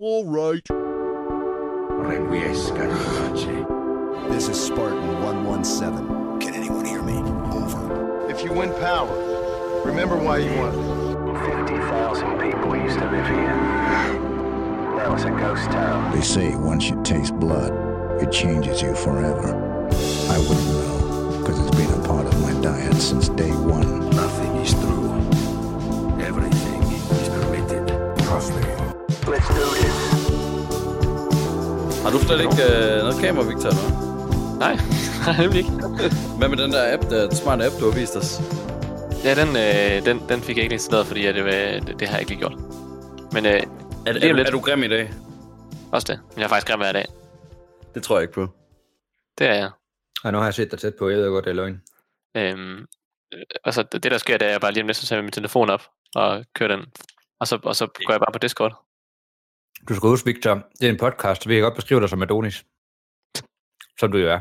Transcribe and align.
All 0.00 0.24
right. 0.24 0.60
Requiescat 2.02 2.90
in 2.90 2.96
pace. 3.36 3.46
This 4.28 4.48
is 4.48 4.60
Spartan 4.60 5.22
117. 5.22 6.40
Can 6.40 6.52
anyone 6.52 6.84
hear 6.84 7.00
me? 7.00 7.18
Over. 7.52 8.28
If 8.28 8.42
you 8.42 8.52
win 8.52 8.72
power, 8.80 9.14
remember 9.84 10.16
why 10.16 10.38
you 10.38 10.52
won. 10.58 10.72
50,000 11.66 12.40
people 12.40 12.76
used 12.76 12.98
to 12.98 13.08
live 13.08 13.24
here. 13.24 13.54
Now 14.96 15.14
it's 15.14 15.22
a 15.22 15.30
ghost 15.30 15.70
town. 15.70 16.12
They 16.12 16.22
say 16.22 16.56
once 16.56 16.90
you 16.90 17.00
taste 17.04 17.34
blood, 17.36 17.72
it 18.20 18.32
changes 18.32 18.82
you 18.82 18.96
forever. 18.96 19.54
I 20.28 20.38
wouldn't 20.40 20.70
know, 20.74 21.38
because 21.38 21.60
it's 21.60 21.76
been 21.76 21.92
a 21.92 22.02
part 22.04 22.26
of 22.26 22.40
my 22.42 22.52
diet 22.60 22.94
since 22.96 23.28
day 23.28 23.52
one. 23.52 24.10
Nothing 24.10 24.56
is 24.56 24.74
true. 24.74 25.14
Everything 26.20 26.82
is 26.82 27.28
permitted. 27.28 27.86
Trust 28.24 28.52
me. 28.56 28.62
Let's 29.26 29.48
do 29.48 29.54
this. 29.54 29.83
Har 32.04 32.10
du 32.10 32.18
slet 32.18 32.40
ikke 32.40 32.62
øh, 32.68 32.98
noget 33.04 33.16
kamera, 33.20 33.44
Victor? 33.50 33.68
Eller? 33.72 33.88
Nej, 34.58 34.74
nej, 35.26 35.36
nemlig 35.42 35.58
ikke. 35.58 35.70
Hvad 36.38 36.48
med 36.48 36.56
den 36.56 36.72
der 36.72 36.94
app, 36.94 37.02
der, 37.10 37.20
den 37.28 37.36
smarte 37.36 37.64
app, 37.66 37.74
du 37.80 37.84
har 37.90 37.98
vist 38.00 38.16
os? 38.16 38.30
Ja, 39.24 39.32
den, 39.40 39.48
øh, 39.64 40.06
den, 40.06 40.28
den 40.28 40.40
fik 40.40 40.56
jeg 40.56 40.64
ikke 40.64 40.72
installeret, 40.72 41.06
fordi 41.06 41.26
at 41.26 41.34
det, 41.34 41.44
det, 41.86 42.00
det 42.00 42.08
har 42.08 42.14
jeg 42.16 42.20
ikke 42.20 42.30
lige 42.32 42.40
gjort. 42.40 42.56
Men 43.32 43.46
øh, 43.46 43.52
Er, 44.06 44.12
Lige 44.12 44.28
er, 44.28 44.32
lidt. 44.32 44.48
er 44.48 44.52
du 44.52 44.60
grim 44.60 44.82
i 44.82 44.88
dag? 44.88 45.12
også 45.92 46.06
det. 46.12 46.20
Men 46.30 46.38
jeg 46.38 46.44
er 46.44 46.48
faktisk 46.48 46.66
grim 46.66 46.78
hver 46.78 46.92
dag. 46.92 47.06
Det 47.94 48.02
tror 48.02 48.16
jeg 48.16 48.22
ikke 48.22 48.34
på. 48.34 48.46
Det 49.38 49.46
er 49.46 49.54
jeg. 49.54 49.70
Og 50.24 50.32
nu 50.32 50.38
har 50.38 50.44
jeg 50.44 50.54
set 50.54 50.70
dig 50.70 50.78
tæt 50.78 50.94
på, 50.98 51.08
jeg 51.08 51.18
ved 51.18 51.28
godt, 51.28 51.44
det 51.44 51.50
er 51.50 51.54
løgn. 51.54 51.82
Øhm, 52.36 52.78
øh, 53.34 53.42
altså, 53.64 53.82
det, 53.82 54.02
det 54.02 54.12
der 54.12 54.18
sker, 54.18 54.36
det 54.38 54.44
er, 54.44 54.48
at 54.48 54.52
jeg 54.52 54.60
bare 54.60 54.72
lige 54.72 54.82
om 54.82 54.86
lidt, 54.86 54.96
så 54.96 55.14
jeg 55.14 55.24
min 55.24 55.32
telefon 55.32 55.70
op 55.70 55.82
og 56.14 56.44
kører 56.54 56.76
den. 56.76 56.86
Og 57.40 57.46
så, 57.48 57.58
og 57.62 57.76
så 57.76 57.86
går 57.86 58.12
jeg 58.14 58.20
bare 58.20 58.32
på 58.32 58.38
Discord. 58.38 58.74
Du 59.88 59.94
skal 59.94 60.08
huske, 60.08 60.26
Victor, 60.26 60.54
det 60.80 60.86
er 60.86 60.92
en 60.92 60.98
podcast, 60.98 61.42
så 61.42 61.48
vi 61.48 61.54
kan 61.54 61.62
godt 61.62 61.74
beskrive 61.74 62.00
dig 62.00 62.08
som 62.08 62.22
Adonis. 62.22 62.64
Som 64.00 64.12
du 64.12 64.18
jo 64.18 64.28
er. 64.28 64.40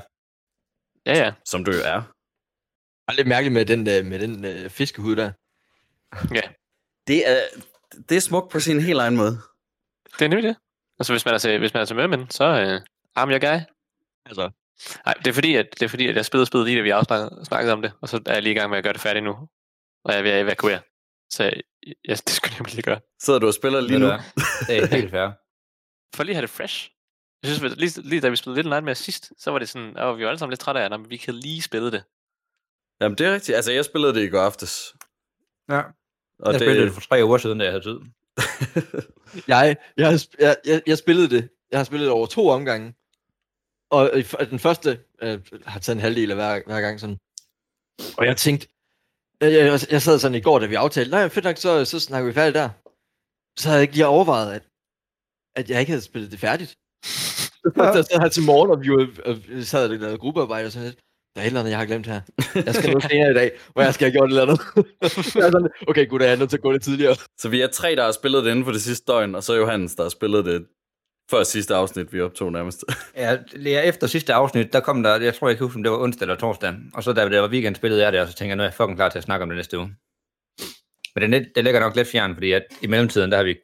Ja, 1.06 1.14
ja. 1.24 1.34
Som 1.46 1.66
du 1.66 1.72
jo 1.72 1.82
er. 1.86 2.02
Det 2.02 3.08
er 3.08 3.14
lidt 3.14 3.28
mærkeligt 3.28 3.54
med 3.54 3.66
den, 3.66 3.80
øh, 3.80 4.06
med 4.06 4.20
den 4.20 4.46
øh, 4.46 4.70
fiskehud 4.70 5.16
der. 5.16 5.32
Ja, 6.34 6.42
Det 7.08 7.30
er, 7.30 7.42
det 8.10 8.18
er 8.18 8.22
smukt 8.22 8.52
på 8.52 8.60
sin 8.60 8.82
helt 8.82 9.00
egen 9.00 9.16
måde. 9.16 9.38
det 10.20 10.26
er 10.26 10.30
nemlig 10.30 10.44
det. 10.44 10.56
Altså, 11.00 11.14
hvis 11.14 11.26
man 11.26 11.34
er 11.34 11.38
til, 11.38 11.60
hvis 11.60 11.74
man 11.74 11.82
er 11.82 11.86
til 11.86 11.96
mødemænd, 11.96 12.30
så 12.30 12.44
øh, 12.44 12.82
I'm 13.20 13.30
your 13.32 13.40
guy. 13.40 13.60
Altså, 14.26 14.50
Nej, 15.06 15.14
det 15.14 15.28
er 15.28 15.34
fordi, 15.34 15.56
at, 15.56 15.68
det 15.74 15.82
er 15.82 15.88
fordi, 15.90 16.08
at 16.08 16.16
jeg 16.16 16.26
spillede 16.26 16.46
spillet 16.46 16.68
lige, 16.68 16.78
da 16.78 16.84
vi 16.84 16.90
afsnakkede 16.90 17.46
snakkede 17.46 17.74
om 17.74 17.82
det, 17.82 17.94
og 18.02 18.10
så 18.10 18.22
er 18.26 18.34
jeg 18.34 18.44
lige 18.44 18.56
i 18.56 18.58
gang 18.58 18.70
med 18.70 18.78
at 18.78 18.84
gøre 18.84 18.94
det 18.94 19.02
færdigt 19.02 19.26
nu. 19.26 19.32
Og 20.04 20.12
jeg 20.12 20.20
er 20.20 20.24
ved 20.24 20.32
at 20.32 20.42
evakuere. 20.42 20.80
Så 21.34 21.44
jeg, 21.44 21.54
jeg, 22.08 22.18
det 22.18 22.30
skulle 22.30 22.56
jeg 22.60 22.74
lige 22.74 22.82
gøre. 22.82 23.00
Sidder 23.20 23.40
du 23.40 23.48
og 23.48 23.54
spiller 23.54 23.82
lige 23.82 24.00
nu? 24.00 24.06
Det 24.06 24.78
er 24.78 24.86
helt 24.86 25.12
fair. 25.12 25.30
For 26.16 26.24
lige 26.24 26.34
at 26.34 26.36
have 26.36 26.42
det 26.42 26.50
fresh. 26.50 26.90
Jeg 27.44 27.52
synes, 27.52 27.72
at 27.72 27.78
lige, 27.78 28.02
lige 28.02 28.22
da 28.22 28.30
vi 28.30 28.36
spillede 28.36 28.58
Little 28.58 28.70
Nightmares 28.70 28.98
sidst, 28.98 29.32
så 29.38 29.52
var 29.52 29.60
det 29.60 29.70
sådan, 29.70 29.98
og 29.98 30.18
vi 30.18 30.24
var 30.24 30.30
alle 30.30 30.40
sammen 30.40 30.52
lidt 30.52 30.60
trætte 30.60 30.82
af, 30.82 30.94
at 30.94 31.10
vi 31.10 31.18
kan 31.18 31.34
lige 31.34 31.62
spille 31.62 31.92
det. 31.92 32.04
Jamen, 33.02 33.18
det 33.18 33.28
er 33.28 33.34
rigtigt. 33.34 33.56
Altså, 33.56 33.72
jeg 33.72 33.86
spillede 33.86 34.14
det 34.14 34.24
i 34.24 34.28
går 34.30 34.42
aftes. 34.42 34.94
Ja. 35.70 35.82
Og 36.40 36.54
jeg 36.54 36.60
spillede 36.60 36.86
det 36.86 36.94
for 36.94 37.02
tre 37.02 37.22
uger 37.24 37.38
siden, 37.38 37.60
da 37.60 37.66
jeg 37.66 37.74
havde 37.74 37.84
tid. 37.84 38.00
jeg, 39.54 39.78
jeg, 39.98 40.20
jeg, 40.40 40.56
jeg, 40.66 40.82
jeg 40.88 40.98
spillede 40.98 41.30
det. 41.30 41.50
Jeg 41.72 41.80
har 41.80 41.84
spillet 41.84 42.06
det 42.06 42.14
over 42.14 42.26
to 42.26 42.48
omgange. 42.48 42.94
Og 43.90 44.12
den 44.50 44.60
første 44.60 45.00
øh, 45.22 45.40
har 45.66 45.80
taget 45.80 45.96
en 45.96 46.02
halvdel 46.02 46.32
af 46.32 46.38
hver, 46.38 46.62
hver 46.66 46.82
gang 46.82 47.00
sådan. 47.00 47.18
Og 48.18 48.26
jeg 48.26 48.38
tænkte, 48.38 48.68
jeg, 49.44 49.66
jeg, 49.72 49.80
jeg 49.92 50.02
sad 50.02 50.20
sådan 50.20 50.36
i 50.38 50.42
går, 50.42 50.60
da 50.60 50.66
vi 50.66 50.76
aftalte, 50.76 51.12
nej, 51.12 51.30
fedt 51.30 51.46
nok, 51.46 51.58
så, 51.58 51.86
så 51.86 52.00
snakker 52.00 52.28
vi 52.28 52.34
færdigt 52.34 52.56
der. 52.56 52.70
Så 53.60 53.68
havde 53.68 53.78
jeg 53.78 53.82
ikke 53.82 53.96
lige 53.96 54.08
overvejet, 54.08 54.54
at, 54.54 54.64
at 55.56 55.70
jeg 55.70 55.80
ikke 55.80 55.92
havde 55.92 56.02
spillet 56.02 56.32
det 56.32 56.40
færdigt. 56.40 56.72
så 57.96 58.04
sad 58.10 58.22
her 58.22 58.30
til 58.30 58.44
morgen, 58.44 58.72
og 58.72 58.82
vi 58.82 58.90
var, 58.90 59.08
og 59.26 59.34
vi 59.48 59.64
sad 59.64 59.90
og 59.90 59.98
lavede 59.98 60.18
gruppearbejde 60.18 60.66
og 60.66 60.72
sådan 60.72 60.88
lidt. 60.88 61.00
Der 61.36 61.42
er 61.42 61.46
et 61.46 61.48
eller 61.48 61.60
andet, 61.60 61.72
jeg 61.72 61.80
har 61.80 61.86
glemt 61.86 62.08
her. 62.08 62.22
Jeg 62.56 62.76
skal 62.76 62.94
nå 62.94 63.00
senere 63.00 63.32
i 63.32 63.34
dag, 63.34 63.52
hvor 63.74 63.82
jeg 63.82 63.94
skal 63.94 64.06
have 64.06 64.16
gjort 64.18 64.30
et 64.30 64.40
eller 64.40 64.44
andet. 64.44 64.60
jeg 65.36 65.46
er 65.48 65.52
sådan, 65.52 65.70
okay, 65.88 66.08
gud, 66.10 66.22
jeg 66.22 66.32
er 66.32 66.36
nødt 66.36 66.50
til 66.50 66.58
at 66.58 66.64
gå 66.64 66.72
lidt 66.72 66.84
tidligere. 66.84 67.16
Så 67.42 67.50
vi 67.50 67.62
er 67.62 67.68
tre, 67.68 67.96
der 67.96 68.04
har 68.04 68.12
spillet 68.12 68.44
det 68.44 68.52
inden 68.52 68.66
for 68.66 68.72
det 68.72 68.82
sidste 68.82 69.06
døgn, 69.12 69.36
og 69.36 69.44
så 69.44 69.54
Johannes, 69.54 69.96
der 69.96 70.04
har 70.04 70.10
spillet 70.10 70.46
det 70.46 70.66
før 71.32 71.44
sidste 71.44 71.76
afsnit, 71.76 72.14
vi 72.14 72.22
optog 72.22 72.52
nærmest. 72.52 72.86
Ja, 73.16 73.38
lige 73.54 73.84
efter 73.84 74.08
sidste 74.08 74.34
afsnit, 74.34 74.74
der 74.74 74.80
kom 74.80 75.04
der, 75.04 75.22
jeg 75.22 75.36
tror 75.36 75.48
jeg 75.48 75.58
kan 75.58 75.66
huske, 75.66 75.78
om 75.78 75.84
det 75.84 75.92
var 75.92 75.98
onsdag 75.98 76.24
eller 76.24 76.36
torsdag. 76.36 76.76
Og 76.94 77.04
så 77.04 77.14
da 77.14 77.30
det 77.30 77.42
var 77.42 77.48
weekend, 77.48 77.76
spillede 77.76 78.02
jeg 78.02 78.14
det, 78.14 78.22
og 78.22 78.28
så 78.28 78.34
tænkte 78.34 78.50
jeg, 78.50 78.56
nu 78.56 78.64
er 78.64 78.68
jeg 78.68 78.74
fucking 78.74 78.98
klar 78.98 79.10
til 79.10 79.18
at 79.18 79.24
snakke 79.24 79.44
om 79.44 79.50
det 79.50 79.56
næste 79.56 79.78
uge. 79.78 79.96
Men 81.16 81.32
det, 81.32 81.52
det 81.56 81.64
ligger 81.64 81.80
nok 81.80 81.96
lidt 81.96 82.08
fjern, 82.08 82.34
fordi 82.34 82.52
at 82.52 82.66
i 82.82 82.88
mellemtiden, 82.88 83.32
der 83.32 83.38
har 83.38 83.44
vi, 83.44 83.58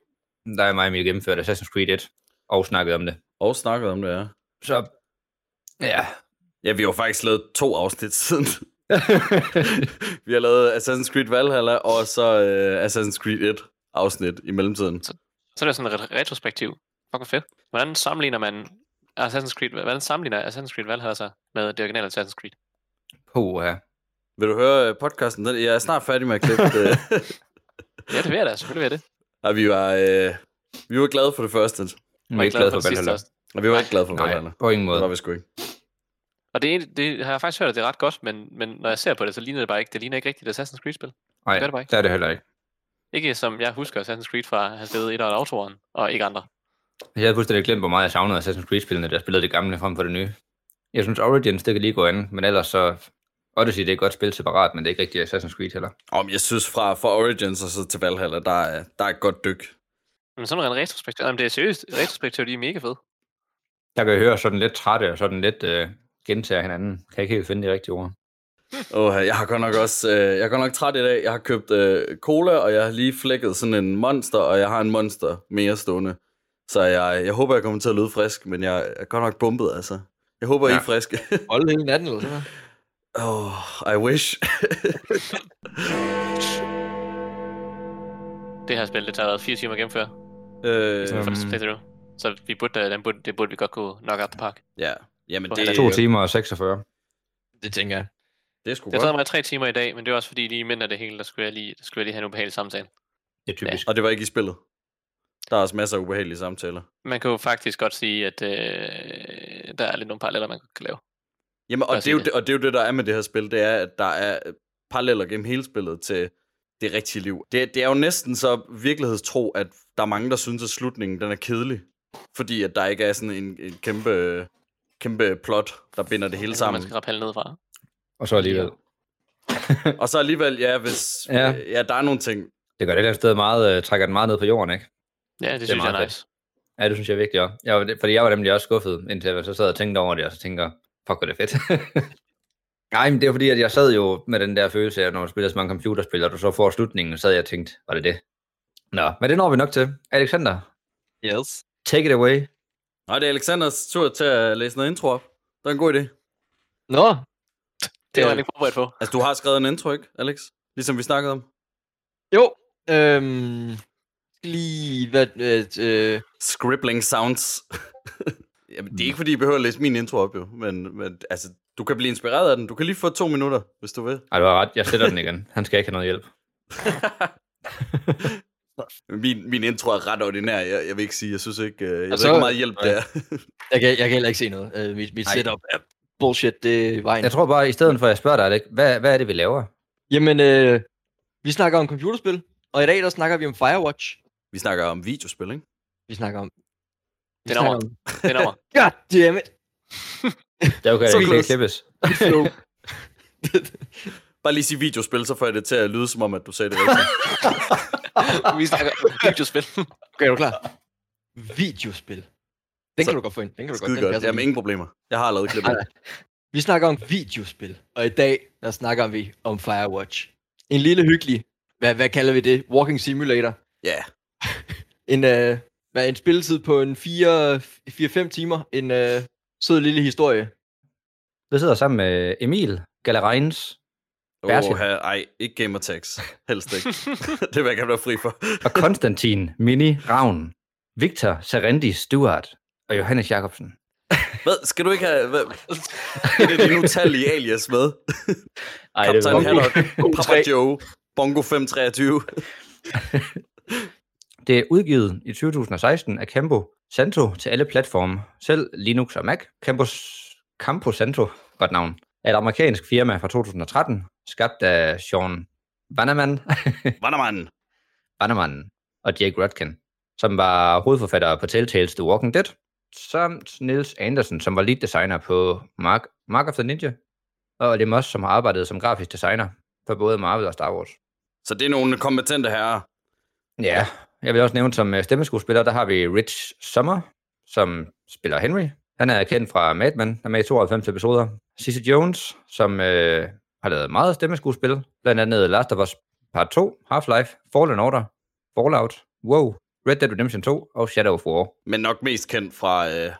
der 0.57 0.63
er 0.63 0.73
mig 0.73 0.81
og 0.81 0.87
Emil 0.87 1.05
gennemført 1.05 1.39
Assassin's 1.39 1.71
Creed 1.73 1.89
1, 1.89 2.09
og 2.49 2.65
snakket 2.65 2.95
om 2.95 3.05
det. 3.05 3.15
og 3.39 3.55
snakket 3.55 3.89
om 3.89 4.01
det, 4.01 4.09
ja. 4.09 4.25
Så, 4.63 4.85
ja. 5.81 6.05
Ja, 6.63 6.71
vi 6.71 6.81
har 6.83 6.87
jo 6.87 6.91
faktisk 6.91 7.23
lavet 7.23 7.43
to 7.55 7.75
afsnit 7.75 8.13
siden. 8.13 8.45
vi 10.25 10.33
har 10.33 10.39
lavet 10.39 10.71
Assassin's 10.71 11.11
Creed 11.11 11.27
Valhalla, 11.29 11.75
og 11.75 12.07
så 12.07 12.23
uh, 12.23 12.85
Assassin's 12.85 13.17
Creed 13.17 13.49
1 13.49 13.63
afsnit 13.93 14.39
i 14.43 14.51
mellemtiden. 14.51 15.03
Så 15.03 15.13
er 15.61 15.65
det 15.65 15.75
sådan 15.75 15.93
et 15.93 16.11
retrospektiv. 16.11 16.77
Fuck, 17.11 17.19
hvor 17.19 17.25
fedt. 17.25 17.43
Hvordan 17.69 17.95
sammenligner 17.95 18.37
man 18.37 18.67
Assassin's 19.19 19.53
Creed, 19.53 19.69
hvordan 19.69 20.01
sammenligner 20.01 20.49
Assassin's 20.49 20.67
Creed 20.75 20.85
Valhalla 20.85 21.13
sig 21.13 21.29
med 21.55 21.67
det 21.73 21.79
originale 21.79 22.07
Assassin's 22.07 22.33
Creed? 22.41 22.51
Puh, 23.33 23.65
ja. 23.65 23.75
Vil 24.37 24.49
du 24.49 24.53
høre 24.55 24.89
øh, 24.89 24.95
podcasten? 24.99 25.45
Jeg 25.45 25.63
er 25.75 25.79
snart 25.79 26.03
færdig 26.03 26.27
med 26.27 26.35
at 26.35 26.41
klippe 26.41 26.63
det. 26.63 26.97
Ja, 28.13 28.17
det 28.17 28.29
vil 28.29 28.37
jeg 28.37 28.45
da. 28.45 28.55
Selvfølgelig 28.55 28.81
vil 28.81 28.91
jeg 28.91 28.99
det. 28.99 29.01
og 29.43 29.55
vi 29.55 29.69
var, 29.69 29.89
øh, 29.93 30.35
vi 30.89 30.99
var 31.01 31.07
glade 31.07 31.33
for 31.35 31.43
det 31.43 31.51
første, 31.51 31.83
Jeg 32.29 32.37
er 32.37 32.41
ikke 32.43 32.57
glad 32.57 32.71
for 32.71 32.75
det 32.77 32.83
sidste 32.83 33.05
Valhalla. 33.05 33.19
og 33.55 33.63
vi 33.63 33.67
var 33.67 33.73
Nej. 33.73 33.79
ikke 33.81 33.91
glade 33.91 34.05
for 34.05 34.13
Nej, 34.15 34.25
Valhalla. 34.27 34.51
på 34.59 34.69
ingen 34.69 34.87
Det 34.87 34.91
måde. 34.91 35.01
var 35.01 35.07
vi 35.07 35.15
sgu 35.15 35.31
ikke. 35.31 35.45
Og 36.53 36.61
det, 36.61 36.97
det 36.97 37.25
har 37.25 37.31
jeg 37.33 37.41
faktisk 37.41 37.59
hørt, 37.59 37.69
at 37.69 37.75
det 37.75 37.83
er 37.83 37.87
ret 37.87 37.97
godt, 37.97 38.23
men, 38.23 38.47
men 38.51 38.69
når 38.69 38.89
jeg 38.89 38.99
ser 38.99 39.13
på 39.13 39.25
det, 39.25 39.35
så 39.35 39.41
ligner 39.41 39.59
det 39.61 39.67
bare 39.67 39.79
ikke. 39.79 39.89
Det 39.93 40.01
ligner 40.01 40.15
ikke 40.17 40.29
rigtigt 40.29 40.47
et 40.49 40.59
Assassin's 40.59 40.77
Creed-spil. 40.77 41.11
Nej, 41.45 41.59
gør 41.59 41.65
det 41.65 41.71
bare 41.71 41.81
ikke. 41.81 41.91
det 41.91 41.97
er 41.97 42.01
det 42.01 42.11
heller 42.11 42.29
ikke. 42.29 42.43
Ikke 43.13 43.35
som 43.35 43.61
jeg 43.61 43.71
husker 43.73 44.01
Assassin's 44.03 44.23
Creed 44.31 44.43
fra 44.43 44.65
at 44.71 44.77
have 44.77 44.87
spillet 44.87 45.13
et 45.13 45.21
og 45.21 45.35
autoren, 45.35 45.73
og 45.93 46.11
ikke 46.11 46.25
andre. 46.25 46.43
Jeg 47.15 47.23
havde 47.23 47.35
fuldstændig 47.35 47.65
glemt, 47.65 47.81
hvor 47.81 47.87
meget 47.87 48.03
jeg 48.03 48.11
savnede 48.11 48.39
Assassin's 48.39 48.65
Creed-spillene, 48.65 49.07
da 49.07 49.13
jeg 49.13 49.21
spillede 49.21 49.41
det 49.41 49.51
gamle 49.51 49.79
frem 49.79 49.95
for 49.95 50.03
det 50.03 50.11
nye. 50.11 50.33
Jeg 50.93 51.03
synes 51.03 51.19
Origins, 51.19 51.63
det 51.63 51.73
kan 51.73 51.81
lige 51.81 51.93
gå 51.93 52.05
an, 52.05 52.29
men 52.31 52.43
ellers 52.43 52.67
så... 52.67 52.95
Odyssey, 53.57 53.81
det 53.81 53.89
er 53.89 53.93
et 53.93 53.99
godt 53.99 54.13
spil 54.13 54.33
separat, 54.33 54.75
men 54.75 54.85
det 54.85 54.89
er 54.89 54.91
ikke 54.91 55.01
rigtig 55.01 55.21
Assassin's 55.21 55.55
Creed 55.55 55.71
heller. 55.73 55.89
Om 56.11 56.29
jeg 56.29 56.41
synes 56.41 56.69
fra, 56.69 56.93
fra 56.93 57.09
Origins 57.09 57.63
og 57.63 57.69
så 57.69 57.85
til 57.87 57.99
Valhalla, 57.99 58.39
der 58.39 58.61
er, 58.61 58.83
der 58.99 59.05
er 59.05 59.09
et 59.09 59.19
godt 59.19 59.43
dyk. 59.43 59.63
Men 60.37 60.47
sådan 60.47 60.63
en 60.63 60.75
retrospektiv, 60.75 61.25
jamen 61.25 61.37
det 61.37 61.45
er 61.45 61.49
seriøst, 61.49 61.85
retrospektiv, 61.93 62.45
de 62.45 62.53
er 62.53 62.57
mega 62.57 62.79
fed. 62.79 62.95
Jeg 63.95 64.05
kan 64.05 64.17
høre 64.17 64.37
sådan 64.37 64.59
lidt 64.59 64.73
trætte 64.73 65.11
og 65.11 65.17
sådan 65.17 65.41
lidt 65.41 65.63
øh, 65.63 65.89
gentager 66.27 66.61
hinanden. 66.61 66.97
Kan 66.97 67.17
jeg 67.17 67.23
ikke 67.23 67.35
helt 67.35 67.47
finde 67.47 67.67
de 67.67 67.73
rigtige 67.73 67.93
ord. 67.93 68.11
Åh, 68.93 69.25
jeg 69.25 69.35
har 69.35 69.45
godt 69.45 69.61
nok 69.61 69.75
også, 69.75 70.09
øh, 70.09 70.37
jeg 70.37 70.45
er 70.45 70.47
godt 70.47 70.61
nok 70.61 70.73
træt 70.73 70.95
i 70.95 70.99
dag. 70.99 71.23
Jeg 71.23 71.31
har 71.31 71.39
købt 71.39 71.71
øh, 71.71 72.17
cola, 72.17 72.51
og 72.51 72.73
jeg 72.73 72.83
har 72.83 72.91
lige 72.91 73.13
flækket 73.21 73.55
sådan 73.55 73.73
en 73.73 73.95
monster, 73.95 74.39
og 74.39 74.59
jeg 74.59 74.69
har 74.69 74.81
en 74.81 74.91
monster 74.91 75.37
mere 75.49 75.77
stående. 75.77 76.15
Så 76.71 76.81
jeg, 76.81 77.25
jeg 77.25 77.33
håber, 77.33 77.53
jeg 77.55 77.63
kommer 77.63 77.79
til 77.79 77.89
at 77.89 77.95
lyde 77.95 78.09
frisk, 78.09 78.45
men 78.45 78.63
jeg 78.63 78.93
er 78.97 79.05
godt 79.05 79.23
nok 79.23 79.39
bumpet, 79.39 79.71
altså. 79.75 79.99
Jeg 80.41 80.47
håber, 80.47 80.67
ja. 80.67 80.73
I 80.73 80.75
Ja. 80.75 80.79
er 80.79 80.83
friske. 80.83 81.19
Holde 81.49 81.71
hele 81.71 81.85
natten, 81.85 82.07
eller 82.07 82.21
sådan 82.21 82.41
noget. 83.17 83.45
oh, 83.85 83.93
I 83.93 83.97
wish. 83.97 84.35
Det 88.67 88.77
her 88.77 88.85
spil, 88.85 89.05
det 89.05 89.13
tager 89.13 89.27
været 89.27 89.41
fire 89.41 89.55
timer 89.55 89.73
at 89.73 89.77
gennemføre. 89.77 90.09
øh, 90.65 91.07
playthrough. 91.49 91.79
Så 92.17 92.35
vi 92.47 92.55
burde, 92.55 92.79
øh, 92.79 92.91
den 92.91 93.03
burde, 93.03 93.19
det 93.25 93.35
burde 93.35 93.49
vi 93.49 93.55
godt 93.55 93.71
kunne 93.71 93.93
knock 94.03 94.21
out 94.21 94.29
the 94.29 94.39
park. 94.39 94.61
ja, 94.77 94.93
jamen 95.29 95.51
det, 95.51 95.75
To 95.75 95.89
timer 95.89 96.19
og 96.19 96.29
46. 96.29 96.83
Det 97.63 97.73
tænker 97.73 97.95
jeg. 97.95 98.05
det 98.65 98.71
er 98.71 98.75
sgu 98.75 98.89
Det 98.91 99.01
godt. 99.01 99.15
mig 99.15 99.25
tre 99.25 99.41
timer 99.41 99.65
i 99.67 99.71
dag, 99.71 99.95
men 99.95 100.05
det 100.05 100.11
var 100.11 100.15
også 100.17 100.27
fordi 100.27 100.47
lige 100.47 100.63
minder 100.63 100.87
det 100.87 100.97
hele, 100.97 101.17
der 101.17 101.23
skulle 101.23 101.45
jeg 101.45 101.53
lige, 101.53 101.75
der 101.77 101.83
skulle 101.83 102.01
jeg 102.01 102.05
lige 102.05 102.13
have 102.13 102.19
en 102.21 102.25
ubehagelig 102.25 102.53
samtale. 102.53 102.87
Det 103.47 103.53
er 103.53 103.57
typisk. 103.57 103.87
Og 103.87 103.95
det 103.95 104.03
var 104.03 104.09
ikke 104.09 104.21
i 104.21 104.25
spillet. 104.25 104.55
Der 105.49 105.57
er 105.57 105.61
også 105.61 105.75
masser 105.75 105.97
af 105.97 106.01
ubehagelige 106.01 106.37
samtaler. 106.37 106.81
Man 107.05 107.19
kan 107.19 107.31
jo 107.31 107.37
faktisk 107.37 107.79
godt 107.79 107.93
sige, 107.95 108.27
at 108.27 108.41
øh, 108.41 108.49
der 109.77 109.85
er 109.85 109.97
lidt 109.97 110.07
nogle 110.07 110.19
paralleller, 110.19 110.47
man 110.47 110.59
kan 110.75 110.83
lave. 110.85 110.97
Jamen, 111.69 111.83
og 111.89 111.95
det, 111.95 112.07
er 112.07 112.11
jo, 112.11 112.19
det, 112.19 112.31
og 112.31 112.47
det 112.47 112.53
er 112.53 112.57
jo 112.57 112.61
det, 112.63 112.73
der 112.73 112.81
er 112.81 112.91
med 112.91 113.03
det 113.03 113.13
her 113.13 113.21
spil, 113.21 113.51
det 113.51 113.61
er, 113.61 113.75
at 113.77 113.89
der 113.97 114.05
er 114.05 114.39
paralleller 114.89 115.25
gennem 115.25 115.45
hele 115.45 115.63
spillet 115.63 116.01
til 116.01 116.29
det 116.81 116.93
rigtige 116.93 117.23
liv. 117.23 117.45
Det, 117.51 117.73
det 117.73 117.83
er 117.83 117.87
jo 117.87 117.93
næsten 117.93 118.35
så 118.35 118.61
virkelighedstro, 118.71 119.49
at 119.49 119.67
der 119.97 120.03
er 120.03 120.07
mange, 120.07 120.29
der 120.29 120.35
synes, 120.35 120.63
at 120.63 120.69
slutningen 120.69 121.21
den 121.21 121.31
er 121.31 121.35
kedelig. 121.35 121.81
Fordi 122.37 122.63
at 122.63 122.75
der 122.75 122.85
ikke 122.85 123.03
er 123.03 123.13
sådan 123.13 123.31
en, 123.35 123.57
en 123.59 123.73
kæmpe, 123.81 124.47
kæmpe 125.01 125.35
plot, 125.43 125.71
der 125.95 126.03
binder 126.03 126.27
det 126.27 126.37
hele 126.39 126.49
Man 126.49 126.55
sammen. 126.55 126.81
skal 126.81 126.93
rappelle 126.93 127.19
ned 127.19 127.33
fra. 127.33 127.55
Og 128.19 128.27
så 128.27 128.35
alligevel. 128.35 128.69
Og 129.99 130.09
så 130.09 130.19
alligevel, 130.19 130.59
ja, 130.59 130.77
hvis, 130.77 131.27
Ja. 131.29 131.49
ja. 131.51 131.83
der 131.83 131.93
er 131.93 132.01
nogle 132.01 132.19
ting. 132.19 132.43
Det 132.79 132.87
gør 132.87 132.93
det 132.93 132.93
et 132.93 132.97
eller 132.97 133.09
andet 133.09 133.15
sted 133.15 133.35
meget, 133.35 133.77
øh, 133.77 133.83
trækker 133.83 134.05
den 134.05 134.13
meget 134.13 134.29
ned 134.29 134.37
på 134.37 134.45
jorden, 134.45 134.73
ikke? 134.73 134.85
Ja, 135.41 135.53
det, 135.53 135.53
er 135.53 135.57
synes 135.65 135.69
jeg 135.69 135.87
er 135.87 135.91
meget 135.91 136.07
nice. 136.07 136.25
Ja, 136.79 136.89
det 136.89 136.95
synes 136.95 137.09
jeg 137.09 137.13
er 137.15 137.19
vigtigt 137.19 137.41
også. 137.43 137.55
Jeg 137.63 137.75
var, 137.75 137.95
fordi 137.99 138.13
jeg 138.13 138.23
var 138.23 138.29
nemlig 138.29 138.53
også 138.53 138.63
skuffet, 138.63 139.07
indtil 139.09 139.31
jeg 139.31 139.45
så 139.45 139.53
sad 139.53 139.69
og 139.69 139.75
tænkte 139.75 139.99
over 139.99 140.15
det, 140.15 140.25
og 140.25 140.31
så 140.31 140.39
tænker, 140.39 140.71
fuck, 141.07 141.19
hvor 141.19 141.21
er 141.21 141.25
det 141.25 141.37
fedt. 141.37 141.53
Nej, 142.93 143.09
men 143.09 143.21
det 143.21 143.27
er 143.27 143.31
fordi, 143.31 143.49
at 143.49 143.59
jeg 143.59 143.71
sad 143.71 143.93
jo 143.93 144.23
med 144.27 144.39
den 144.39 144.55
der 144.57 144.69
følelse 144.69 145.05
af, 145.05 145.13
når 145.13 145.21
du 145.21 145.27
spiller 145.27 145.49
så 145.49 145.55
mange 145.55 145.69
computerspil, 145.69 146.23
og 146.23 146.31
du 146.31 146.37
så 146.37 146.51
får 146.51 146.69
slutningen, 146.69 147.17
så 147.17 147.21
sad 147.21 147.31
jeg 147.31 147.39
og 147.39 147.45
tænkte, 147.45 147.73
var 147.87 147.93
det 147.93 148.03
det? 148.03 148.19
Nå, 148.91 149.11
men 149.21 149.29
det 149.29 149.37
når 149.37 149.49
vi 149.49 149.57
nok 149.57 149.71
til. 149.71 149.95
Alexander, 150.11 150.59
Yes. 151.25 151.65
Take 151.85 152.05
it 152.05 152.11
away. 152.11 152.47
Nej, 153.07 153.19
det 153.19 153.25
er 153.25 153.29
Alexanders 153.29 153.87
tur 153.87 154.09
til 154.09 154.23
at 154.23 154.57
læse 154.57 154.77
noget 154.77 154.89
intro 154.89 155.07
op. 155.07 155.23
Det 155.63 155.69
er 155.69 155.71
en 155.73 155.77
god 155.77 155.93
idé. 155.93 155.99
Nå, 156.89 157.15
Det 158.15 158.23
var 158.23 158.23
Ja. 158.23 158.27
jeg 158.29 158.37
ikke 158.37 158.51
forberedt 158.55 158.75
på. 158.75 158.89
Altså, 159.01 159.11
du 159.11 159.19
har 159.23 159.33
skrevet 159.33 159.57
en 159.57 159.65
intro, 159.65 159.91
ikke, 159.91 160.07
Alex? 160.19 160.39
Ligesom 160.75 160.97
vi 160.97 161.03
snakkede 161.03 161.31
om. 161.31 161.43
jo. 162.35 162.53
Øhm, 162.89 163.71
lige, 164.43 165.09
hvad, 165.09 165.27
øh, 165.35 165.65
øh, 165.79 166.21
Scribbling 166.41 167.03
sounds. 167.03 167.61
Jamen, 168.77 168.91
det 168.91 169.01
er 169.01 169.05
ikke, 169.05 169.17
fordi 169.17 169.31
I 169.31 169.35
behøver 169.35 169.55
at 169.55 169.61
læse 169.61 169.81
min 169.81 169.95
intro 169.95 170.17
op, 170.17 170.35
jo. 170.35 170.45
Men, 170.45 170.97
men 170.97 171.17
altså, 171.29 171.47
du 171.77 171.83
kan 171.83 171.97
blive 171.97 172.09
inspireret 172.09 172.51
af 172.51 172.57
den. 172.57 172.67
Du 172.67 172.75
kan 172.75 172.85
lige 172.85 172.95
få 172.95 173.09
to 173.09 173.27
minutter, 173.27 173.61
hvis 173.79 173.91
du 173.91 174.03
vil. 174.03 174.19
Ej, 174.31 174.39
du 174.39 174.45
har 174.45 174.61
ret. 174.61 174.69
Jeg 174.75 174.85
sætter 174.85 175.09
den 175.09 175.17
igen. 175.17 175.47
Han 175.51 175.65
skal 175.65 175.79
ikke 175.79 175.91
have 175.91 175.93
noget 175.93 176.05
hjælp. 176.07 176.25
Min, 179.09 179.49
min 179.49 179.63
intro 179.63 179.89
er 179.91 180.07
ret 180.07 180.21
ordinær. 180.23 180.59
Jeg, 180.59 180.87
jeg 180.87 180.95
vil 180.95 181.01
ikke 181.01 181.15
sige, 181.15 181.31
jeg 181.31 181.39
synes 181.39 181.57
ikke, 181.59 181.85
øh, 181.85 182.01
jeg 182.03 182.11
Altså, 182.11 182.27
ved 182.27 182.35
ikke, 182.35 182.39
meget 182.39 182.55
hjælp 182.55 182.75
det 182.83 182.91
er. 182.97 183.01
jeg, 183.71 183.79
kan, 183.79 183.89
jeg 183.89 183.97
kan 183.97 184.09
heller 184.09 184.27
ikke 184.29 184.37
se 184.37 184.49
noget. 184.49 184.71
Øh, 184.75 184.95
mit 184.95 185.13
mit 185.15 185.29
setup 185.29 185.59
er 185.73 185.77
bullshit, 186.19 186.53
det 186.63 186.97
er 186.97 187.01
vejen. 187.01 187.23
Jeg 187.23 187.31
tror 187.31 187.45
bare, 187.45 187.69
i 187.69 187.71
stedet 187.71 187.99
for 187.99 188.05
at 188.05 188.09
jeg 188.09 188.17
spørger 188.17 188.37
dig, 188.37 188.45
Alex, 188.45 188.61
hvad, 188.71 188.99
hvad 188.99 189.13
er 189.13 189.17
det, 189.17 189.27
vi 189.27 189.33
laver? 189.33 189.63
Jamen, 190.11 190.39
øh, 190.39 190.81
vi 191.43 191.51
snakker 191.51 191.79
om 191.79 191.87
computerspil, 191.87 192.41
og 192.73 192.83
i 192.83 192.85
dag 192.85 193.03
der 193.03 193.09
snakker 193.09 193.37
vi 193.37 193.45
om 193.45 193.55
Firewatch. 193.55 194.17
Vi 194.51 194.59
snakker 194.59 194.85
om 194.85 195.05
videospil, 195.05 195.51
ikke? 195.51 195.65
Vi 196.07 196.15
snakker 196.15 196.39
om... 196.39 196.49
Vi 196.55 196.61
Det 197.47 197.57
er 197.57 197.63
nummer. 197.63 197.79
Det 197.79 198.29
er 198.31 198.33
nummer. 198.33 198.53
God 198.77 198.91
damn 199.13 199.37
it! 199.37 199.49
Det 200.83 200.89
er 200.89 200.93
okay, 200.93 201.07
Så 201.11 201.17
det 201.19 201.27
kan 201.27 201.43
klippes. 201.43 201.83
Bare 204.43 204.53
lige 204.53 204.63
sige 204.63 204.79
videospil, 204.79 205.25
så 205.25 205.35
får 205.35 205.45
jeg 205.45 205.53
det 205.53 205.65
til 205.65 205.75
at 205.75 205.89
lyde 205.89 206.07
som 206.07 206.21
om, 206.21 206.33
at 206.33 206.45
du 206.45 206.51
sagde 206.51 206.69
det 206.69 206.77
rigtigt. 206.79 208.59
Vi 208.59 208.65
snakker 208.65 208.91
om 209.03 209.11
videospil. 209.23 209.65
Okay, 210.13 210.25
er 210.25 210.29
du 210.29 210.35
klar? 210.35 210.71
Videospil. 211.57 212.25
Den 212.97 213.05
Så- 213.05 213.11
kan 213.11 213.15
du 213.15 213.21
godt 213.21 213.33
få 213.33 213.41
ind. 213.41 213.49
Den 213.57 213.67
kan 213.67 213.75
du 213.75 213.79
godt. 213.79 213.91
Den 213.97 214.01
godt. 214.11 214.23
Jamen, 214.23 214.39
ingen 214.39 214.53
problemer. 214.55 214.87
Jeg 215.09 215.19
har 215.19 215.31
lavet 215.31 215.49
klippet. 215.49 215.77
Vi 216.53 216.61
snakker 216.61 216.87
om 216.87 216.97
videospil, 217.09 217.77
og 217.95 218.05
i 218.05 218.09
dag 218.09 218.47
der 218.63 218.71
snakker 218.71 219.07
vi 219.07 219.33
om 219.43 219.59
Firewatch. 219.59 220.29
En 220.69 220.81
lille 220.81 221.03
hyggelig, 221.03 221.45
hvad, 221.79 221.95
hvad 221.95 222.09
kalder 222.09 222.33
vi 222.33 222.39
det? 222.39 222.65
Walking 222.69 223.01
Simulator. 223.01 223.53
Ja. 223.83 224.03
En, 225.09 225.23
øh, 225.23 225.57
hvad, 225.91 226.09
en 226.09 226.15
spilletid 226.15 226.59
på 226.59 226.81
en 226.81 226.93
4-5 226.93 228.29
timer. 228.29 228.59
En 228.73 228.91
øh, 228.91 229.21
sød 229.63 229.79
lille 229.79 230.01
historie. 230.01 230.43
Vi 231.51 231.59
sidder 231.59 231.75
sammen 231.75 231.97
med 231.97 232.35
Emil 232.41 232.81
Gallereins 233.03 233.79
Åh, 234.43 234.71
oh, 234.71 234.79
ej, 234.79 235.25
ikke 235.39 235.55
gamertags. 235.55 236.21
Helst 236.49 236.73
ikke. 236.73 236.89
det 237.53 237.63
vil 237.63 237.69
jeg 237.69 237.77
gerne 237.77 237.87
være 237.87 237.97
fri 237.97 238.17
for. 238.17 238.37
og 238.65 238.73
Konstantin 238.73 239.51
Mini 239.59 239.97
Ravn, 240.09 240.53
Victor 240.95 241.37
Serendi 241.41 241.91
Stewart 241.93 242.55
og 242.89 242.97
Johannes 242.97 243.31
Jacobsen. 243.31 243.73
Hvad? 244.43 244.65
Skal 244.65 244.85
du 244.85 244.91
ikke 244.91 245.05
have... 245.05 245.27
Hvad? 245.27 245.45
Er 246.39 246.47
det 246.47 246.69
din 246.69 246.77
utallige 246.77 247.31
alias 247.31 247.69
med? 247.69 247.91
Ej, 248.95 249.05
Kaptajn 249.05 249.45
Haddock, 249.45 249.73
Papa. 250.17 250.43
Joe, 250.49 250.77
Bongo 251.15 251.41
523. 251.41 252.21
Det 254.49 254.59
er 254.59 254.63
udgivet 254.71 255.21
i 255.25 255.33
2016 255.33 256.19
af 256.19 256.27
Campo 256.27 256.71
Santo 256.93 257.35
til 257.35 257.49
alle 257.49 257.65
platforme, 257.65 258.21
selv 258.41 258.69
Linux 258.73 259.15
og 259.15 259.25
Mac. 259.25 259.39
Campos, 259.65 260.09
Campo 260.59 260.91
Santo, 260.91 261.27
godt 261.57 261.71
navn, 261.71 261.99
er 262.23 262.29
et 262.33 262.35
amerikansk 262.35 262.85
firma 262.89 263.17
fra 263.17 263.27
2013, 263.27 264.05
skabt 264.27 264.63
af 264.63 264.99
Sean 264.99 265.47
Bannerman, 265.95 266.39
Vandermanden. 267.03 267.49
Bannerman 268.19 268.69
og 269.03 269.13
Jake 269.19 269.43
Rudkin, 269.43 269.77
som 270.19 270.37
var 270.37 270.79
hovedforfatter 270.79 271.39
på 271.39 271.47
Telltales 271.47 271.95
The 271.95 272.03
Walking 272.03 272.33
Dead, 272.33 272.55
samt 272.95 273.61
Nils 273.61 273.95
Anderson, 273.99 274.39
som 274.39 274.55
var 274.55 274.61
lead 274.61 274.77
designer 274.77 275.17
på 275.17 275.61
Mark, 275.77 276.07
Mark 276.27 276.47
of 276.47 276.53
the 276.53 276.63
Ninja, 276.63 276.93
og 277.59 277.77
Lee 277.77 277.85
Moss, 277.85 278.07
som 278.09 278.23
har 278.23 278.29
arbejdet 278.29 278.67
som 278.67 278.79
grafisk 278.79 279.11
designer 279.11 279.49
for 279.87 279.95
både 279.95 280.17
Marvel 280.17 280.47
og 280.47 280.53
Star 280.53 280.73
Wars. 280.73 280.89
Så 281.47 281.53
det 281.53 281.65
er 281.65 281.69
nogle 281.69 281.97
kompetente 281.97 282.49
herrer. 282.49 282.81
Ja, 283.61 283.87
jeg 284.23 284.33
vil 284.33 284.41
også 284.41 284.53
nævne 284.53 284.73
som 284.73 284.93
øh, 284.93 285.03
stemmeskuespiller, 285.03 285.63
der 285.63 285.71
har 285.71 285.85
vi 285.85 286.07
Rich 286.07 286.53
Sommer, 286.61 287.01
som 287.47 287.87
spiller 288.09 288.39
Henry. 288.39 288.67
Han 288.99 289.09
er 289.09 289.23
kendt 289.23 289.49
fra 289.49 289.73
Mad 289.73 289.91
Men, 289.95 290.07
der 290.07 290.19
er 290.23 290.29
med 290.29 290.39
i 290.39 290.47
92 290.47 290.87
episoder. 290.87 291.27
Cissy 291.61 291.79
Jones, 291.79 292.37
som 292.47 292.79
øh, 292.79 293.27
har 293.63 293.69
lavet 293.69 293.91
meget 293.91 294.15
stemmeskuespil, 294.15 294.81
blandt 295.03 295.21
andet 295.21 295.49
Last 295.49 295.71
of 295.71 295.79
Us 295.79 295.95
Part 296.33 296.49
2, 296.51 296.77
Half-Life, 296.91 297.49
Fallen 297.53 297.79
Order, 297.79 298.03
Fallout, 298.57 299.03
WoW, 299.23 299.55
Red 299.87 299.95
Dead 299.95 300.11
Redemption 300.11 300.41
2 300.41 300.67
og 300.75 300.89
Shadow 300.89 301.13
of 301.13 301.25
War. 301.25 301.69
Men 301.69 301.79
nok 301.79 302.03
mest 302.03 302.27
kendt 302.29 302.53
fra, 302.53 302.89
øh, 302.89 303.11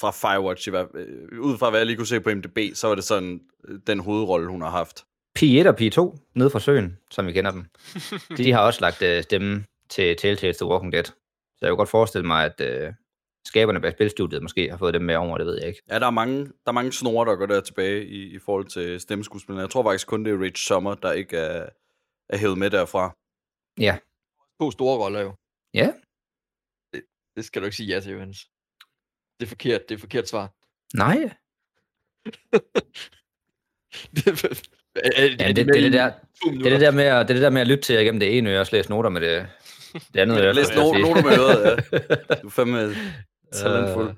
fra 0.00 0.10
Firewatch. 0.10 0.68
Øh, 0.68 1.40
ud 1.40 1.58
fra 1.58 1.70
hvad 1.70 1.80
jeg 1.80 1.86
lige 1.86 1.96
kunne 1.96 2.06
se 2.06 2.20
på 2.20 2.30
MDB, 2.30 2.58
så 2.74 2.88
var 2.88 2.94
det 2.94 3.04
sådan 3.04 3.40
øh, 3.68 3.78
den 3.86 4.00
hovedrolle, 4.00 4.48
hun 4.48 4.62
har 4.62 4.70
haft. 4.70 5.04
P1 5.38 5.68
og 5.68 5.74
P2, 5.80 6.18
nede 6.34 6.50
fra 6.50 6.60
søen, 6.60 6.98
som 7.10 7.26
vi 7.26 7.32
kender 7.32 7.50
dem. 7.50 7.64
De 8.36 8.52
har 8.52 8.60
også 8.60 8.80
lagt 8.80 9.02
øh, 9.02 9.22
stemme 9.22 9.64
til 9.94 10.16
Telltale 10.16 10.54
The 10.54 10.66
Walking 10.66 10.92
Dead. 10.92 11.04
Så 11.04 11.58
jeg 11.60 11.70
kunne 11.70 11.76
godt 11.76 11.88
forestille 11.88 12.26
mig, 12.26 12.44
at 12.44 12.60
øh, 12.60 12.92
skaberne 13.46 13.80
bag 13.80 13.92
spilstudiet 13.92 14.42
måske 14.42 14.70
har 14.70 14.76
fået 14.76 14.94
dem 14.94 15.02
med 15.02 15.16
over, 15.16 15.38
det 15.38 15.46
ved 15.46 15.58
jeg 15.58 15.68
ikke. 15.68 15.82
Ja, 15.90 15.98
der 15.98 16.06
er 16.06 16.10
mange, 16.10 16.44
der 16.44 16.66
er 16.66 16.72
mange 16.72 16.92
snore, 16.92 17.30
der 17.30 17.36
går 17.36 17.46
der 17.46 17.60
tilbage 17.60 18.06
i, 18.06 18.34
i 18.34 18.38
forhold 18.38 18.66
til 18.66 19.00
stemmeskuespillerne. 19.00 19.62
Jeg 19.62 19.70
tror 19.70 19.82
faktisk 19.82 20.06
kun, 20.06 20.24
det 20.24 20.32
er 20.32 20.40
Rich 20.40 20.66
Sommer, 20.66 20.94
der 20.94 21.12
ikke 21.12 21.36
er, 21.36 21.68
er 22.28 22.36
hævet 22.36 22.58
med 22.58 22.70
derfra. 22.70 23.16
Ja, 23.80 23.98
To 24.60 24.70
store 24.70 24.98
roller 25.04 25.20
jo. 25.20 25.34
Ja. 25.74 25.92
Det, 26.92 27.02
det 27.36 27.44
skal 27.44 27.62
du 27.62 27.64
ikke 27.64 27.76
sige 27.76 27.94
ja 27.94 28.00
til, 28.00 28.12
Johannes. 28.12 28.38
Det 29.40 29.46
er 29.46 29.48
forkert. 29.48 29.88
Det 29.88 29.94
er 29.94 29.98
forkert 29.98 30.28
svar. 30.28 30.54
nej. 30.94 31.16
det, 34.14 34.26
er, 34.26 34.74
Ja, 34.96 35.48
det, 35.48 35.56
det, 35.56 35.66
det, 35.66 35.92
der, 35.92 36.12
det, 36.44 36.66
er 36.66 36.70
det, 36.70 36.80
der 36.80 36.90
med 36.90 37.04
at, 37.04 37.28
det 37.28 37.30
er 37.30 37.34
det 37.34 37.42
der 37.42 37.50
med 37.50 37.60
at 37.60 37.66
lytte 37.66 37.84
til 37.84 38.00
igennem 38.00 38.20
det 38.20 38.38
ene 38.38 38.50
øre 38.50 38.60
og 38.60 38.66
slæse 38.66 38.90
noter 38.90 39.10
med 39.10 39.20
det, 39.20 39.48
det 40.14 40.20
andet 40.20 40.40
øre. 40.40 40.52
Læs 40.54 40.70
no- 40.70 40.98
noter 40.98 41.22
med 41.22 41.38
øret, 41.38 41.64
ja. 41.92 41.98
Du 42.42 42.46
er 42.46 42.50
fandme 42.50 42.94
talentfuld. 43.52 44.08
Øh, 44.08 44.14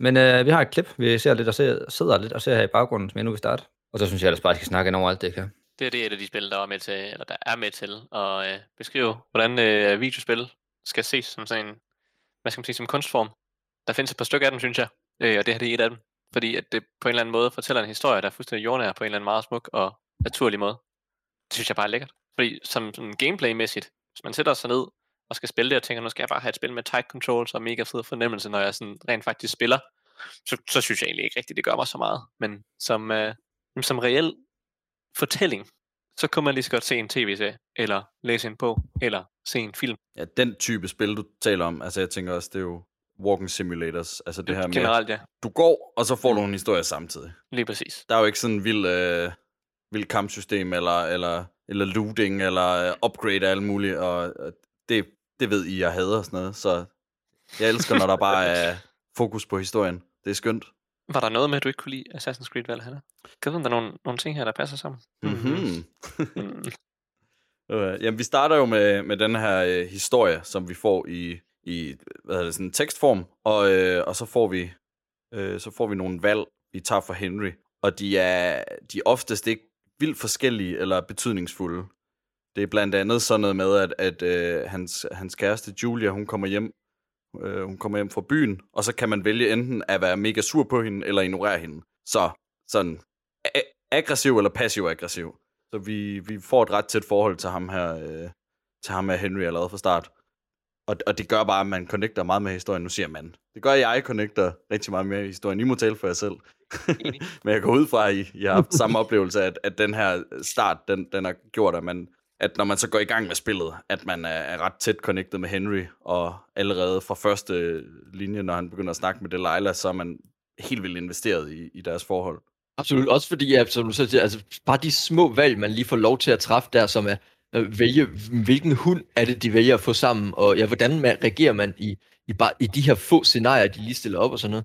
Men 0.00 0.16
øh, 0.16 0.46
vi 0.46 0.50
har 0.50 0.60
et 0.60 0.70
klip, 0.70 0.94
vi 0.98 1.18
ser 1.18 1.34
lidt 1.34 1.48
og 1.48 1.54
ser, 1.54 1.90
sidder 1.90 2.18
lidt 2.18 2.32
og 2.32 2.42
ser 2.42 2.54
her 2.56 2.62
i 2.62 2.66
baggrunden, 2.66 3.10
som 3.10 3.18
jeg 3.18 3.24
nu 3.24 3.30
vil 3.30 3.38
starte. 3.38 3.64
Og 3.92 3.98
så 3.98 4.06
synes 4.06 4.22
jeg 4.22 4.28
ellers 4.28 4.40
bare, 4.40 4.50
at 4.50 4.56
skal 4.56 4.66
snakke 4.68 4.88
ind 4.88 4.96
over 4.96 5.10
alt 5.10 5.20
det, 5.20 5.34
kan. 5.34 5.52
Det 5.78 5.86
er 5.86 5.90
det 5.90 6.06
et 6.06 6.12
af 6.12 6.18
de 6.18 6.26
spil, 6.26 6.50
der 6.50 6.58
er 6.62 6.66
med 6.66 6.78
til, 6.78 6.94
eller 6.94 7.24
der 7.24 7.36
er 7.46 7.56
med 7.56 7.70
til 7.70 8.00
at 8.12 8.52
øh, 8.54 8.60
beskrive, 8.78 9.16
hvordan 9.30 9.58
øh, 9.58 10.00
videospil 10.00 10.52
skal 10.84 11.04
ses 11.04 11.24
som 11.26 11.46
sådan 11.46 11.66
en, 11.66 11.74
hvad 12.42 12.52
skal 12.52 12.60
man 12.60 12.64
sige, 12.64 12.74
som 12.74 12.86
kunstform. 12.86 13.30
Der 13.86 13.92
findes 13.92 14.10
et 14.10 14.16
par 14.16 14.24
stykker 14.24 14.46
af 14.46 14.50
dem, 14.50 14.60
synes 14.60 14.78
jeg, 14.78 14.88
øh, 15.22 15.38
og 15.38 15.46
det 15.46 15.54
her 15.54 15.58
det 15.58 15.70
er 15.70 15.74
et 15.74 15.80
af 15.80 15.90
dem. 15.90 15.98
Fordi 16.32 16.56
at 16.56 16.64
det 16.72 16.84
på 17.00 17.08
en 17.08 17.10
eller 17.10 17.20
anden 17.22 17.32
måde 17.32 17.50
fortæller 17.50 17.80
en 17.82 17.88
historie, 17.88 18.20
der 18.20 18.26
er 18.26 18.30
fuldstændig 18.30 18.64
jordnær 18.64 18.92
på 18.92 19.04
en 19.04 19.06
eller 19.06 19.16
anden 19.18 19.24
meget 19.24 19.44
smuk 19.44 19.70
og 19.72 19.98
naturlig 20.20 20.58
måde. 20.58 20.76
Det 21.48 21.54
synes 21.54 21.68
jeg 21.70 21.76
bare 21.76 21.86
er 21.86 21.90
lækkert. 21.90 22.12
Fordi 22.38 22.58
som 22.64 22.94
sådan 22.94 23.14
gameplay-mæssigt, 23.22 23.90
hvis 24.20 24.24
man 24.24 24.34
sætter 24.34 24.54
sig 24.54 24.68
ned 24.68 24.84
og 25.30 25.36
skal 25.36 25.48
spille 25.48 25.70
det, 25.70 25.76
og 25.76 25.82
tænker, 25.82 26.02
nu 26.02 26.08
skal 26.08 26.22
jeg 26.22 26.28
bare 26.28 26.40
have 26.40 26.48
et 26.48 26.56
spil 26.56 26.72
med 26.72 26.82
tight 26.82 27.06
controls 27.10 27.54
og 27.54 27.62
mega 27.62 27.82
fed 27.82 28.02
fornemmelse, 28.04 28.48
når 28.48 28.58
jeg 28.60 28.74
sådan 28.74 28.96
rent 29.08 29.24
faktisk 29.24 29.52
spiller, 29.52 29.78
så, 30.46 30.56
så 30.70 30.80
synes 30.80 31.00
jeg 31.00 31.06
egentlig 31.06 31.24
ikke 31.24 31.38
rigtigt, 31.38 31.56
det 31.56 31.64
gør 31.64 31.76
mig 31.76 31.86
så 31.86 31.98
meget. 31.98 32.20
Men 32.40 32.64
som, 32.78 33.10
øh, 33.10 33.34
som 33.82 33.98
reel 33.98 34.34
fortælling, 35.16 35.68
så 36.18 36.28
kunne 36.28 36.44
man 36.44 36.54
lige 36.54 36.62
så 36.62 36.70
godt 36.70 36.84
se 36.84 36.96
en 36.96 37.08
tv-serie, 37.08 37.58
eller 37.76 38.02
læse 38.22 38.48
en 38.48 38.56
bog, 38.56 38.78
eller 39.02 39.24
se 39.48 39.58
en 39.58 39.74
film. 39.74 39.96
Ja, 40.16 40.24
den 40.36 40.56
type 40.56 40.88
spil, 40.88 41.16
du 41.16 41.24
taler 41.42 41.64
om, 41.64 41.82
altså 41.82 42.00
jeg 42.00 42.10
tænker 42.10 42.32
også, 42.32 42.50
det 42.52 42.58
er 42.58 42.62
jo 42.62 42.84
walking 43.24 43.50
simulators. 43.50 44.20
Altså 44.20 44.42
det 44.42 44.56
her 44.56 44.66
med, 44.66 44.74
Generelt, 44.74 45.08
ja. 45.08 45.18
du 45.42 45.48
går, 45.48 45.92
og 45.96 46.06
så 46.06 46.16
får 46.16 46.32
du 46.32 46.40
en 46.40 46.52
historie 46.52 46.84
samtidig. 46.84 47.32
Lige 47.52 47.64
præcis. 47.64 48.04
Der 48.08 48.14
er 48.14 48.18
jo 48.18 48.26
ikke 48.26 48.38
sådan 48.38 48.56
en 48.56 48.64
vild, 48.64 48.86
øh, 48.86 49.32
vild 49.90 50.04
kampsystem, 50.04 50.72
eller, 50.72 51.00
eller, 51.00 51.44
eller 51.68 51.84
looting, 51.84 52.42
eller 52.42 52.68
øh, 52.68 52.92
upgrade 53.04 53.46
af 53.46 53.50
alt 53.50 53.62
muligt, 53.62 53.96
og 53.96 54.34
det, 54.88 55.06
det 55.40 55.50
ved 55.50 55.66
I, 55.66 55.80
jeg 55.80 55.92
hader 55.92 56.22
sådan 56.22 56.40
noget, 56.40 56.56
så 56.56 56.84
jeg 57.60 57.68
elsker, 57.68 57.98
når 57.98 58.06
der 58.06 58.16
bare 58.16 58.46
er 58.56 58.76
fokus 59.16 59.46
på 59.46 59.58
historien. 59.58 60.02
Det 60.24 60.30
er 60.30 60.34
skønt. 60.34 60.64
Var 61.12 61.20
der 61.20 61.28
noget 61.28 61.50
med, 61.50 61.56
at 61.56 61.62
du 61.62 61.68
ikke 61.68 61.76
kunne 61.76 61.90
lide 61.90 62.04
Assassin's 62.14 62.44
Creed 62.44 62.64
Valhalla? 62.66 63.00
Kan 63.42 63.52
du 63.52 63.58
der 63.58 63.64
er 63.64 63.68
nogle, 63.68 63.92
nogle 64.04 64.18
ting 64.18 64.36
her, 64.36 64.44
der 64.44 64.52
passer 64.52 64.76
sammen? 64.76 65.00
Mm-hmm. 65.22 65.84
Mm. 67.70 67.76
Øh, 67.76 68.02
jamen, 68.02 68.18
vi 68.18 68.24
starter 68.24 68.56
jo 68.56 68.66
med, 68.66 69.02
med 69.02 69.16
den 69.16 69.36
her 69.36 69.64
øh, 69.64 69.86
historie, 69.86 70.40
som 70.42 70.68
vi 70.68 70.74
får 70.74 71.06
i, 71.06 71.40
i 71.62 71.94
hvad 72.24 72.34
hedder 72.34 72.44
det, 72.44 72.54
sådan 72.54 72.66
en 72.66 72.72
tekstform, 72.72 73.24
og, 73.44 73.72
øh, 73.72 74.04
og 74.06 74.16
så, 74.16 74.26
får 74.26 74.48
vi, 74.48 74.72
øh, 75.34 75.60
så 75.60 75.70
får 75.70 75.86
vi 75.86 75.94
nogle 75.94 76.22
valg, 76.22 76.44
vi 76.72 76.80
tager 76.80 77.00
for 77.00 77.12
Henry, 77.12 77.50
og 77.82 77.98
de 77.98 78.18
er, 78.18 78.64
de 78.92 78.98
er 78.98 79.02
oftest 79.04 79.46
ikke 79.46 79.69
vildt 80.00 80.18
forskellige 80.18 80.78
eller 80.78 81.00
betydningsfulde. 81.00 81.82
Det 82.56 82.62
er 82.62 82.66
blandt 82.66 82.94
andet 82.94 83.22
sådan 83.22 83.40
noget 83.40 83.56
med, 83.56 83.76
at, 83.76 83.94
at 83.98 84.22
øh, 84.22 84.70
hans, 84.70 85.06
hans 85.12 85.34
kæreste 85.34 85.74
Julia, 85.82 86.10
hun 86.10 86.26
kommer 86.26 86.46
hjem 86.46 86.72
øh, 87.42 87.64
hun 87.64 87.78
kommer 87.78 87.98
hjem 87.98 88.10
fra 88.10 88.20
byen, 88.28 88.60
og 88.72 88.84
så 88.84 88.94
kan 88.94 89.08
man 89.08 89.24
vælge 89.24 89.52
enten 89.52 89.82
at 89.88 90.00
være 90.00 90.16
mega 90.16 90.40
sur 90.40 90.64
på 90.64 90.82
hende, 90.82 91.06
eller 91.06 91.22
ignorere 91.22 91.58
hende. 91.58 91.82
Så 92.06 92.30
sådan 92.68 93.00
aggressiv 93.92 94.36
eller 94.36 94.50
passiv-aggressiv. 94.50 95.36
Så 95.74 95.78
vi, 95.78 96.18
vi 96.18 96.40
får 96.40 96.62
et 96.62 96.70
ret 96.70 96.86
tæt 96.86 97.04
forhold 97.04 97.36
til 97.36 97.50
ham 97.50 97.68
her, 97.68 97.94
øh, 97.94 98.30
til 98.84 98.92
ham 98.92 99.08
her 99.08 99.16
Henry 99.16 99.40
allerede 99.40 99.68
fra 99.68 99.78
start. 99.78 100.10
Og, 100.86 100.96
og 101.06 101.18
det 101.18 101.28
gør 101.28 101.44
bare, 101.44 101.60
at 101.60 101.66
man 101.66 101.88
connecter 101.88 102.22
meget 102.22 102.42
med 102.42 102.52
historien. 102.52 102.82
Nu 102.82 102.88
siger 102.88 103.08
man. 103.08 103.34
Det 103.54 103.62
gør, 103.62 103.70
at 103.70 103.80
jeg 103.80 104.02
connecter 104.04 104.52
rigtig 104.70 104.90
meget 104.90 105.06
med 105.06 105.26
historien. 105.26 105.60
I 105.60 105.64
må 105.64 105.74
tale 105.74 105.96
for 105.96 106.06
jer 106.06 106.14
selv. 106.14 106.36
Men 107.44 107.54
jeg 107.54 107.62
går 107.62 107.72
ud 107.72 107.86
fra, 107.86 108.08
at 108.08 108.14
I, 108.14 108.30
I 108.34 108.44
har 108.44 108.54
haft 108.54 108.74
samme 108.74 108.98
oplevelse, 108.98 109.42
at, 109.42 109.58
at 109.64 109.78
den 109.78 109.94
her 109.94 110.22
start, 110.42 110.78
den, 110.88 111.06
den 111.12 111.24
har 111.24 111.34
gjort, 111.52 111.74
at 111.74 111.84
man, 111.84 112.08
at 112.40 112.56
når 112.56 112.64
man 112.64 112.76
så 112.76 112.88
går 112.88 112.98
i 112.98 113.04
gang 113.04 113.26
med 113.26 113.34
spillet, 113.34 113.74
at 113.88 114.06
man 114.06 114.24
er, 114.24 114.28
er 114.28 114.58
ret 114.58 114.74
tæt 114.80 114.96
connected 115.02 115.38
med 115.38 115.48
Henry, 115.48 115.82
og 116.00 116.36
allerede 116.56 117.00
fra 117.00 117.14
første 117.14 117.84
linje, 118.12 118.42
når 118.42 118.54
han 118.54 118.70
begynder 118.70 118.90
at 118.90 118.96
snakke 118.96 119.20
med 119.20 119.30
Delilah, 119.30 119.74
så 119.74 119.88
er 119.88 119.92
man 119.92 120.18
helt 120.58 120.82
vildt 120.82 120.96
investeret 120.96 121.52
i, 121.52 121.70
i 121.74 121.80
deres 121.80 122.04
forhold. 122.04 122.40
Absolut, 122.78 123.08
også 123.08 123.28
fordi, 123.28 123.50
ja, 123.50 123.64
som 123.64 123.84
du 123.84 123.92
så 123.92 124.06
siger, 124.06 124.22
altså, 124.22 124.42
bare 124.66 124.78
de 124.82 124.92
små 124.92 125.34
valg, 125.34 125.58
man 125.58 125.70
lige 125.70 125.84
får 125.84 125.96
lov 125.96 126.18
til 126.18 126.30
at 126.30 126.38
træffe 126.38 126.68
der, 126.72 126.86
som 126.86 127.06
er 127.06 127.16
at 127.52 127.78
vælge, 127.78 128.06
hvilken 128.44 128.72
hund 128.72 129.04
er 129.16 129.24
det, 129.24 129.42
de 129.42 129.52
vælger 129.52 129.74
at 129.74 129.80
få 129.80 129.92
sammen, 129.92 130.34
og 130.36 130.56
ja, 130.56 130.66
hvordan 130.66 131.00
man, 131.00 131.16
reagerer 131.24 131.52
man 131.52 131.74
i, 131.78 131.96
i, 132.28 132.32
bare, 132.32 132.52
i 132.60 132.66
de 132.66 132.80
her 132.80 132.94
få 132.94 133.24
scenarier, 133.24 133.66
de 133.68 133.80
lige 133.80 133.94
stiller 133.94 134.18
op 134.18 134.32
og 134.32 134.38
sådan 134.38 134.50
noget. 134.50 134.64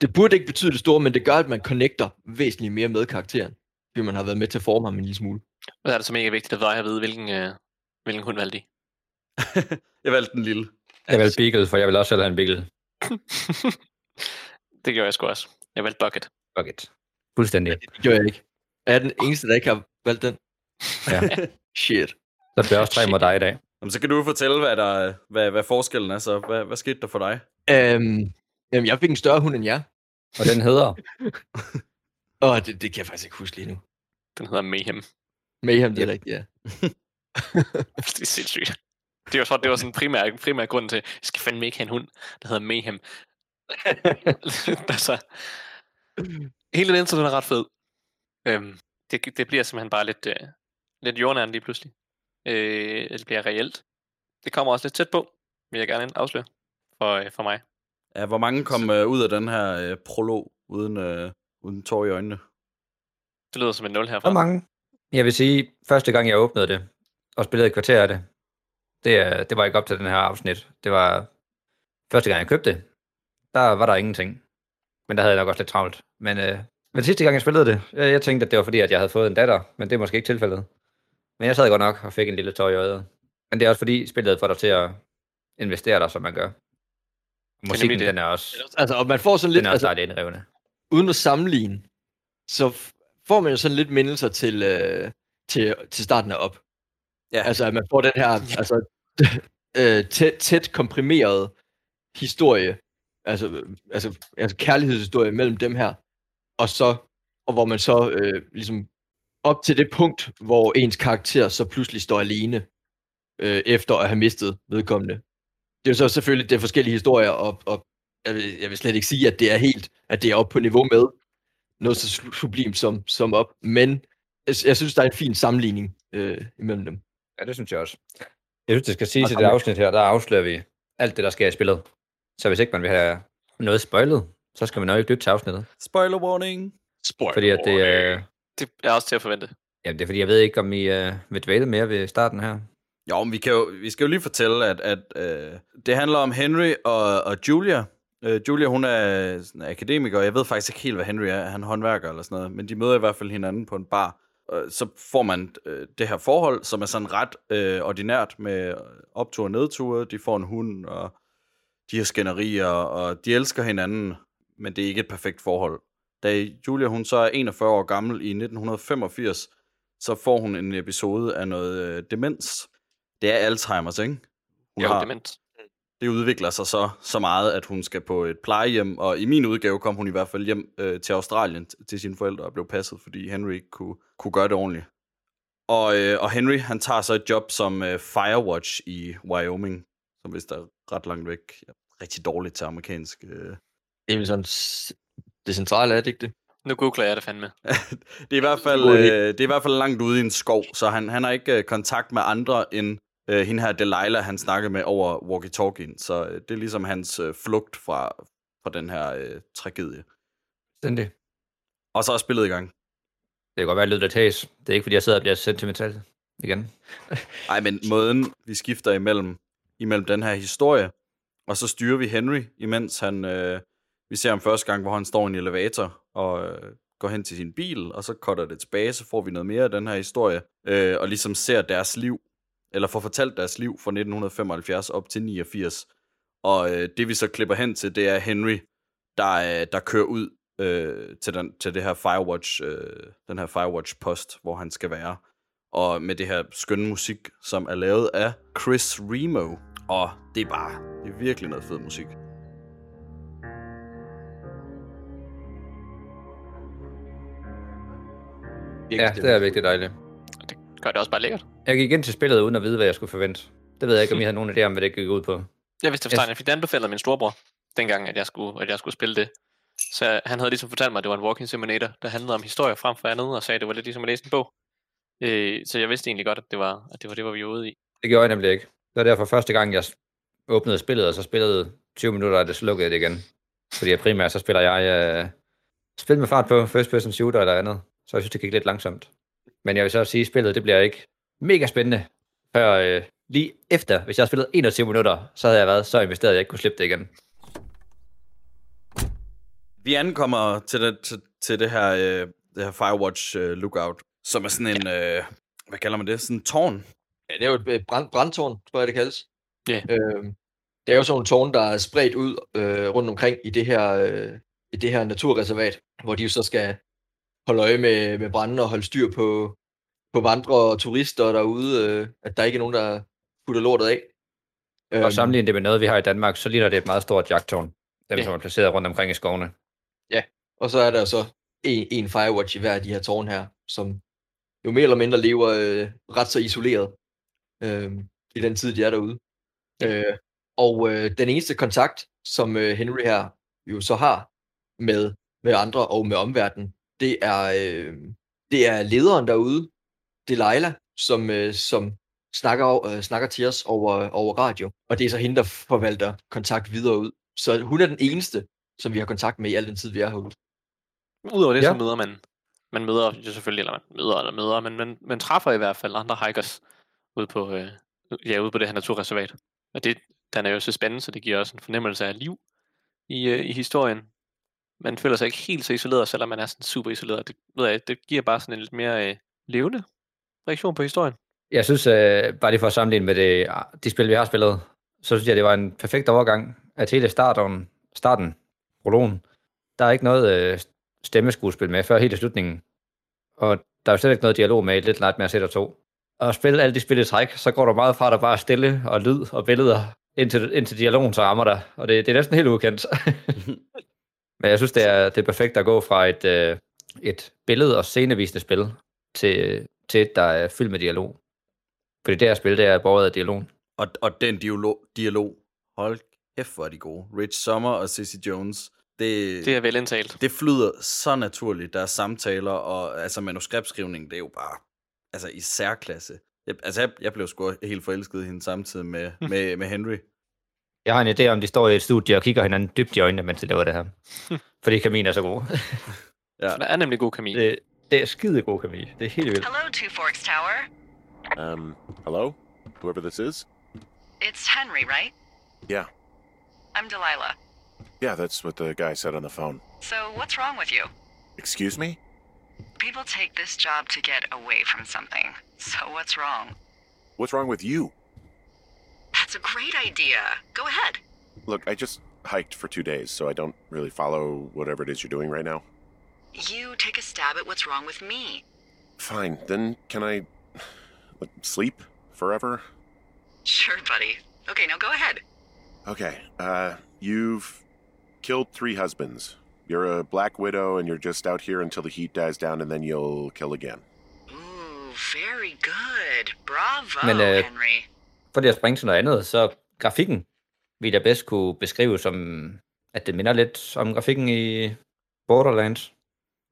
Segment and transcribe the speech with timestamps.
[0.00, 3.06] Det burde ikke betyde det store, men det gør, at man connecter væsentligt mere med
[3.06, 3.54] karakteren,
[3.90, 5.40] fordi man har været med til at forme ham en lille smule.
[5.84, 7.54] Og er det så mega vigtigt at dig at vide, hvilken, øh,
[8.04, 8.66] hvilken hund valgte I.
[10.04, 10.68] jeg valgte den lille.
[11.08, 12.56] Jeg valgte Beagle, for jeg vil også selv have en Beagle.
[14.84, 15.48] det gjorde jeg sgu også.
[15.76, 16.28] Jeg valgte Bucket.
[16.56, 16.90] Bucket.
[17.36, 17.76] Fuldstændig.
[17.80, 18.42] Det gjorde jeg ikke.
[18.86, 20.36] Jeg er den eneste, der ikke har valgt den.
[21.12, 21.46] Ja.
[21.82, 22.14] Shit.
[22.58, 23.58] Så bliver også tre mod dig i dag.
[23.82, 26.18] Jamen, så kan du fortælle, hvad, der, hvad, hvad forskellen er.
[26.18, 27.40] Så hvad, hvad skete der for dig?
[27.70, 28.32] Øhm,
[28.72, 29.80] jamen, jeg fik en større hund end jer.
[30.38, 30.88] Og den hedder?
[32.42, 33.78] Åh, oh, det, det kan jeg faktisk ikke huske lige nu.
[34.38, 35.02] Den hedder Mayhem.
[35.62, 36.44] Mayhem, det er rigtigt, ja.
[38.16, 38.80] det er sindssygt.
[39.32, 41.78] Det var, det var sådan en primær, primær grund til, at jeg skal fandme ikke
[41.78, 42.08] have en hund,
[42.42, 43.00] der hedder Mayhem.
[44.94, 45.14] altså,
[46.74, 47.64] hele den er ret fed.
[48.46, 48.78] Øhm,
[49.10, 50.48] det, det bliver simpelthen bare lidt, øh,
[51.02, 51.92] lidt jordnæren lige pludselig.
[52.46, 53.84] Øh, det bliver reelt.
[54.44, 55.32] Det kommer også lidt tæt på,
[55.70, 56.44] vil jeg gerne afsløre
[56.98, 57.60] for, øh, for mig.
[58.16, 62.04] Ja, hvor mange kom øh, ud af den her øh, prolog uden, øh, uden tår
[62.04, 62.38] i øjnene?
[63.54, 64.28] Det lyder som en nul herfra.
[64.30, 64.62] Hvor mange?
[65.12, 66.88] Jeg vil sige, første gang jeg åbnede det,
[67.36, 68.24] og spillede et kvarter af det,
[69.04, 70.68] det, det var ikke op til den her afsnit.
[70.84, 71.26] Det var
[72.12, 72.82] første gang jeg købte det,
[73.54, 74.42] der var der ingenting.
[75.08, 76.02] Men der havde jeg nok også lidt travlt.
[76.20, 76.58] Men, øh,
[76.94, 78.98] men sidste gang jeg spillede det, jeg, jeg tænkte, at det var fordi, at jeg
[78.98, 80.64] havde fået en datter, men det er måske ikke tilfældet.
[81.38, 83.06] Men jeg sad godt nok og fik en lille tår i øjet.
[83.50, 84.90] Men det er også fordi, spillet får dig til at
[85.58, 86.50] investere dig, som man gør.
[87.68, 88.72] Musikken, den er også...
[88.78, 89.60] Altså, og man får sådan lidt...
[89.62, 90.44] Den er også altså, indrevne.
[90.90, 91.82] Uden at sammenligne,
[92.50, 92.92] så
[93.26, 95.10] får man jo sådan lidt mindelser til, øh,
[95.48, 96.56] til, til starten af op.
[97.32, 97.42] Ja.
[97.42, 98.76] Altså, at man får den her altså,
[99.80, 101.50] øh, tæt, tæt komprimeret
[102.16, 102.78] historie,
[103.24, 105.94] altså, altså, altså kærlighedshistorie mellem dem her,
[106.58, 106.96] og så,
[107.46, 108.88] og hvor man så øh, ligesom
[109.44, 112.66] op til det punkt, hvor ens karakter så pludselig står alene,
[113.38, 115.20] øh, efter at have mistet vedkommende.
[115.84, 117.86] Det er jo så selvfølgelig det er forskellige historier, og, og
[118.26, 120.52] jeg, vil, jeg vil slet ikke sige, at det er helt, at det er oppe
[120.52, 121.04] på niveau med
[121.80, 123.90] noget så sublimt som, som op, men
[124.46, 127.00] jeg, jeg synes, der er en fin sammenligning øh, imellem dem.
[127.40, 127.96] Ja, det synes jeg også.
[128.68, 130.62] Jeg synes, det skal sige til det afsnit her, der afslører vi
[130.98, 131.82] alt det, der sker i spillet.
[132.40, 133.20] Så hvis ikke man vil have
[133.58, 135.64] noget spoilet, så skal man nok ikke lytte til afsnittet.
[135.80, 136.74] Spoiler warning.
[137.06, 138.18] Spoiler Fordi at det, warning.
[138.18, 138.22] øh,
[138.58, 139.48] det er også til at forvente.
[139.84, 142.40] Jamen, det er fordi, jeg ved ikke, om I øh, vil dvæle mere ved starten
[142.40, 142.58] her.
[143.10, 146.18] Jo, men vi, kan jo, vi skal jo lige fortælle, at, at øh, det handler
[146.18, 147.84] om Henry og, og Julia.
[148.24, 151.44] Øh, Julia, hun er sådan, akademiker, og jeg ved faktisk ikke helt, hvad Henry er.
[151.44, 153.84] Han er håndværker eller sådan noget, men de møder i hvert fald hinanden på en
[153.84, 154.20] bar.
[154.52, 158.68] Øh, så får man øh, det her forhold, som er sådan ret øh, ordinært med
[158.68, 158.74] øh,
[159.14, 160.04] optur og nedture.
[160.04, 161.12] De får en hund, og
[161.90, 164.14] de har skænderier, og de elsker hinanden,
[164.58, 165.80] men det er ikke et perfekt forhold.
[166.22, 169.48] Da Julia hun så er 41 år gammel i 1985,
[170.00, 172.68] så får hun en episode af noget øh, demens.
[173.22, 174.18] Det er Alzheimer's, ikke?
[174.76, 175.38] Hun Jo, har, dement.
[176.00, 179.46] det udvikler sig så, så meget, at hun skal på et plejehjem, og i min
[179.46, 182.52] udgave kom hun i hvert fald hjem øh, til Australien t- til sine forældre og
[182.52, 184.84] blev passet, fordi Henry ikke kunne, kunne gøre det ordentligt.
[185.68, 189.84] Og, øh, og Henry, han tager så et job som øh, Firewatch i Wyoming,
[190.22, 191.38] som vist er ret langt væk.
[191.68, 191.72] Ja,
[192.02, 193.24] rigtig dårligt til amerikansk.
[193.24, 193.56] Øh.
[194.08, 194.42] Det er sådan
[195.46, 196.32] det centrale, er det ikke det?
[196.66, 197.50] Nu googler jeg det fandme.
[198.30, 200.30] det, er i hvert fald, øh, det er i hvert fald langt ude i en
[200.30, 202.98] skov, så han, han har ikke øh, kontakt med andre end
[203.30, 205.98] øh, hende her Delilah, han snakker med over walkie-talkien.
[205.98, 208.08] Så øh, det er ligesom hans øh, flugt fra,
[208.62, 210.04] fra den her øh, tragedie.
[210.82, 211.10] Stændig.
[211.94, 212.66] Og så er spillet i gang.
[212.66, 214.50] Det kan godt være, at lydet er tages.
[214.60, 216.00] Det er ikke, fordi jeg sidder og bliver sentimental
[216.38, 216.70] igen.
[217.48, 219.36] Nej, men måden, vi skifter imellem,
[219.78, 220.90] imellem den her historie,
[221.46, 223.60] og så styrer vi Henry, imens han, øh,
[224.10, 227.24] vi ser ham første gang, hvor han står i en elevator og øh, går hen
[227.24, 229.86] til sin bil, og så cutter det tilbage, så får vi noget mere af den
[229.86, 232.20] her historie, øh, og ligesom ser deres liv,
[232.72, 235.86] eller får fortalt deres liv fra 1975 op til 89.
[236.42, 238.58] Og øh, det vi så klipper hen til, det er Henry,
[239.16, 243.46] der, øh, der kører ud øh, til, den, til det her Firewatch, øh, den her
[243.46, 245.16] Firewatch-post, hvor han skal være
[245.72, 249.56] og med det her skønne musik, som er lavet af Chris Remo.
[249.88, 250.72] Og det er bare,
[251.04, 252.06] det er virkelig noget fed musik.
[258.90, 259.92] Ja, det er virkelig dejligt.
[260.82, 261.44] Gør det også bare lækkert.
[261.66, 263.42] Jeg gik ind til spillet uden at vide, hvad jeg skulle forvente.
[263.80, 265.42] Det ved jeg ikke, om I har nogen idé om, hvad det gik ud på.
[265.82, 267.36] Jeg vidste jeg fik det anbefalet af min storebror,
[267.76, 269.30] dengang, at jeg skulle, at jeg skulle spille det.
[269.92, 272.42] Så han havde ligesom fortalt mig, at det var en walking simulator, der handlede om
[272.42, 274.52] historie frem for andet, og sagde, at det var lidt ligesom at læse en bog.
[275.22, 277.44] Øh, så jeg vidste egentlig godt, at det var, at det var det, var vi
[277.44, 277.74] var ude i.
[278.02, 278.64] Det gjorde jeg nemlig ikke.
[278.64, 279.84] Det var derfor første gang, jeg
[280.48, 283.18] åbnede spillet, og så spillede 20 minutter, og det slukkede det igen.
[283.74, 285.30] Fordi jeg primært så spiller jeg uh,
[286.00, 287.80] spil med fart på, first person shooter eller andet.
[288.06, 289.10] Så jeg synes, det gik lidt langsomt.
[289.64, 291.06] Men jeg vil så sige, at spillet det bliver ikke
[291.40, 292.06] mega spændende,
[292.56, 296.00] før uh, lige efter, hvis jeg har spillet 21 minutter, så havde jeg været så
[296.00, 297.08] investeret, at jeg ikke kunne slippe det igen.
[299.84, 304.44] Vi ankommer til det, til, til det her, øh, det her Firewatch øh, Lookout, som
[304.44, 305.22] er sådan en, øh,
[305.68, 306.84] hvad kalder man det, sådan en tårn.
[307.30, 309.26] Ja, det er jo et øh, brand, brandtårn, tror jeg, det kaldes.
[309.68, 309.82] Ja.
[309.90, 310.34] Øhm,
[310.86, 313.66] det er jo sådan nogle tårne, der er spredt ud øh, rundt omkring i det
[313.66, 314.32] her øh,
[314.72, 316.76] i det her naturreservat, hvor de jo så skal
[317.46, 319.56] holde øje med, med branden og holde styr på,
[320.14, 323.02] på vandre og turister derude, øh, at der ikke er nogen, der
[323.46, 324.02] putter lortet af.
[324.92, 327.02] Øhm, Og sammenligne det med noget, vi har i Danmark, så ligner det et meget
[327.02, 327.74] stort jagttårn.
[328.10, 328.24] Dem, Ja.
[328.24, 329.52] som er placeret rundt omkring i skovene.
[330.60, 331.20] Og så er der så
[331.64, 333.86] en, en Firewatch i hver af de her tårn her, som
[334.64, 335.84] jo mere eller mindre lever øh,
[336.16, 336.86] ret så isoleret
[337.64, 337.92] øh,
[338.34, 339.18] i den tid, de er derude.
[339.84, 340.16] Øh,
[340.56, 343.28] og øh, den eneste kontakt, som øh, Henry her
[343.70, 344.16] jo så har
[344.82, 347.96] med, med andre og med omverdenen, det er, øh,
[348.50, 349.70] det er lederen derude,
[350.28, 351.92] Delilah, som, øh, som
[352.34, 354.70] snakker, øh, snakker til os over, over radio.
[354.88, 357.10] Og det er så hende, der forvalter kontakt videre ud.
[357.36, 358.46] Så hun er den eneste,
[358.80, 360.34] som vi har kontakt med i al den tid, vi er herude.
[361.34, 361.68] Udover det, ja.
[361.68, 362.16] så møder man,
[362.72, 365.76] man møder jo selvfølgelig, eller man møder eller møder, men man, man træffer i hvert
[365.76, 366.60] fald andre hikers
[367.16, 367.68] ude på, øh,
[368.26, 369.34] ja, ude på det her naturreservat.
[369.74, 369.98] Og det,
[370.34, 372.36] den er jo så spændende, så det giver også en fornemmelse af liv
[373.08, 373.98] i, øh, i historien.
[374.80, 377.28] Man føler sig ikke helt så isoleret, selvom man er sådan super isoleret.
[377.28, 379.16] Det, ved jeg, det giver bare sådan en lidt mere øh,
[379.48, 379.82] levende
[380.48, 381.14] reaktion på historien.
[381.50, 383.46] Jeg synes, øh, bare lige for at sammenligne med det,
[383.84, 384.60] de spil, vi har spillet,
[385.02, 388.34] så synes jeg, det var en perfekt overgang at hele starten, starten
[388.82, 389.22] prologen.
[389.78, 390.58] Der er ikke noget øh,
[391.04, 392.62] stemmeskuespil med før helt i slutningen.
[393.36, 395.76] Og der er jo slet ikke noget dialog med i lidt Nightmare City 2.
[396.20, 398.18] Og at spille alle de spil i træk, så går du meget fra, at der
[398.18, 399.84] bare er stille og lyd og billeder,
[400.16, 401.60] indtil, indtil dialogen så rammer dig.
[401.76, 402.86] Og det, det er næsten helt ukendt.
[404.40, 406.56] Men jeg synes, det er, det er perfekt at gå fra et, øh,
[407.02, 408.72] et billede- og scenevisende spil
[409.14, 411.20] til, til et, der er fyldt med dialog.
[412.06, 413.50] Fordi det her spil, det er båret af dialogen.
[413.78, 415.36] Og, og den dialog, dialog,
[415.78, 415.98] hold
[416.38, 417.04] kæft, hvor er de gode.
[417.18, 420.16] Rich Sommer og Sissy Jones, det, Det er velindtalt.
[420.20, 421.72] det flyder så naturligt.
[421.72, 424.58] Der er samtaler, og altså manuskriptskrivning, det er jo bare
[425.12, 426.18] altså i særklasse.
[426.46, 429.96] Jeg, altså jeg, jeg blev sgu helt forelsket i hende samtidig med, med, med Henry.
[430.86, 433.00] Jeg har en idé om, de står i et studie og kigger hinanden dybt i
[433.00, 433.84] øjnene, mens de laver det her.
[434.64, 435.42] Fordi kemien er så god.
[436.42, 436.52] Ja.
[436.52, 437.34] For der er nemlig god kemi.
[437.34, 437.58] det,
[437.90, 438.92] det er skide god kemi.
[438.98, 439.44] Det er helt vildt.
[439.44, 440.56] Hello, Two Forks Tower.
[441.52, 442.34] Um, hello?
[442.82, 443.46] Whoever this is?
[444.22, 445.12] It's Henry, right?
[445.70, 445.84] Yeah.
[446.74, 447.34] I'm Delilah.
[448.02, 449.60] Yeah, that's what the guy said on the phone.
[449.80, 450.84] So, what's wrong with you?
[451.38, 451.98] Excuse me?
[452.78, 455.34] People take this job to get away from something.
[455.58, 456.54] So, what's wrong?
[457.16, 457.92] What's wrong with you?
[459.30, 460.18] That's a great idea.
[460.54, 460.98] Go ahead.
[461.46, 465.04] Look, I just hiked for two days, so I don't really follow whatever it is
[465.04, 465.62] you're doing right now.
[466.34, 468.42] You take a stab at what's wrong with me.
[468.98, 470.26] Fine, then can I
[471.20, 471.80] like, sleep
[472.12, 472.62] forever?
[473.44, 474.16] Sure, buddy.
[474.48, 475.20] Okay, now go ahead.
[475.86, 477.62] Okay, uh, you've
[478.22, 479.36] killed three husbands.
[479.68, 482.68] You're a black widow, and you're just out here until the heat dies down, and
[482.68, 483.78] then you'll kill again.
[484.32, 486.32] Ooh, very good.
[486.46, 487.86] Bravo, Men, Henry.
[488.34, 490.26] For det at springe til noget andet, så grafikken
[490.80, 492.14] vil jeg bedst kunne beskrive som,
[492.94, 494.74] at det minder lidt om grafikken i
[495.28, 495.94] Borderlands.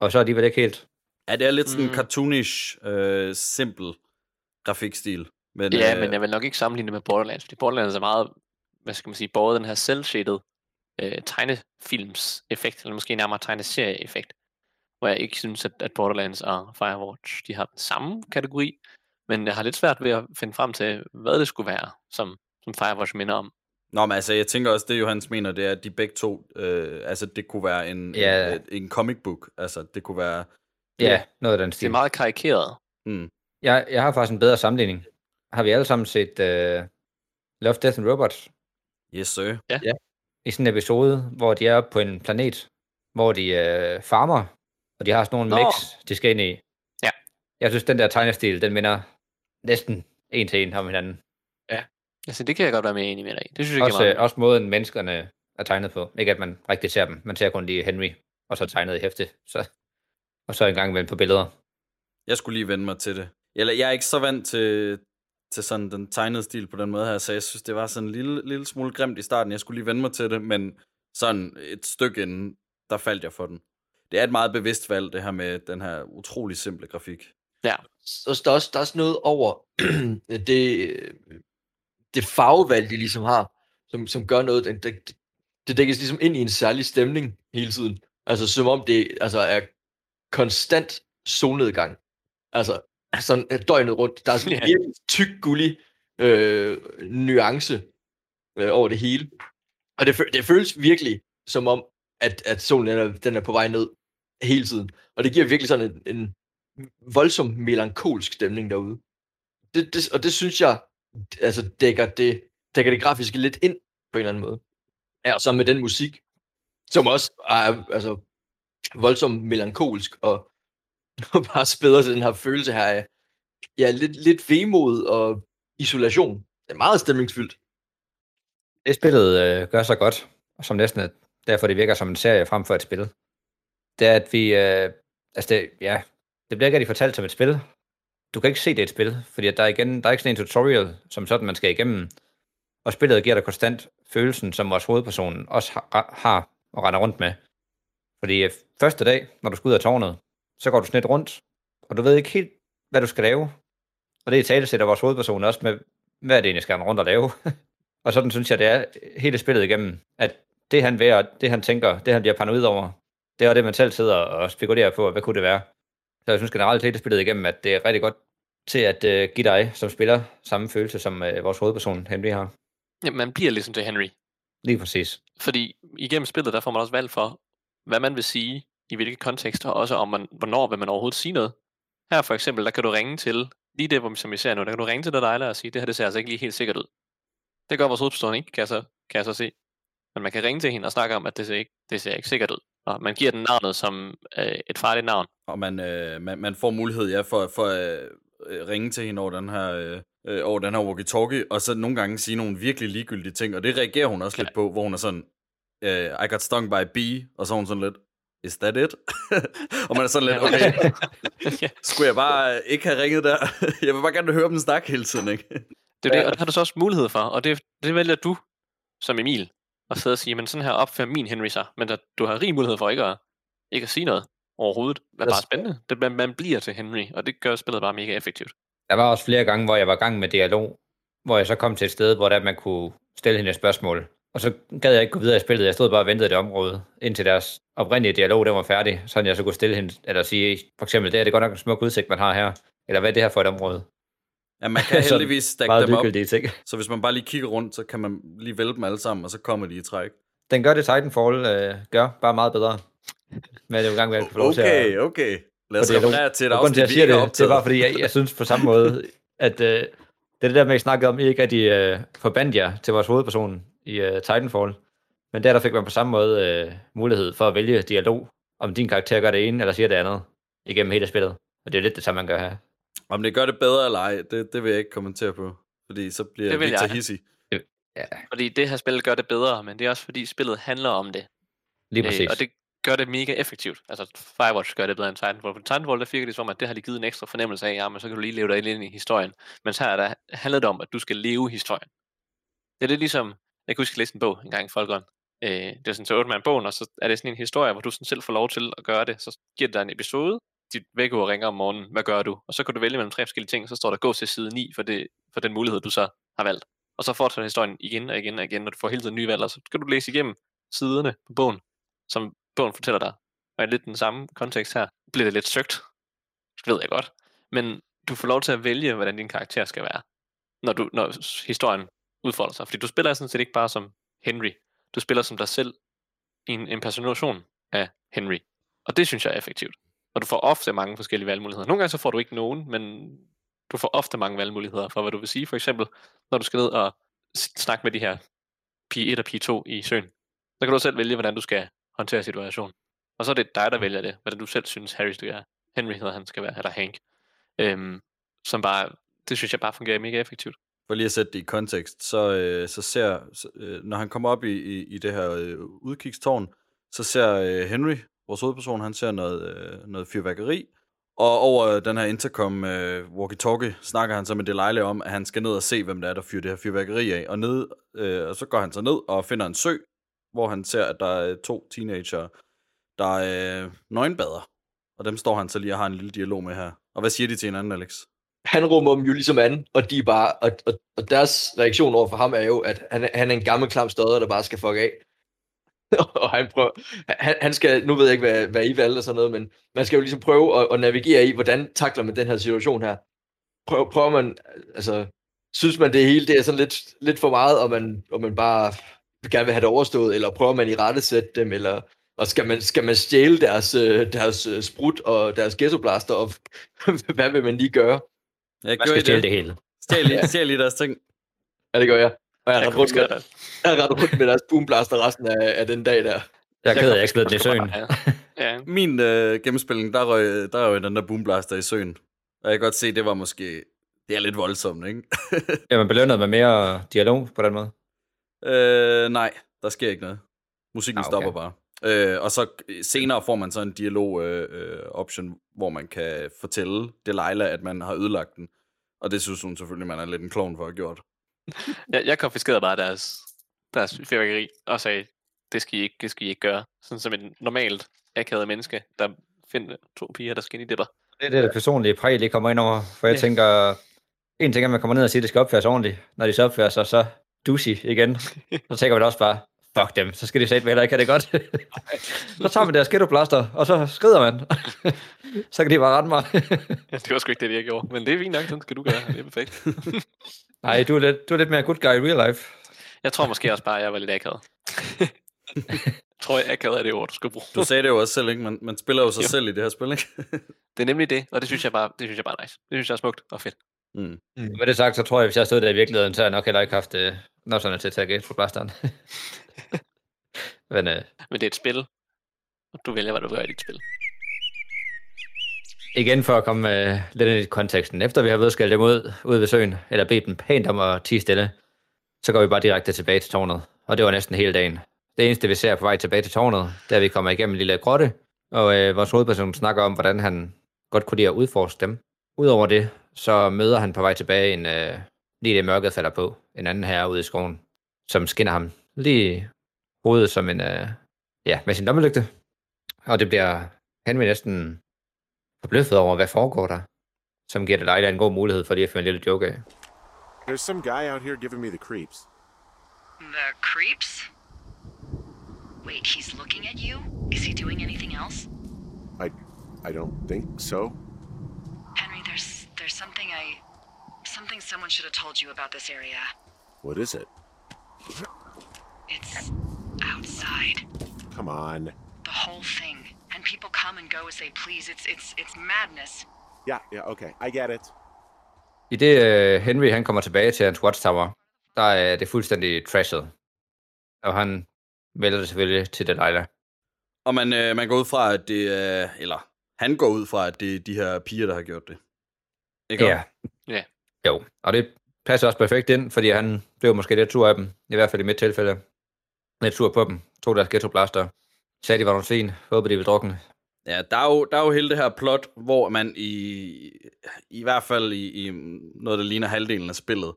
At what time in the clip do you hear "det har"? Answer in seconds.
216.31-216.47, 286.61-286.75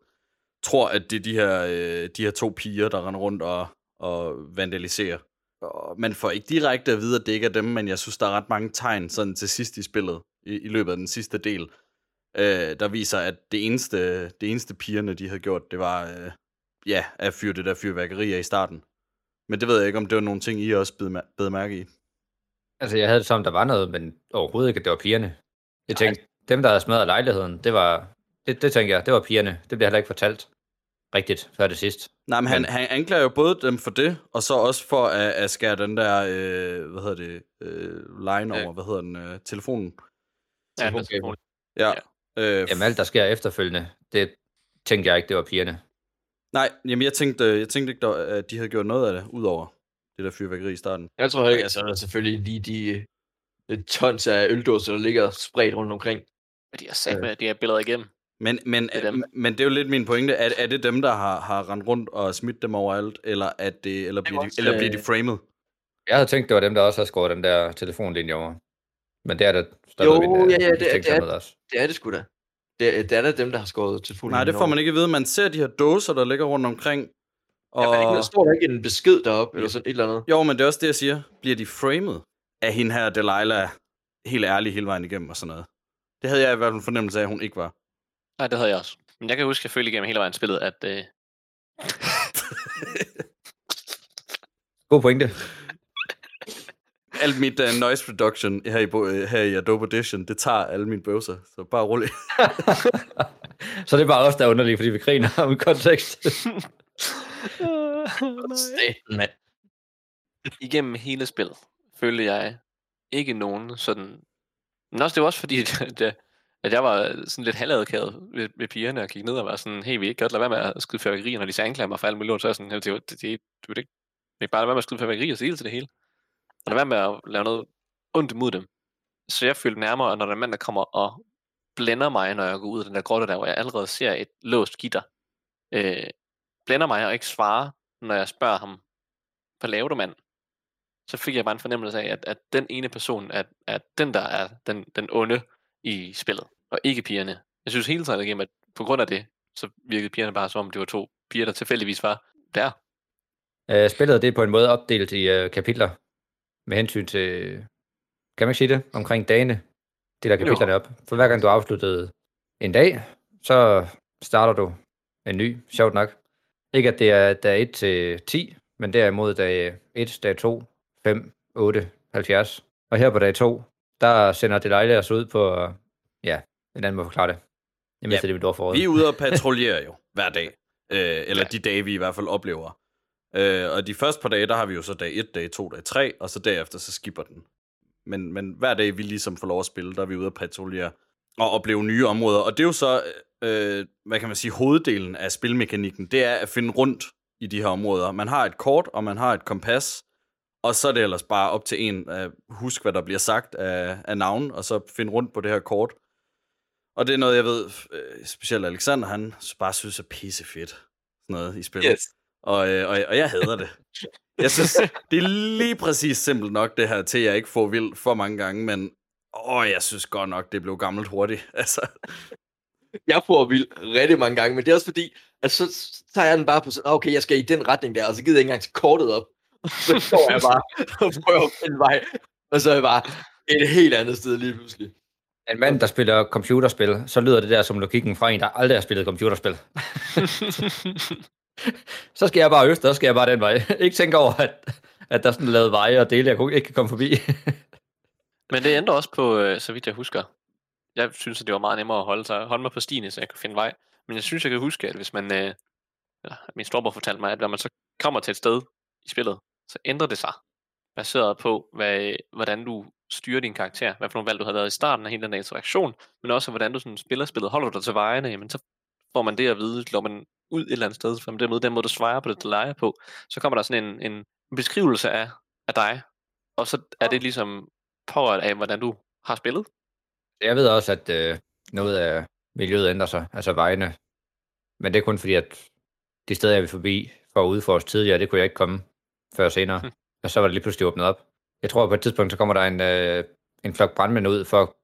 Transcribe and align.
tror, 0.63 0.87
at 0.87 1.03
det 1.09 1.17
er 1.17 1.23
de 1.23 1.33
her, 1.33 1.63
øh, 1.69 2.09
de 2.17 2.23
her 2.23 2.31
to 2.31 2.53
piger, 2.57 2.89
der 2.89 3.07
render 3.07 3.19
rundt 3.19 3.41
og, 3.41 3.67
og 3.99 4.35
vandaliserer. 4.57 5.17
Og 5.61 5.99
man 5.99 6.13
får 6.13 6.31
ikke 6.31 6.47
direkte 6.49 6.91
at 6.91 6.97
vide, 6.97 7.19
at 7.19 7.25
det 7.25 7.31
ikke 7.31 7.45
er 7.45 7.51
dem, 7.51 7.65
men 7.65 7.87
jeg 7.87 7.99
synes, 7.99 8.17
der 8.17 8.25
er 8.25 8.31
ret 8.31 8.49
mange 8.49 8.69
tegn 8.69 9.09
sådan 9.09 9.35
til 9.35 9.49
sidst 9.49 9.77
i 9.77 9.83
spillet, 9.83 10.21
i, 10.43 10.59
i 10.59 10.67
løbet 10.67 10.91
af 10.91 10.97
den 10.97 11.07
sidste 11.07 11.37
del, 11.37 11.61
øh, 12.37 12.79
der 12.79 12.87
viser, 12.87 13.19
at 13.19 13.51
det 13.51 13.65
eneste, 13.65 14.29
det 14.29 14.51
eneste 14.51 14.75
pigerne, 14.75 15.13
de 15.13 15.27
havde 15.27 15.39
gjort, 15.39 15.71
det 15.71 15.79
var 15.79 16.03
øh, 16.03 16.31
ja, 16.85 17.05
at 17.19 17.33
fyre 17.33 17.53
det 17.53 17.65
der 17.65 17.73
fyrværkeri 17.73 18.33
af 18.33 18.39
i 18.39 18.43
starten. 18.43 18.83
Men 19.51 19.59
det 19.59 19.67
ved 19.67 19.77
jeg 19.77 19.87
ikke, 19.87 19.97
om 19.97 20.05
det 20.05 20.15
var 20.15 20.21
nogle 20.21 20.39
ting, 20.39 20.59
I 20.61 20.71
også 20.71 20.93
bed, 21.37 21.49
mærke 21.49 21.79
i. 21.79 21.85
Altså, 22.79 22.97
jeg 22.97 23.07
havde 23.07 23.19
det 23.19 23.25
som, 23.25 23.43
der 23.43 23.51
var 23.51 23.63
noget, 23.63 23.89
men 23.91 24.15
overhovedet 24.33 24.69
ikke, 24.69 24.79
at 24.79 24.85
det 24.85 24.91
var 24.91 24.97
pigerne. 24.97 25.35
Jeg 25.87 25.97
tænkte, 25.97 26.23
dem, 26.49 26.61
der 26.61 26.69
havde 26.69 26.79
smadret 26.81 27.07
lejligheden, 27.07 27.57
det 27.57 27.73
var, 27.73 28.07
det, 28.45 28.61
det 28.61 28.73
tænkte 28.73 28.93
jeg, 28.93 29.05
det 29.05 29.13
var 29.13 29.19
pigerne. 29.19 29.61
Det 29.69 29.77
bliver 29.77 29.87
heller 29.87 29.97
ikke 29.97 30.07
fortalt 30.07 30.49
rigtigt 31.15 31.49
før 31.57 31.67
det 31.67 31.77
sidst. 31.77 32.09
Nej, 32.27 32.41
men 32.41 32.47
han, 32.47 32.65
han 32.65 32.87
anklager 32.89 33.21
jo 33.23 33.29
både 33.29 33.59
dem 33.61 33.77
for 33.77 33.91
det, 33.91 34.17
og 34.33 34.43
så 34.43 34.53
også 34.53 34.87
for 34.87 35.05
at, 35.07 35.31
at 35.31 35.49
skære 35.49 35.75
den 35.75 35.97
der, 35.97 36.21
øh, 36.21 36.91
hvad 36.91 37.01
hedder 37.01 37.15
det, 37.15 37.43
øh, 37.61 38.19
line 38.19 38.53
over, 38.53 38.61
Ja. 38.61 38.71
hvad 38.71 38.83
hedder 38.83 39.01
den, 39.01 39.15
øh, 39.15 39.39
telefonen. 39.45 39.93
Ja, 40.79 40.83
Telefonkabel. 40.83 41.35
Ja. 41.77 41.93
Ja. 42.37 42.61
Øh, 42.61 42.67
Jamen, 42.69 42.83
alt, 42.83 42.97
der 42.97 43.03
sker 43.03 43.25
efterfølgende, 43.25 43.89
det 44.11 44.33
tænkte 44.85 45.07
jeg 45.09 45.17
ikke, 45.17 45.29
det 45.29 45.37
var 45.37 45.43
pigerne. 45.43 45.81
Nej, 46.53 46.69
jamen 46.85 47.01
jeg 47.03 47.13
tænkte, 47.13 47.43
jeg 47.43 47.69
tænkte 47.69 47.91
ikke, 47.93 48.01
der- 48.01 48.37
at 48.37 48.51
de 48.51 48.55
havde 48.57 48.69
gjort 48.69 48.85
noget 48.85 49.07
af 49.07 49.13
det, 49.21 49.29
udover 49.29 49.65
det 50.17 50.25
der 50.25 50.31
fyrværkeri 50.31 50.71
i 50.73 50.75
starten. 50.75 51.09
Jeg 51.17 51.31
tror 51.31 51.49
ikke, 51.49 51.63
altså, 51.63 51.79
der 51.79 51.91
er 51.91 51.95
selvfølgelig 51.95 52.39
lige 52.39 52.59
de 52.59 53.05
øh, 53.69 53.83
tons 53.83 54.27
af 54.27 54.47
øldåser, 54.49 54.91
der 54.93 54.99
ligger 54.99 55.29
spredt 55.29 55.75
rundt 55.75 55.91
omkring. 55.91 56.19
Men 56.71 56.79
de 56.79 56.87
har 56.87 56.93
sat 56.93 57.21
med 57.21 57.35
de 57.35 57.45
her 57.45 57.53
billeder 57.53 57.79
igennem. 57.79 58.07
Men, 58.39 58.59
men, 58.65 58.83
Det 58.87 59.05
er 59.05 59.21
men 59.33 59.51
det 59.53 59.59
er 59.59 59.63
jo 59.63 59.69
lidt 59.69 59.89
min 59.89 60.05
pointe. 60.05 60.33
Er, 60.33 60.49
er 60.57 60.67
det 60.67 60.83
dem, 60.83 61.01
der 61.01 61.11
har, 61.11 61.39
har 61.39 61.69
rendt 61.69 61.87
rundt 61.87 62.09
og 62.09 62.35
smidt 62.35 62.61
dem 62.61 62.75
overalt, 62.75 63.19
eller, 63.23 63.49
er 63.57 63.69
det, 63.69 64.07
eller, 64.07 64.21
bliver, 64.21 64.41
de, 64.41 64.49
eller 64.57 64.77
bliver 64.77 64.91
de 64.91 64.97
øh, 64.97 65.03
framed? 65.03 65.37
Jeg 66.07 66.15
havde 66.15 66.27
tænkt, 66.29 66.49
det 66.49 66.55
var 66.55 66.61
dem, 66.61 66.73
der 66.73 66.81
også 66.81 67.01
har 67.01 67.05
skåret 67.05 67.29
den 67.35 67.43
der 67.43 67.71
telefonlinje 67.71 68.33
over. 68.33 68.53
Men 69.27 69.39
det 69.39 69.47
er 69.47 69.51
der 69.51 69.63
Jo, 70.03 70.13
øh, 70.45 70.51
ja, 70.51 70.57
ja, 70.59 70.65
det, 70.65 70.65
er- 70.65 70.79
mistænksomhed 70.79 71.21
det, 71.21 71.29
er, 71.31 71.35
også. 71.35 71.55
det 71.71 71.81
er 71.81 71.87
det 71.87 71.95
sgu 71.95 72.11
da. 72.11 72.23
Det, 72.81 72.87
er- 72.99 73.03
det 73.09 73.17
er 73.17 73.21
da 73.21 73.31
dem, 73.31 73.51
der 73.51 73.57
har 73.63 73.65
skåret 73.65 74.03
til 74.03 74.15
fuld 74.19 74.31
Nej, 74.31 74.43
det 74.43 74.53
får 74.53 74.65
man 74.65 74.77
ikke 74.79 74.89
at 74.89 74.95
vide. 74.95 75.07
Man 75.07 75.25
ser 75.25 75.47
de 75.49 75.57
her 75.57 75.67
dåser, 75.67 76.13
der 76.13 76.25
ligger 76.25 76.45
rundt 76.45 76.65
omkring. 76.65 77.01
Og... 77.77 77.83
Ja, 77.83 77.89
men 77.91 77.99
ikke, 78.01 78.15
der 78.15 78.21
står 78.31 78.43
der 78.45 78.51
ikke 78.53 78.65
en 78.73 78.81
besked 78.81 79.23
deroppe, 79.23 79.57
eller 79.57 79.69
sådan 79.69 79.85
et 79.85 79.89
eller 79.89 80.03
andet. 80.07 80.23
Jo, 80.29 80.43
men 80.43 80.57
det 80.57 80.63
er 80.63 80.67
også 80.67 80.79
det, 80.81 80.87
jeg 80.87 80.95
siger. 80.95 81.21
Bliver 81.41 81.55
de 81.55 81.65
framed 81.65 82.19
af 82.61 82.73
hende 82.73 82.91
her, 82.93 83.09
Delilah, 83.09 83.69
helt 84.25 84.45
ærlig 84.45 84.73
hele 84.73 84.85
vejen 84.85 85.05
igennem 85.05 85.29
og 85.29 85.37
sådan 85.37 85.47
noget? 85.47 85.65
Det 86.21 86.29
havde 86.29 86.43
jeg 86.43 86.53
i 86.53 86.55
hvert 86.55 86.67
fald 86.71 86.75
en 86.75 86.81
fornemmelse 86.89 87.19
af, 87.19 87.23
at 87.23 87.29
hun 87.29 87.41
ikke 87.41 87.55
var. 87.55 87.71
Nej, 88.41 88.47
det 88.47 88.57
havde 88.57 88.69
jeg 88.69 88.79
også. 88.79 88.97
Men 89.19 89.29
jeg 89.29 89.37
kan 89.37 89.45
huske, 89.45 89.61
at 89.61 89.65
jeg 89.65 89.71
følte 89.71 89.89
igennem 89.91 90.07
hele 90.07 90.19
vejen 90.19 90.33
spillet, 90.33 90.57
at... 90.59 90.77
Øh, 90.83 91.03
God 94.89 95.01
pointe. 95.01 95.29
Alt 97.21 97.39
mit 97.39 97.59
uh, 97.59 97.79
noise 97.79 98.11
reduction 98.11 98.61
her 98.65 98.79
i, 98.79 98.85
uh, 98.93 99.29
her 99.29 99.41
i 99.41 99.53
Adobe 99.53 99.83
Audition, 99.83 100.25
det 100.25 100.37
tager 100.37 100.65
alle 100.65 100.85
mine 100.85 101.03
bøvser. 101.03 101.37
Så 101.55 101.63
bare 101.71 101.83
rolig. 101.83 102.09
Så 103.87 103.97
det 103.97 104.03
er 104.03 104.07
bare 104.07 104.27
os, 104.27 104.35
der 104.35 104.45
er 104.45 104.49
underlige, 104.49 104.77
fordi 104.77 104.89
vi 104.89 104.97
griner 104.97 105.29
om 105.47 105.57
kontekst. 105.57 106.23
Staten, 108.55 109.17
mand. 109.17 109.29
igennem 110.61 110.95
hele 110.95 111.25
spillet 111.25 111.57
følte 112.01 112.23
jeg 112.23 112.57
ikke 113.11 113.33
nogen 113.33 113.77
sådan... 113.77 114.21
Men 114.91 115.01
også 115.01 115.15
det 115.15 115.21
var 115.21 115.25
også 115.25 115.39
fordi, 115.39 115.59
at, 115.59 116.01
at, 116.63 116.73
jeg 116.73 116.83
var 116.83 117.23
sådan 117.27 117.45
lidt 117.45 117.55
halvadkavet 117.55 118.29
ved, 118.33 118.49
ved 118.57 118.67
pigerne 118.67 119.01
og 119.01 119.07
gik 119.07 119.25
ned 119.25 119.33
og 119.33 119.45
var 119.45 119.55
sådan, 119.55 119.83
hey, 119.83 119.99
vi 119.99 120.07
ikke 120.07 120.23
godt 120.23 120.31
lade 120.31 120.41
være 120.41 120.49
med 120.49 120.57
at 120.57 120.81
skyde 120.81 121.01
fyrværkeri, 121.01 121.37
når 121.37 121.45
de 121.45 121.53
så 121.53 121.63
anklager 121.63 121.87
mig 121.87 121.99
for 121.99 122.07
alt 122.07 122.17
muligt 122.17 122.27
lort, 122.27 122.41
så 122.41 122.47
er 122.47 122.49
jeg 122.49 122.55
sådan, 122.55 122.71
det, 122.71 122.85
det, 122.85 123.09
det, 123.09 123.21
det, 123.21 123.39
du 123.39 123.67
vil 123.67 123.77
ikke, 123.77 123.91
vi 124.39 124.43
ikke 124.43 124.51
bare 124.51 124.61
lade 124.61 124.67
være 124.67 124.75
med 124.75 124.79
at 124.79 124.83
skyde 124.83 124.99
fyrværkeri 124.99 125.31
og 125.31 125.37
sige 125.37 125.51
det 125.51 125.57
til 125.57 125.63
det 125.65 125.71
hele. 125.71 125.87
Og 126.65 126.71
lad 126.71 126.75
være 126.75 126.85
med 126.85 126.97
at 126.97 127.31
lave 127.31 127.43
noget 127.43 127.65
ondt 128.13 128.35
mod 128.35 128.51
dem. 128.51 128.67
Så 129.29 129.45
jeg 129.45 129.55
følte 129.55 129.79
nærmere, 129.79 130.17
når 130.17 130.25
der 130.25 130.33
er 130.33 130.37
mand, 130.37 130.51
der 130.51 130.57
kommer 130.57 130.81
og 130.81 131.25
blænder 131.75 132.09
mig, 132.09 132.33
når 132.35 132.43
jeg 132.43 132.59
går 132.59 132.67
ud 132.67 132.79
af 132.79 132.85
den 132.85 132.95
der 132.95 133.01
grotte 133.01 133.27
der, 133.27 133.37
hvor 133.37 133.45
jeg 133.45 133.57
allerede 133.57 133.87
ser 133.87 134.13
et 134.13 134.27
låst 134.41 134.77
gitter, 134.77 135.01
øh, 135.73 136.07
blænder 136.65 136.87
mig 136.87 137.05
og 137.05 137.13
ikke 137.13 137.25
svarer, 137.25 137.71
når 138.01 138.15
jeg 138.15 138.27
spørger 138.27 138.57
ham, 138.57 138.81
hvad 139.59 139.69
laver 139.69 139.87
du, 139.87 139.95
mand? 139.95 140.15
Så 141.07 141.17
fik 141.17 141.35
jeg 141.35 141.45
bare 141.45 141.53
en 141.53 141.59
fornemmelse 141.59 142.01
af, 142.01 142.11
at, 142.11 142.25
at 142.27 142.37
den 142.53 142.67
ene 142.69 142.89
person 142.89 143.31
er, 143.31 143.43
er 143.67 143.79
den, 143.97 144.13
der 144.13 144.19
er 144.19 144.49
den, 144.67 144.83
den 144.95 145.07
onde 145.11 145.41
i 145.83 146.13
spillet, 146.13 146.47
og 146.71 146.79
ikke 146.83 147.01
pigerne. 147.01 147.41
Jeg 147.65 147.71
synes 147.71 147.87
hele 147.87 148.05
tiden 148.05 148.21
igennem, 148.21 148.41
at 148.41 148.49
på 148.75 148.83
grund 148.83 149.01
af 149.01 149.07
det, 149.07 149.25
så 149.55 149.69
virkede 149.83 150.09
pigerne 150.09 150.33
bare 150.33 150.49
som 150.49 150.65
om, 150.65 150.71
det 150.71 150.79
var 150.79 150.85
to 150.85 151.09
piger, 151.29 151.45
der 151.45 151.51
tilfældigvis 151.51 152.03
var 152.03 152.25
der. 152.55 152.71
Øh, 153.69 153.89
spillet 153.89 154.21
det 154.21 154.27
er 154.27 154.31
på 154.31 154.43
en 154.43 154.49
måde 154.49 154.69
opdelt 154.69 155.11
i 155.11 155.29
øh, 155.29 155.51
kapitler 155.51 155.89
med 156.71 156.77
hensyn 156.77 157.05
til, 157.05 157.25
kan 158.37 158.47
man 158.47 158.49
ikke 158.49 158.57
sige 158.57 158.67
det, 158.67 158.81
omkring 158.93 159.27
dagene, 159.27 159.61
deler 160.23 160.35
kapitlerne 160.35 160.73
op. 160.75 160.87
For 161.07 161.15
hver 161.15 161.27
gang 161.27 161.41
du 161.41 161.47
har 161.47 161.53
afsluttet 161.53 162.11
en 162.61 162.71
dag, 162.71 163.01
så 163.43 163.87
starter 164.23 164.53
du 164.53 164.73
en 165.25 165.37
ny, 165.37 165.57
sjovt 165.69 165.93
nok. 165.93 166.17
Ikke 166.73 166.89
at 166.89 166.99
det 166.99 167.11
er 167.11 167.33
dag 167.33 167.61
1 167.61 167.71
til 167.71 168.21
10, 168.21 168.55
men 168.79 168.93
derimod 168.93 169.33
dag 169.33 169.75
1, 169.95 170.19
dag 170.23 170.37
2, 170.37 170.63
5, 171.03 171.31
8, 171.55 171.91
70. 172.13 172.65
Og 172.91 172.97
her 172.97 173.09
på 173.09 173.19
dag 173.19 173.35
2, 173.35 173.63
der 174.01 174.31
sender 174.31 174.59
det 174.59 174.71
dejligt 174.71 174.99
os 174.99 175.11
ud 175.11 175.25
på, 175.25 175.67
ja, 176.23 176.41
en 176.75 176.83
anden 176.83 176.95
måde 176.95 177.05
forklare 177.05 177.27
det. 177.27 177.37
Jeg 178.01 178.07
mister 178.09 178.27
ja, 178.27 178.33
det 178.33 178.35
mit 178.35 178.43
ord 178.43 178.55
for 178.55 178.73
Vi 178.73 178.83
er 178.83 178.87
ude 178.87 179.07
og 179.07 179.15
patruljere 179.25 179.83
jo 179.83 179.95
hver 180.13 180.29
dag. 180.29 180.47
Øh, 180.91 181.23
eller 181.27 181.43
ja. 181.43 181.49
de 181.51 181.59
dage, 181.59 181.85
vi 181.85 181.93
i 181.93 181.97
hvert 181.97 182.15
fald 182.15 182.27
oplever. 182.27 182.77
Øh, 183.35 183.71
og 183.71 183.87
de 183.87 183.93
første 183.93 184.21
par 184.21 184.29
dage, 184.29 184.47
der 184.47 184.55
har 184.55 184.65
vi 184.65 184.73
jo 184.73 184.81
så 184.81 184.93
dag 184.93 185.17
1, 185.17 185.35
dag 185.35 185.51
2, 185.51 185.69
dag 185.69 185.83
3, 185.83 186.13
og 186.19 186.29
så 186.29 186.39
derefter 186.39 186.79
så 186.79 186.91
skipper 186.91 187.23
den. 187.23 187.43
Men, 188.05 188.33
men 188.33 188.55
hver 188.57 188.73
dag, 188.73 188.97
vi 188.97 189.03
ligesom 189.03 189.37
får 189.37 189.47
lov 189.47 189.59
at 189.59 189.65
spille, 189.65 189.93
der 189.93 190.01
er 190.01 190.05
vi 190.05 190.15
ude 190.15 190.27
at 190.27 190.33
patruljere 190.33 190.91
og 191.37 191.51
opleve 191.51 191.83
nye 191.83 192.07
områder. 192.07 192.39
Og 192.39 192.57
det 192.57 192.63
er 192.63 192.67
jo 192.67 192.71
så, 192.71 193.03
øh, 193.43 193.85
hvad 194.05 194.19
kan 194.19 194.29
man 194.29 194.35
sige, 194.35 194.51
hoveddelen 194.51 195.15
af 195.15 195.31
spilmekanikken, 195.31 196.05
det 196.05 196.23
er 196.23 196.35
at 196.35 196.49
finde 196.49 196.71
rundt 196.71 197.05
i 197.39 197.47
de 197.47 197.61
her 197.61 197.67
områder. 197.67 198.11
Man 198.11 198.27
har 198.27 198.45
et 198.45 198.57
kort, 198.57 198.89
og 198.93 199.03
man 199.03 199.17
har 199.17 199.33
et 199.33 199.45
kompas, 199.45 200.03
og 200.63 200.75
så 200.75 200.87
er 200.87 200.91
det 200.91 201.03
ellers 201.03 201.23
bare 201.23 201.51
op 201.51 201.65
til 201.65 201.81
en 201.81 202.09
at 202.09 202.31
huske, 202.49 202.83
hvad 202.83 202.93
der 202.93 203.01
bliver 203.01 203.19
sagt 203.19 203.55
af, 203.55 203.97
af 204.05 204.17
navn, 204.17 204.51
og 204.51 204.65
så 204.65 204.79
finde 204.95 205.11
rundt 205.11 205.33
på 205.33 205.41
det 205.41 205.51
her 205.51 205.59
kort. 205.59 205.93
Og 206.95 207.07
det 207.07 207.13
er 207.13 207.17
noget, 207.17 207.35
jeg 207.35 207.43
ved, 207.43 207.69
øh, 207.91 208.25
specielt 208.25 208.65
Alexander, 208.65 209.07
han 209.07 209.33
bare 209.59 209.73
synes 209.73 209.99
er 209.99 210.03
pisse 210.03 210.45
fedt. 210.45 210.69
sådan 210.69 210.85
noget 211.29 211.57
i 211.57 211.63
spillet. 211.63 211.91
Yes. 211.91 212.20
Og, 212.43 212.69
øh, 212.69 212.89
og, 212.89 212.99
og 213.07 213.17
jeg 213.17 213.29
hader 213.29 213.55
det. 213.55 213.69
Jeg 214.37 214.51
synes, 214.51 214.73
det 215.11 215.17
er 215.17 215.27
lige 215.57 215.75
præcis 215.75 216.17
simpelt 216.17 216.51
nok 216.51 216.77
det 216.77 216.87
her, 216.87 217.01
til 217.01 217.17
at 217.17 217.23
jeg 217.23 217.35
ikke 217.35 217.49
får 217.49 217.67
vildt 217.67 217.97
for 217.97 218.13
mange 218.13 218.37
gange, 218.37 218.65
men 218.65 218.91
åh, 219.45 219.69
jeg 219.69 219.81
synes 219.81 220.05
godt 220.05 220.29
nok, 220.29 220.51
det 220.51 220.61
blev 220.61 220.77
gammelt 220.77 221.07
hurtigt. 221.07 221.49
Altså, 221.53 221.81
Jeg 223.07 223.21
får 223.27 223.45
vild 223.45 223.67
rigtig 223.81 224.19
mange 224.19 224.35
gange, 224.35 224.55
men 224.55 224.65
det 224.65 224.71
er 224.71 224.75
også 224.75 224.85
fordi, 224.85 225.15
at 225.43 225.51
så 225.51 225.91
tager 226.13 226.27
jeg 226.27 226.37
den 226.37 226.45
bare 226.45 226.61
på 226.61 226.71
sådan, 226.71 226.91
okay, 226.91 227.13
jeg 227.13 227.23
skal 227.23 227.37
i 227.37 227.41
den 227.41 227.67
retning 227.67 227.95
der, 227.95 228.07
og 228.07 228.15
så 228.15 228.23
gider 228.23 228.37
jeg 228.37 228.39
ikke 228.39 228.49
engang 228.49 228.61
til 228.61 228.73
kortet 228.73 229.13
op. 229.13 229.25
Så 229.67 229.99
står 229.99 230.31
jeg 230.31 230.41
bare 230.41 230.61
og 231.07 231.13
prøver 231.23 231.45
at 231.45 231.51
finde 231.63 231.79
vej, 231.79 232.03
og 232.51 232.61
så 232.61 232.69
er 232.69 232.73
jeg 232.73 232.83
bare 232.83 233.01
et 233.47 233.69
helt 233.69 233.93
andet 233.93 234.17
sted 234.17 234.37
lige 234.37 234.53
pludselig. 234.53 234.91
En 235.51 235.59
mand, 235.59 235.79
der 235.79 235.87
spiller 235.87 236.23
computerspil, 236.23 237.03
så 237.07 237.21
lyder 237.21 237.39
det 237.39 237.49
der 237.49 237.61
som 237.61 237.79
logikken 237.79 238.15
fra 238.15 238.29
en, 238.29 238.39
der 238.39 238.47
aldrig 238.47 238.75
har 238.77 238.81
spillet 238.81 239.05
computerspil. 239.05 239.57
så 242.19 242.27
skal 242.27 242.39
jeg 242.39 242.49
bare 242.49 242.67
øst, 242.69 242.85
og 242.85 242.89
så 242.89 242.93
skal 242.95 243.07
jeg 243.07 243.15
bare 243.15 243.31
den 243.31 243.39
vej. 243.39 243.53
ikke 243.79 243.95
tænke 243.95 244.17
over, 244.17 244.33
at, 244.33 244.81
at 245.09 245.23
der 245.23 245.29
er 245.29 245.33
sådan 245.33 245.47
lavet 245.47 245.71
veje 245.71 246.01
og 246.01 246.09
dele, 246.09 246.29
jeg 246.29 246.37
kunne- 246.37 246.55
ikke 246.55 246.65
kan 246.65 246.75
komme 246.75 246.89
forbi. 246.89 247.09
Men 248.51 248.63
det 248.63 248.77
ændrer 248.77 248.95
også 248.95 249.11
på, 249.11 249.37
øh, 249.37 249.59
så 249.59 249.73
vidt 249.73 249.87
jeg 249.87 249.95
husker. 249.95 250.23
Jeg 250.95 251.09
synes, 251.13 251.41
at 251.41 251.47
det 251.47 251.53
var 251.53 251.59
meget 251.59 251.77
nemmere 251.77 251.99
at 251.99 252.05
holde, 252.05 252.25
sig, 252.25 252.45
holde 252.45 252.61
mig 252.61 252.71
på 252.71 252.79
stien, 252.79 253.11
så 253.11 253.21
jeg 253.21 253.29
kunne 253.29 253.39
finde 253.39 253.55
vej. 253.55 253.73
Men 254.07 254.15
jeg 254.15 254.23
synes, 254.23 254.43
jeg 254.43 254.49
kan 254.51 254.59
huske, 254.59 254.87
at 254.89 254.95
hvis 254.95 255.13
man... 255.13 255.33
Øh, 255.33 255.53
eller, 256.23 256.35
min 256.55 256.65
storbror 256.65 256.91
fortalte 256.91 257.21
mig, 257.21 257.31
at 257.31 257.39
når 257.39 257.47
man 257.47 257.59
så 257.59 257.69
kommer 257.99 258.19
til 258.19 258.31
et 258.31 258.37
sted 258.37 258.61
i 259.05 259.09
spillet, 259.09 259.39
så 259.69 259.79
ændrer 259.85 260.07
det 260.07 260.17
sig. 260.17 260.33
Baseret 260.95 261.37
på, 261.37 261.67
hvad, 261.73 262.13
hvordan 262.33 262.65
du 262.65 262.85
styrer 263.11 263.39
din 263.41 263.53
karakter. 263.53 263.93
Hvad 263.97 264.09
for 264.09 264.19
nogle 264.19 264.29
valg 264.29 264.39
du 264.39 264.43
har 264.45 264.51
lavet 264.51 264.67
i 264.67 264.75
starten 264.75 265.05
af 265.05 265.09
hele 265.11 265.23
den 265.23 265.33
interaktion. 265.33 265.93
Men 266.23 266.31
også, 266.31 266.51
hvordan 266.51 266.73
du 266.73 266.79
sådan 266.79 266.97
spiller 266.97 267.25
spillet. 267.25 267.51
Holder 267.51 267.69
du 267.69 267.77
dig 267.77 267.83
til 267.83 267.93
vejene, 267.93 268.29
jamen, 268.29 268.49
så 268.49 268.59
får 269.13 269.21
man 269.21 269.37
det 269.37 269.47
at 269.47 269.57
vide. 269.57 269.85
når 269.93 270.01
man 270.01 270.25
ud 270.51 270.61
et 270.65 270.71
eller 270.71 270.85
andet 270.85 270.95
sted, 270.95 271.19
for 271.19 271.31
den 271.31 271.49
måde, 271.49 271.61
den 271.61 271.73
måde 271.73 271.83
du 271.83 271.89
svarer 271.89 272.19
på 272.19 272.29
det, 272.29 272.43
du 272.43 272.49
leger 272.49 272.73
på, 272.73 272.93
så 273.29 273.39
kommer 273.39 273.55
der 273.55 273.63
sådan 273.63 273.83
en, 273.83 274.11
en 274.11 274.25
beskrivelse 274.55 275.09
af, 275.11 275.29
af 275.67 275.73
dig. 275.73 276.01
Og 276.57 276.67
så 276.67 276.81
er 276.99 277.07
det 277.07 277.21
ligesom 277.21 277.69
påret 278.07 278.39
af, 278.39 278.55
hvordan 278.55 278.79
du 278.79 278.95
har 279.25 279.35
spillet. 279.35 279.65
Jeg 280.41 280.55
ved 280.55 280.67
også, 280.67 280.91
at 280.91 281.09
øh, 281.09 281.39
noget 281.73 281.97
af 281.97 282.25
miljøet 282.55 282.89
ændrer 282.89 283.05
sig, 283.05 283.27
altså 283.33 283.53
vejene. 283.53 283.95
Men 284.79 284.93
det 284.93 284.99
er 284.99 285.03
kun 285.03 285.17
fordi, 285.17 285.33
at 285.33 285.69
de 286.29 286.35
steder, 286.35 286.53
jeg 286.53 286.61
vil 286.61 286.69
forbi 286.69 287.11
for 287.33 287.43
at 287.43 287.47
udforske 287.47 287.89
tidligere, 287.89 288.19
det 288.19 288.29
kunne 288.29 288.39
jeg 288.39 288.45
ikke 288.45 288.55
komme 288.55 288.83
før 289.35 289.49
senere. 289.49 289.79
Hm. 289.79 289.91
Og 290.23 290.29
så 290.29 290.39
var 290.39 290.47
det 290.47 290.53
lige 290.53 290.63
pludselig 290.63 290.87
åbnet 290.87 291.05
op. 291.05 291.27
Jeg 291.61 291.69
tror, 291.69 291.83
at 291.83 291.89
på 291.89 291.93
et 291.93 292.01
tidspunkt, 292.01 292.31
så 292.31 292.37
kommer 292.37 292.53
der 292.53 292.61
en, 292.61 292.81
øh, 292.81 293.23
en 293.63 293.73
flok 293.73 293.95
brandmænd 293.95 294.27
ud 294.27 294.45
for 294.45 294.75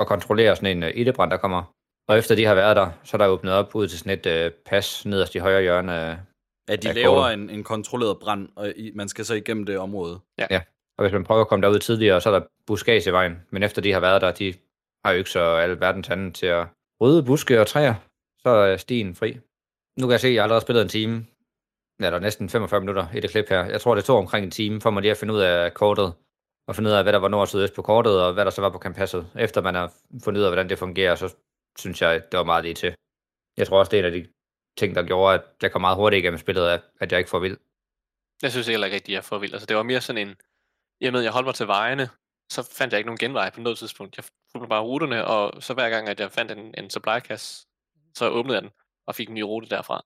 at 0.00 0.06
kontrollere 0.06 0.56
sådan 0.56 0.76
en 0.76 0.82
øh, 0.82 0.92
ildebrand, 0.94 1.30
der 1.30 1.36
kommer. 1.36 1.74
Og 2.08 2.18
efter 2.18 2.34
de 2.34 2.44
har 2.44 2.54
været 2.54 2.76
der, 2.76 2.90
så 3.04 3.16
er 3.16 3.18
der 3.18 3.26
åbnet 3.26 3.52
op 3.52 3.74
ud 3.74 3.88
til 3.88 3.98
sådan 3.98 4.18
et 4.18 4.26
øh, 4.26 4.50
pas 4.66 5.06
nederst 5.06 5.34
i 5.34 5.38
højre 5.38 5.62
hjørne 5.62 5.92
af, 5.92 6.18
at 6.68 6.82
de 6.82 6.88
af 6.88 6.94
laver 6.94 7.14
kortet. 7.14 7.34
en, 7.34 7.50
en 7.50 7.64
kontrolleret 7.64 8.18
brand, 8.18 8.48
og 8.56 8.72
i, 8.76 8.92
man 8.94 9.08
skal 9.08 9.24
så 9.24 9.34
igennem 9.34 9.66
det 9.66 9.78
område. 9.78 10.20
Og 10.98 11.04
hvis 11.04 11.12
man 11.12 11.24
prøver 11.24 11.40
at 11.40 11.48
komme 11.48 11.62
derud 11.62 11.78
tidligere, 11.78 12.20
så 12.20 12.30
er 12.30 12.38
der 12.38 12.46
buskage 12.66 13.10
i 13.10 13.12
vejen. 13.12 13.42
Men 13.50 13.62
efter 13.62 13.82
de 13.82 13.92
har 13.92 14.00
været 14.00 14.22
der, 14.22 14.32
de 14.32 14.54
har 15.04 15.12
jo 15.12 15.18
ikke 15.18 15.30
så 15.30 15.40
alle 15.40 15.80
verdens 15.80 16.08
anden 16.08 16.32
til 16.32 16.46
at 16.46 16.66
rydde 17.02 17.22
buske 17.22 17.60
og 17.60 17.66
træer, 17.66 17.94
så 18.42 18.48
er 18.48 18.76
stien 18.76 19.14
fri. 19.14 19.38
Nu 20.00 20.06
kan 20.06 20.10
jeg 20.10 20.20
se, 20.20 20.28
at 20.28 20.34
jeg 20.34 20.40
har 20.40 20.44
allerede 20.44 20.62
spillet 20.62 20.82
en 20.82 20.88
time. 20.88 21.26
Ja, 22.00 22.06
der 22.06 22.16
er 22.16 22.20
næsten 22.20 22.48
45 22.48 22.80
minutter 22.80 23.06
i 23.14 23.20
det 23.20 23.30
klip 23.30 23.48
her. 23.48 23.64
Jeg 23.64 23.80
tror, 23.80 23.94
det 23.94 24.04
tog 24.04 24.18
omkring 24.18 24.44
en 24.44 24.50
time 24.50 24.80
for 24.80 24.90
mig 24.90 25.00
lige 25.00 25.10
at 25.10 25.16
finde 25.16 25.34
ud 25.34 25.40
af 25.40 25.74
kortet. 25.74 26.12
Og 26.68 26.76
finde 26.76 26.90
ud 26.90 26.94
af, 26.94 27.02
hvad 27.04 27.12
der 27.12 27.18
var 27.18 27.28
nord 27.28 27.40
og 27.40 27.48
sydøst 27.48 27.74
på 27.74 27.82
kortet, 27.82 28.22
og 28.22 28.32
hvad 28.32 28.44
der 28.44 28.50
så 28.50 28.60
var 28.60 28.70
på 28.70 28.78
kompasset. 28.78 29.26
Efter 29.38 29.62
man 29.62 29.74
har 29.74 29.92
fundet 30.24 30.40
ud 30.40 30.44
af, 30.44 30.50
hvordan 30.50 30.68
det 30.68 30.78
fungerer, 30.78 31.14
så 31.14 31.34
synes 31.78 32.02
jeg, 32.02 32.22
det 32.32 32.38
var 32.38 32.44
meget 32.44 32.64
lige 32.64 32.74
til. 32.74 32.94
Jeg 33.56 33.66
tror 33.66 33.78
også, 33.78 33.90
det 33.90 33.96
er 34.00 34.06
en 34.08 34.14
af 34.14 34.20
de 34.20 34.32
ting, 34.78 34.94
der 34.94 35.02
gjorde, 35.02 35.34
at 35.34 35.42
jeg 35.62 35.72
kom 35.72 35.80
meget 35.80 35.96
hurtigt 35.96 36.18
igennem 36.20 36.38
spillet, 36.38 36.68
at- 36.68 36.82
at 37.00 37.12
jeg 37.12 37.18
ikke 37.18 37.30
får 37.30 37.38
vild. 37.38 37.56
Jeg 38.42 38.50
synes 38.52 38.66
heller 38.66 38.86
ikke 38.86 38.94
rigtig, 38.94 39.12
jeg 39.12 39.18
er 39.18 39.22
for 39.22 39.38
vild. 39.38 39.52
Altså, 39.52 39.66
det 39.66 39.76
var 39.76 39.82
mere 39.82 40.00
sådan 40.00 40.28
en... 40.28 40.36
I 41.00 41.06
og 41.06 41.12
med, 41.12 41.20
at 41.20 41.24
jeg 41.24 41.32
holdt 41.32 41.46
mig 41.46 41.54
til 41.54 41.66
vejene, 41.66 42.08
så 42.52 42.68
fandt 42.78 42.92
jeg 42.92 42.98
ikke 42.98 43.06
nogen 43.06 43.18
genvej 43.18 43.50
på 43.50 43.60
noget 43.60 43.78
tidspunkt. 43.78 44.16
Jeg 44.16 44.24
fulgte 44.52 44.68
bare 44.68 44.82
ruterne, 44.82 45.24
og 45.26 45.62
så 45.62 45.74
hver 45.74 45.90
gang, 45.90 46.08
at 46.08 46.20
jeg 46.20 46.30
fandt 46.32 46.50
en, 46.52 46.74
en 46.78 46.90
supply-kasse, 46.90 47.66
så 48.14 48.28
åbnede 48.28 48.54
jeg 48.54 48.62
den 48.62 48.70
og 49.06 49.14
fik 49.14 49.28
en 49.28 49.34
ny 49.34 49.40
rute 49.42 49.68
derfra. 49.68 50.04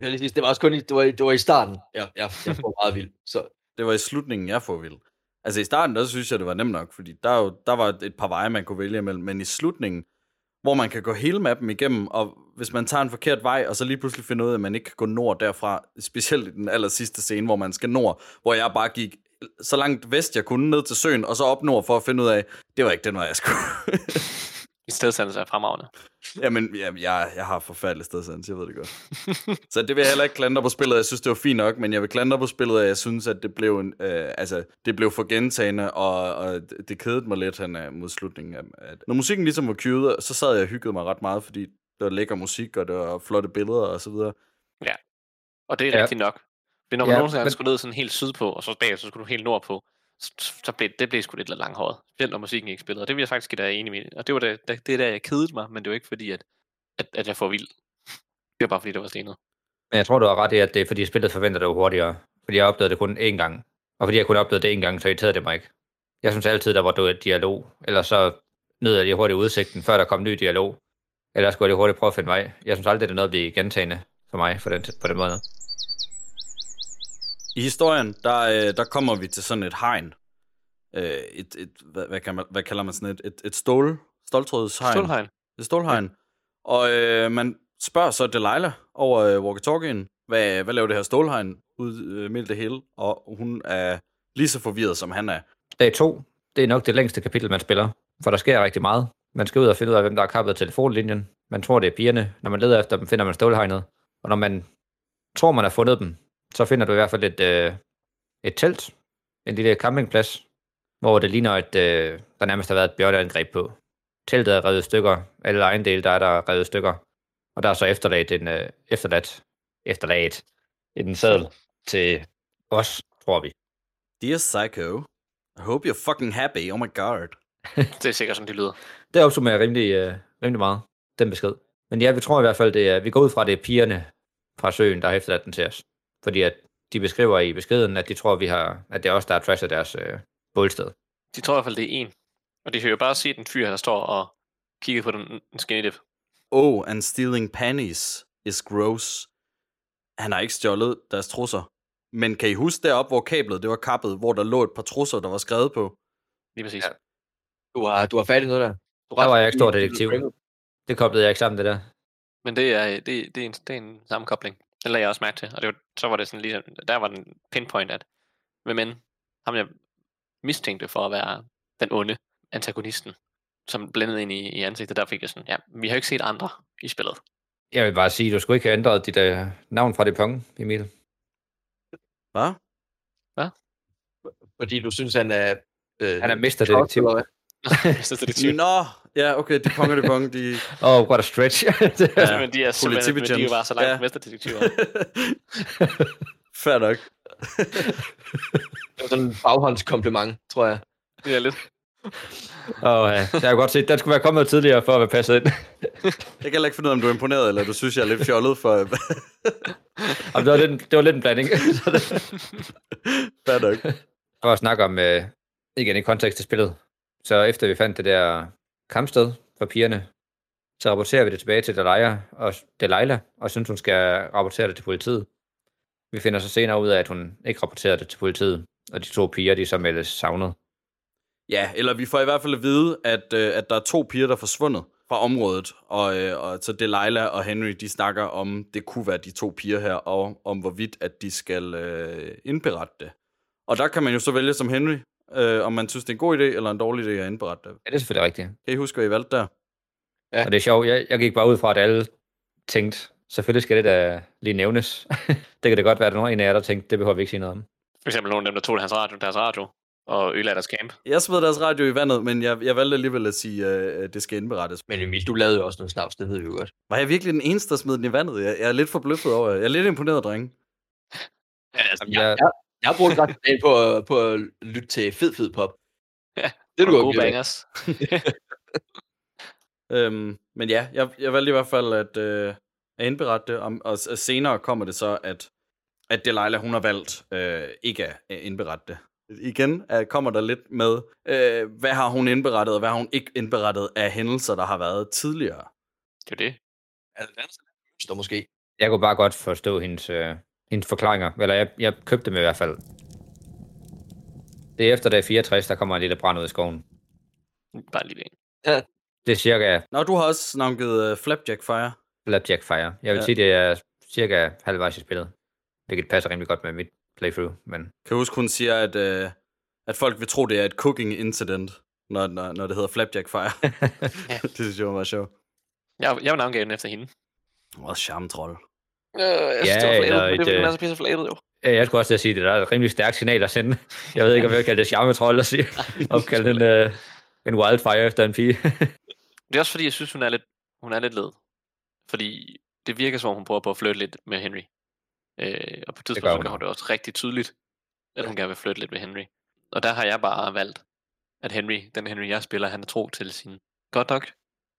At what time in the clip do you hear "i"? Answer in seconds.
0.74-0.80, 1.02-1.10, 1.32-1.38, 3.92-3.98, 5.60-5.64, 9.40-9.44, 16.48-16.50, 24.88-24.90, 60.52-60.56, 77.58-77.60, 92.44-92.48, 106.92-106.94, 114.78-114.82, 116.60-116.64, 125.58-125.60, 132.40-132.42, 137.38-137.52, 141.54-141.56, 152.50-152.54, 158.42-158.46, 174.32-174.48, 174.48-174.62, 176.82-176.88, 215.96-216.00, 232.20-232.24, 248.74-248.76, 249.06-249.10, 261.86-261.94, 268.04-268.12, 281.50-281.52, 302.36-302.40, 306.44-306.48, 314.96-315.00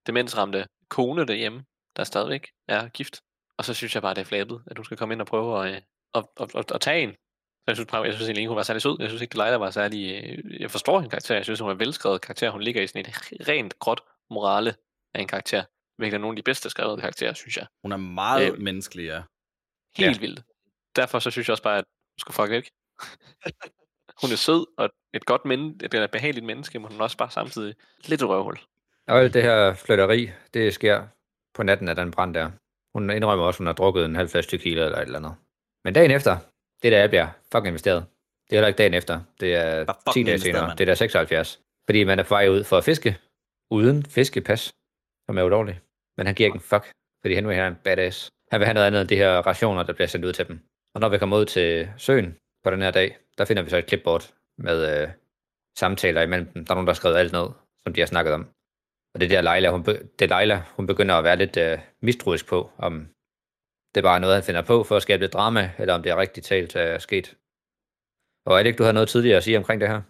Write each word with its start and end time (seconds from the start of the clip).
demensramte 0.08 0.66
kone 0.90 1.26
derhjemme, 1.26 1.64
der 1.96 2.04
stadigvæk 2.04 2.52
er 2.68 2.88
gift. 2.88 3.22
Og 3.60 3.66
så 3.66 3.74
synes 3.74 3.94
jeg 3.96 4.02
bare, 4.02 4.14
det 4.14 4.22
er 4.22 4.26
flabet, 4.26 4.64
at 4.68 4.78
hun 4.78 4.86
skal 4.86 4.98
komme 4.98 5.14
ind 5.14 5.22
og 5.22 5.28
prøve 5.28 5.68
at, 5.68 5.72
øh, 5.76 5.82
at, 6.16 6.26
at, 6.40 6.56
at, 6.56 6.72
at 6.72 6.82
tage 6.82 7.02
en. 7.04 7.12
Så 7.12 7.64
jeg 7.68 7.76
synes, 7.76 7.92
bare- 7.92 8.04
jeg 8.04 8.14
synes 8.14 8.28
egentlig 8.28 8.42
ikke, 8.42 8.50
hun 8.50 8.56
var 8.58 8.64
særlig 8.64 8.82
sød. 8.82 8.98
Jeg 9.00 9.10
synes 9.10 9.22
ikke, 9.22 9.32
Delilah 9.38 9.60
var 9.60 9.72
særlig... 9.72 10.24
øh, 10.24 10.62
Jeg 10.62 10.72
forstår 10.72 11.00
hendes 11.00 11.12
karakter. 11.12 11.36
Jeg 11.36 11.44
synes, 11.44 11.60
hun 11.60 11.70
er 11.70 11.74
en 11.74 11.80
velskrevet 11.80 12.22
karakter. 12.22 12.50
Hun 12.50 12.62
ligger 12.62 12.82
i 12.82 12.88
sådan 12.88 13.02
et 13.06 13.48
rent 13.48 13.80
gråt 13.80 14.02
morale 14.30 14.76
af 15.14 15.22
en 15.22 15.28
karakter. 15.28 15.64
Hvilket 15.98 16.16
er 16.16 16.20
nogle 16.22 16.34
af 16.34 16.36
de 16.36 16.44
bedste 16.44 16.70
skrevede 16.70 17.02
karakterer, 17.02 17.34
synes 17.34 17.58
jeg. 17.58 17.68
Hun 17.84 17.92
er 17.92 17.98
meget 17.98 18.52
Øh, 18.54 18.60
menneskelig, 18.60 19.06
ja. 19.06 19.22
Helt 19.98 20.16
ja. 20.18 20.20
vildt. 20.20 20.42
Derfor 20.96 21.20
så 21.20 21.32
synes 21.32 21.48
jeg 21.48 21.54
også 21.54 21.64
bare, 21.64 21.78
at 21.78 21.84
hun 22.14 22.20
skal 22.20 22.34
fuck 22.34 22.50
væk. 22.50 22.70
hun 24.22 24.32
er 24.32 24.36
sød 24.36 24.66
og 24.78 24.90
et 25.14 25.26
godt 25.26 25.46
men, 25.46 25.80
et 25.84 25.94
et 25.94 26.12
behageligt 26.12 26.46
menneske, 26.46 26.80
men 26.80 26.92
hun 26.92 27.00
er 27.00 27.04
også 27.04 27.18
bare 27.18 27.32
samtidig 27.32 27.76
lidt 28.06 28.24
røvhul. 28.24 28.58
Og 29.08 29.20
alt 29.20 29.34
det 29.34 29.44
her 29.44 29.74
flytteri, 29.74 30.30
det 30.54 30.74
sker 30.74 31.08
på 31.54 31.64
natten 31.64 31.88
af 31.88 31.96
den 31.96 32.12
brand 32.12 32.34
der. 32.34 32.52
Hun 32.96 33.10
indrømmer 33.10 33.46
også, 33.46 33.56
at 33.56 33.60
hun 33.60 33.68
har 33.68 33.74
drukket 33.74 34.06
en 34.06 34.16
halv 34.16 34.30
flaske 34.30 34.50
tequila 34.58 34.86
eller 34.86 34.98
et 34.98 35.02
eller 35.06 35.20
andet. 35.20 35.36
Men 35.86 35.94
dagen 35.94 36.12
efter, 36.12 36.38
det 36.84 36.94
er 36.94 37.02
der, 37.02 37.08
bliver 37.08 37.28
fucking 37.52 37.68
investeret. 37.68 38.06
Det 38.50 38.56
er 38.56 38.58
heller 38.58 38.68
ikke 38.68 38.78
dagen 38.78 38.94
efter. 38.94 39.22
Det 39.40 39.56
er 39.56 39.86
Bare 39.86 39.96
10 39.96 40.02
fucking 40.10 40.28
dage 40.28 40.40
senere. 40.40 40.68
mand. 40.68 40.78
Det 40.78 40.84
er 40.84 40.86
der 40.86 40.96
76. 40.96 41.60
Fordi 41.88 42.04
man 42.04 42.20
er 42.20 42.24
på 42.24 42.30
vej 42.30 42.48
ud 42.50 42.64
for 42.64 42.78
at 42.78 42.84
fiske, 42.84 43.18
uden 43.72 44.04
fiskepas, 44.06 44.72
som 45.26 45.38
er 45.38 45.44
ulovligt. 45.44 45.78
Men 46.18 46.26
han 46.26 46.36
giver 46.36 46.48
ikke 46.48 46.56
en 46.56 46.62
fuck, 46.62 46.92
fordi 47.22 47.36
Henry 47.36 47.54
han 47.54 47.64
er 47.64 47.68
en 47.68 47.76
badass. 47.84 48.30
Han 48.52 48.60
vil 48.60 48.66
have 48.66 48.74
noget 48.74 48.88
andet 48.88 49.02
end 49.02 49.10
de 49.10 49.16
her 49.16 49.32
rationer, 49.38 49.84
der 49.84 49.94
bliver 49.94 50.08
sendt 50.08 50.26
ud 50.26 50.34
til 50.34 50.48
dem. 50.48 50.60
Og 50.96 51.02
når 51.02 51.10
vi 51.10 51.18
kommer 51.18 51.38
ud 51.38 51.46
til 51.46 51.90
søen 51.98 52.36
på 52.64 52.72
den 52.72 52.82
her 52.82 52.92
dag, 52.92 53.18
der 53.38 53.46
finder 53.46 53.64
vi 53.64 53.70
så 53.70 53.78
et 53.78 53.88
clipboard 53.88 54.34
med 54.58 55.02
øh, 55.02 55.10
samtaler 55.78 56.22
imellem 56.22 56.48
dem. 56.54 56.66
Der 56.66 56.72
er 56.72 56.76
nogen, 56.76 56.88
der 56.88 56.94
har 56.94 56.96
skrevet 56.96 57.18
alt 57.18 57.32
ned, 57.32 57.48
som 57.84 57.94
de 57.94 58.02
har 58.02 58.06
snakket 58.08 58.34
om. 58.34 58.50
Og 59.14 59.20
det 59.20 59.26
er 59.32 59.42
der 59.42 59.54
Leila, 59.54 59.70
hun, 59.70 59.84
be- 59.84 60.04
det 60.20 60.32
er 60.32 60.38
Leila, 60.38 60.64
hun 60.76 60.88
begynder 60.88 61.16
at 61.16 61.24
være 61.24 61.36
lidt 61.36 61.58
øh, 61.58 61.80
mistroisk 62.02 62.48
på, 62.48 62.72
om 62.78 62.94
det 63.96 63.98
er 64.02 64.08
bare 64.12 64.20
noget, 64.20 64.36
han 64.36 64.44
finder 64.44 64.62
på 64.62 64.84
for 64.84 64.96
at 64.96 65.02
skabe 65.02 65.24
lidt 65.24 65.34
drama, 65.34 65.72
eller 65.80 65.94
om 65.94 66.04
det 66.04 66.10
er 66.12 66.18
rigtigt 66.18 66.46
talt 66.46 66.76
er 66.76 67.00
sket. 67.00 67.38
Og 68.46 68.54
er 68.54 68.64
det 68.64 68.68
ikke, 68.68 68.78
du 68.78 68.84
har 68.84 68.92
noget 68.92 69.10
tidligere 69.10 69.38
at 69.38 69.44
sige 69.44 69.58
omkring 69.58 69.82
det 69.82 69.90
her? 69.90 70.02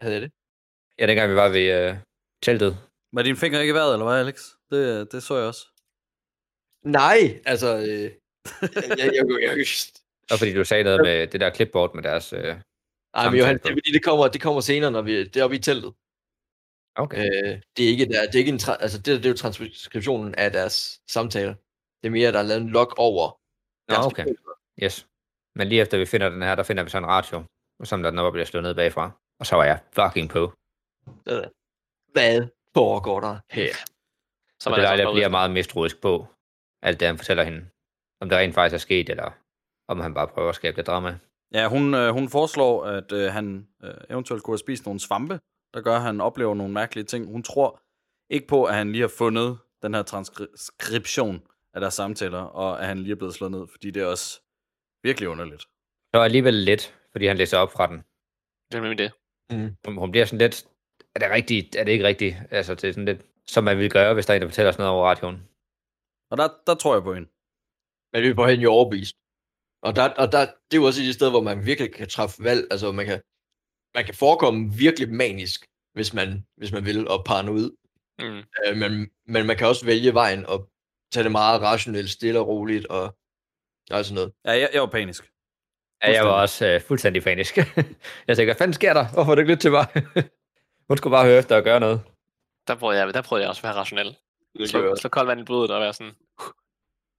Havde 0.00 0.14
jeg 0.14 0.22
det? 0.22 0.30
Ja, 0.98 1.06
dengang 1.06 1.30
vi 1.30 1.36
var 1.36 1.48
ved 1.48 1.66
øh, 1.78 1.96
teltet. 2.42 2.78
Var 3.12 3.22
din 3.22 3.36
finger 3.36 3.60
ikke 3.60 3.70
i 3.70 3.74
vejret, 3.74 3.92
eller 3.92 4.06
hvad, 4.06 4.20
Alex? 4.20 4.36
Det, 4.70 5.12
det 5.12 5.22
så 5.22 5.36
jeg 5.36 5.46
også. 5.46 5.66
Nej, 6.84 7.40
altså... 7.44 7.76
Øh, 7.76 7.86
jeg, 7.86 8.10
jeg, 8.98 8.98
jeg, 8.98 9.24
jeg, 9.40 9.56
jeg, 9.58 9.66
Og 10.32 10.38
fordi 10.38 10.54
du 10.54 10.64
sagde 10.64 10.84
noget 10.84 11.00
med 11.02 11.26
det 11.26 11.40
der 11.40 11.54
clipboard 11.54 11.94
med 11.94 12.02
deres... 12.02 12.32
Øh, 12.32 12.56
Ej, 13.14 13.30
men 13.30 13.38
Johan, 13.38 13.58
det 13.58 13.64
er 13.64 13.68
fordi, 13.68 13.92
det 13.92 14.04
kommer, 14.04 14.28
det 14.28 14.40
kommer 14.40 14.60
senere, 14.60 14.90
når 14.90 15.02
vi 15.02 15.24
det 15.24 15.36
er 15.36 15.44
oppe 15.44 15.56
i 15.56 15.58
teltet. 15.58 15.94
Okay. 16.96 17.18
Øh, 17.18 17.60
det 17.76 17.84
er 17.84 17.88
ikke, 17.88 18.06
der, 18.06 18.26
det 18.26 18.34
er 18.34 18.38
ikke 18.38 18.52
en, 18.52 18.58
tra- 18.58 18.82
altså 18.82 18.98
det, 18.98 19.06
det 19.06 19.26
er 19.26 19.30
jo 19.30 19.36
transkriptionen 19.36 20.34
af 20.34 20.52
deres 20.52 21.00
samtaler. 21.08 21.54
Det 22.02 22.06
er 22.06 22.10
mere, 22.10 22.32
der 22.32 22.38
er 22.38 22.42
lavet 22.42 22.62
en 22.62 22.68
log 22.68 22.98
over. 22.98 23.40
Nå, 23.88 24.06
okay. 24.06 24.26
Yes. 24.82 25.06
Men 25.54 25.68
lige 25.68 25.80
efter 25.80 25.98
vi 25.98 26.06
finder 26.06 26.28
den 26.28 26.42
her, 26.42 26.54
der 26.54 26.62
finder 26.62 26.82
vi 26.82 26.90
så 26.90 26.98
en 26.98 27.06
radio, 27.06 27.44
som 27.84 28.02
der 28.02 28.10
nok 28.10 28.32
bliver 28.32 28.44
slået 28.44 28.62
ned 28.62 28.74
bagfra. 28.74 29.10
Og 29.40 29.46
så 29.46 29.56
var 29.56 29.64
jeg 29.64 29.78
fucking 29.92 30.28
på. 30.30 30.52
Hvad 32.12 32.48
foregår 32.74 33.20
der 33.20 33.38
her? 33.50 33.74
Så 34.60 34.70
Og 34.70 34.76
det 34.76 34.82
altså 34.82 34.96
der 34.96 35.06
også 35.06 35.16
bliver 35.16 35.28
meget 35.28 35.50
mistroisk 35.50 36.00
på 36.00 36.26
alt 36.82 37.00
det, 37.00 37.08
han 37.08 37.18
fortæller 37.18 37.44
hende. 37.44 37.66
Om 38.20 38.28
det 38.28 38.38
rent 38.38 38.54
faktisk 38.54 38.74
er 38.74 38.78
sket, 38.78 39.08
eller 39.10 39.30
om 39.88 40.00
han 40.00 40.14
bare 40.14 40.28
prøver 40.28 40.48
at 40.48 40.54
skabe 40.54 40.76
lidt 40.76 40.86
drama. 40.86 41.18
Ja, 41.52 41.68
hun, 41.68 41.94
øh, 41.94 42.12
hun 42.12 42.28
foreslår, 42.28 42.84
at 42.84 43.12
øh, 43.12 43.32
han 43.32 43.68
øh, 43.82 43.94
eventuelt 44.10 44.42
kunne 44.42 44.52
have 44.52 44.58
spist 44.58 44.84
nogle 44.84 45.00
svampe, 45.00 45.40
der 45.74 45.80
gør, 45.80 45.96
at 45.96 46.02
han 46.02 46.20
oplever 46.20 46.54
nogle 46.54 46.72
mærkelige 46.72 47.04
ting. 47.04 47.26
Hun 47.26 47.42
tror 47.42 47.82
ikke 48.30 48.46
på, 48.46 48.64
at 48.64 48.74
han 48.74 48.92
lige 48.92 49.00
har 49.00 49.12
fundet 49.18 49.58
den 49.82 49.94
her 49.94 50.02
transkription 50.02 51.42
af 51.74 51.80
deres 51.80 51.94
samtaler, 51.94 52.38
og 52.38 52.80
at 52.80 52.86
han 52.86 52.98
lige 52.98 53.12
er 53.12 53.16
blevet 53.16 53.34
slået 53.34 53.52
ned, 53.52 53.66
fordi 53.70 53.90
det 53.90 54.02
er 54.02 54.06
også 54.06 54.40
virkelig 55.02 55.28
underligt. 55.28 55.62
Så 56.14 56.20
alligevel 56.20 56.54
lidt, 56.54 56.98
fordi 57.12 57.26
han 57.26 57.36
læser 57.36 57.58
op 57.58 57.72
fra 57.72 57.86
den. 57.86 57.96
Det 58.68 58.78
er 58.78 58.80
nemlig 58.80 58.98
det. 58.98 59.12
Hun, 59.84 59.96
hun 59.98 60.10
bliver 60.10 60.26
sådan 60.26 60.38
lidt, 60.38 60.66
er 61.14 61.20
det 61.20 61.30
rigtigt, 61.30 61.76
er 61.76 61.84
det 61.84 61.92
ikke 61.92 62.04
rigtigt? 62.04 62.36
Altså, 62.50 62.74
det 62.74 62.84
er 62.84 62.92
sådan 62.92 63.04
lidt, 63.04 63.26
som 63.46 63.64
man 63.64 63.76
ville 63.76 63.90
gøre, 63.90 64.14
hvis 64.14 64.26
der 64.26 64.32
er 64.32 64.36
en, 64.36 64.42
der 64.42 64.48
fortæller 64.48 64.72
sådan 64.72 64.82
noget 64.82 64.96
over 64.96 65.08
radioen. 65.08 65.48
Og 66.30 66.36
der, 66.38 66.48
der 66.66 66.74
tror 66.74 66.94
jeg 66.94 67.02
på 67.02 67.14
hende. 67.14 67.28
Men 68.12 68.22
vi 68.22 68.28
er 68.28 68.34
på 68.34 68.46
hende 68.46 68.62
jo 68.62 68.72
overbevist. 68.72 69.16
Og, 69.82 69.96
der, 69.96 70.08
og 70.22 70.32
der, 70.32 70.40
det 70.68 70.74
er 70.76 70.80
jo 70.82 70.84
også 70.84 71.00
et 71.00 71.04
af 71.04 71.08
de 71.08 71.12
steder, 71.12 71.30
hvor 71.30 71.46
man 71.50 71.66
virkelig 71.66 71.94
kan 71.94 72.08
træffe 72.08 72.44
valg. 72.44 72.62
Altså, 72.70 72.92
man 72.92 73.06
kan, 73.06 73.20
man 73.94 74.04
kan 74.04 74.14
forekomme 74.14 74.72
virkelig 74.72 75.12
manisk, 75.12 75.66
hvis 75.94 76.14
man, 76.14 76.46
hvis 76.56 76.72
man 76.72 76.84
vil, 76.84 77.08
og 77.08 77.24
paranoid. 77.24 77.70
Mm. 78.18 78.42
Øh, 78.66 78.76
men, 78.76 79.10
men 79.26 79.46
man 79.46 79.56
kan 79.56 79.66
også 79.66 79.86
vælge 79.86 80.14
vejen 80.14 80.46
og 80.46 80.68
tage 81.12 81.24
det 81.24 81.32
meget 81.32 81.60
rationelt, 81.60 82.10
stille 82.10 82.40
og 82.40 82.48
roligt, 82.48 82.86
og, 82.86 83.02
og 83.90 84.04
sådan 84.04 84.14
noget. 84.14 84.32
Ja, 84.44 84.50
jeg, 84.50 84.68
jeg 84.72 84.80
var 84.80 84.88
panisk. 84.88 85.30
Ja, 86.04 86.12
jeg 86.12 86.24
var 86.24 86.32
også 86.32 86.66
øh, 86.66 86.80
fuldstændig 86.80 87.22
panisk. 87.22 87.56
jeg 88.26 88.36
tænkte, 88.36 88.44
hvad 88.44 88.54
fanden 88.54 88.74
sker 88.74 88.94
der? 88.94 89.06
Hvorfor 89.08 89.30
er 89.30 89.34
det 89.34 89.42
ikke 89.42 89.52
lidt 89.52 89.60
til 89.60 89.70
mig? 89.70 89.86
hun 90.88 90.96
skulle 90.96 91.12
bare 91.12 91.26
høre 91.26 91.38
efter 91.38 91.56
og 91.56 91.62
gøre 91.62 91.80
noget. 91.80 92.00
Der 92.68 92.74
prøvede 92.74 92.98
jeg, 92.98 93.14
der 93.14 93.22
prøvede 93.22 93.42
jeg 93.42 93.48
også 93.48 93.60
at 93.60 93.64
være 93.64 93.72
rationel. 93.72 94.16
Slå, 94.66 94.96
slå 94.96 95.08
koldt 95.08 95.28
vand 95.28 95.40
i 95.40 95.44
blodet 95.44 95.70
og 95.70 95.80
være 95.80 95.92
sådan, 95.92 96.14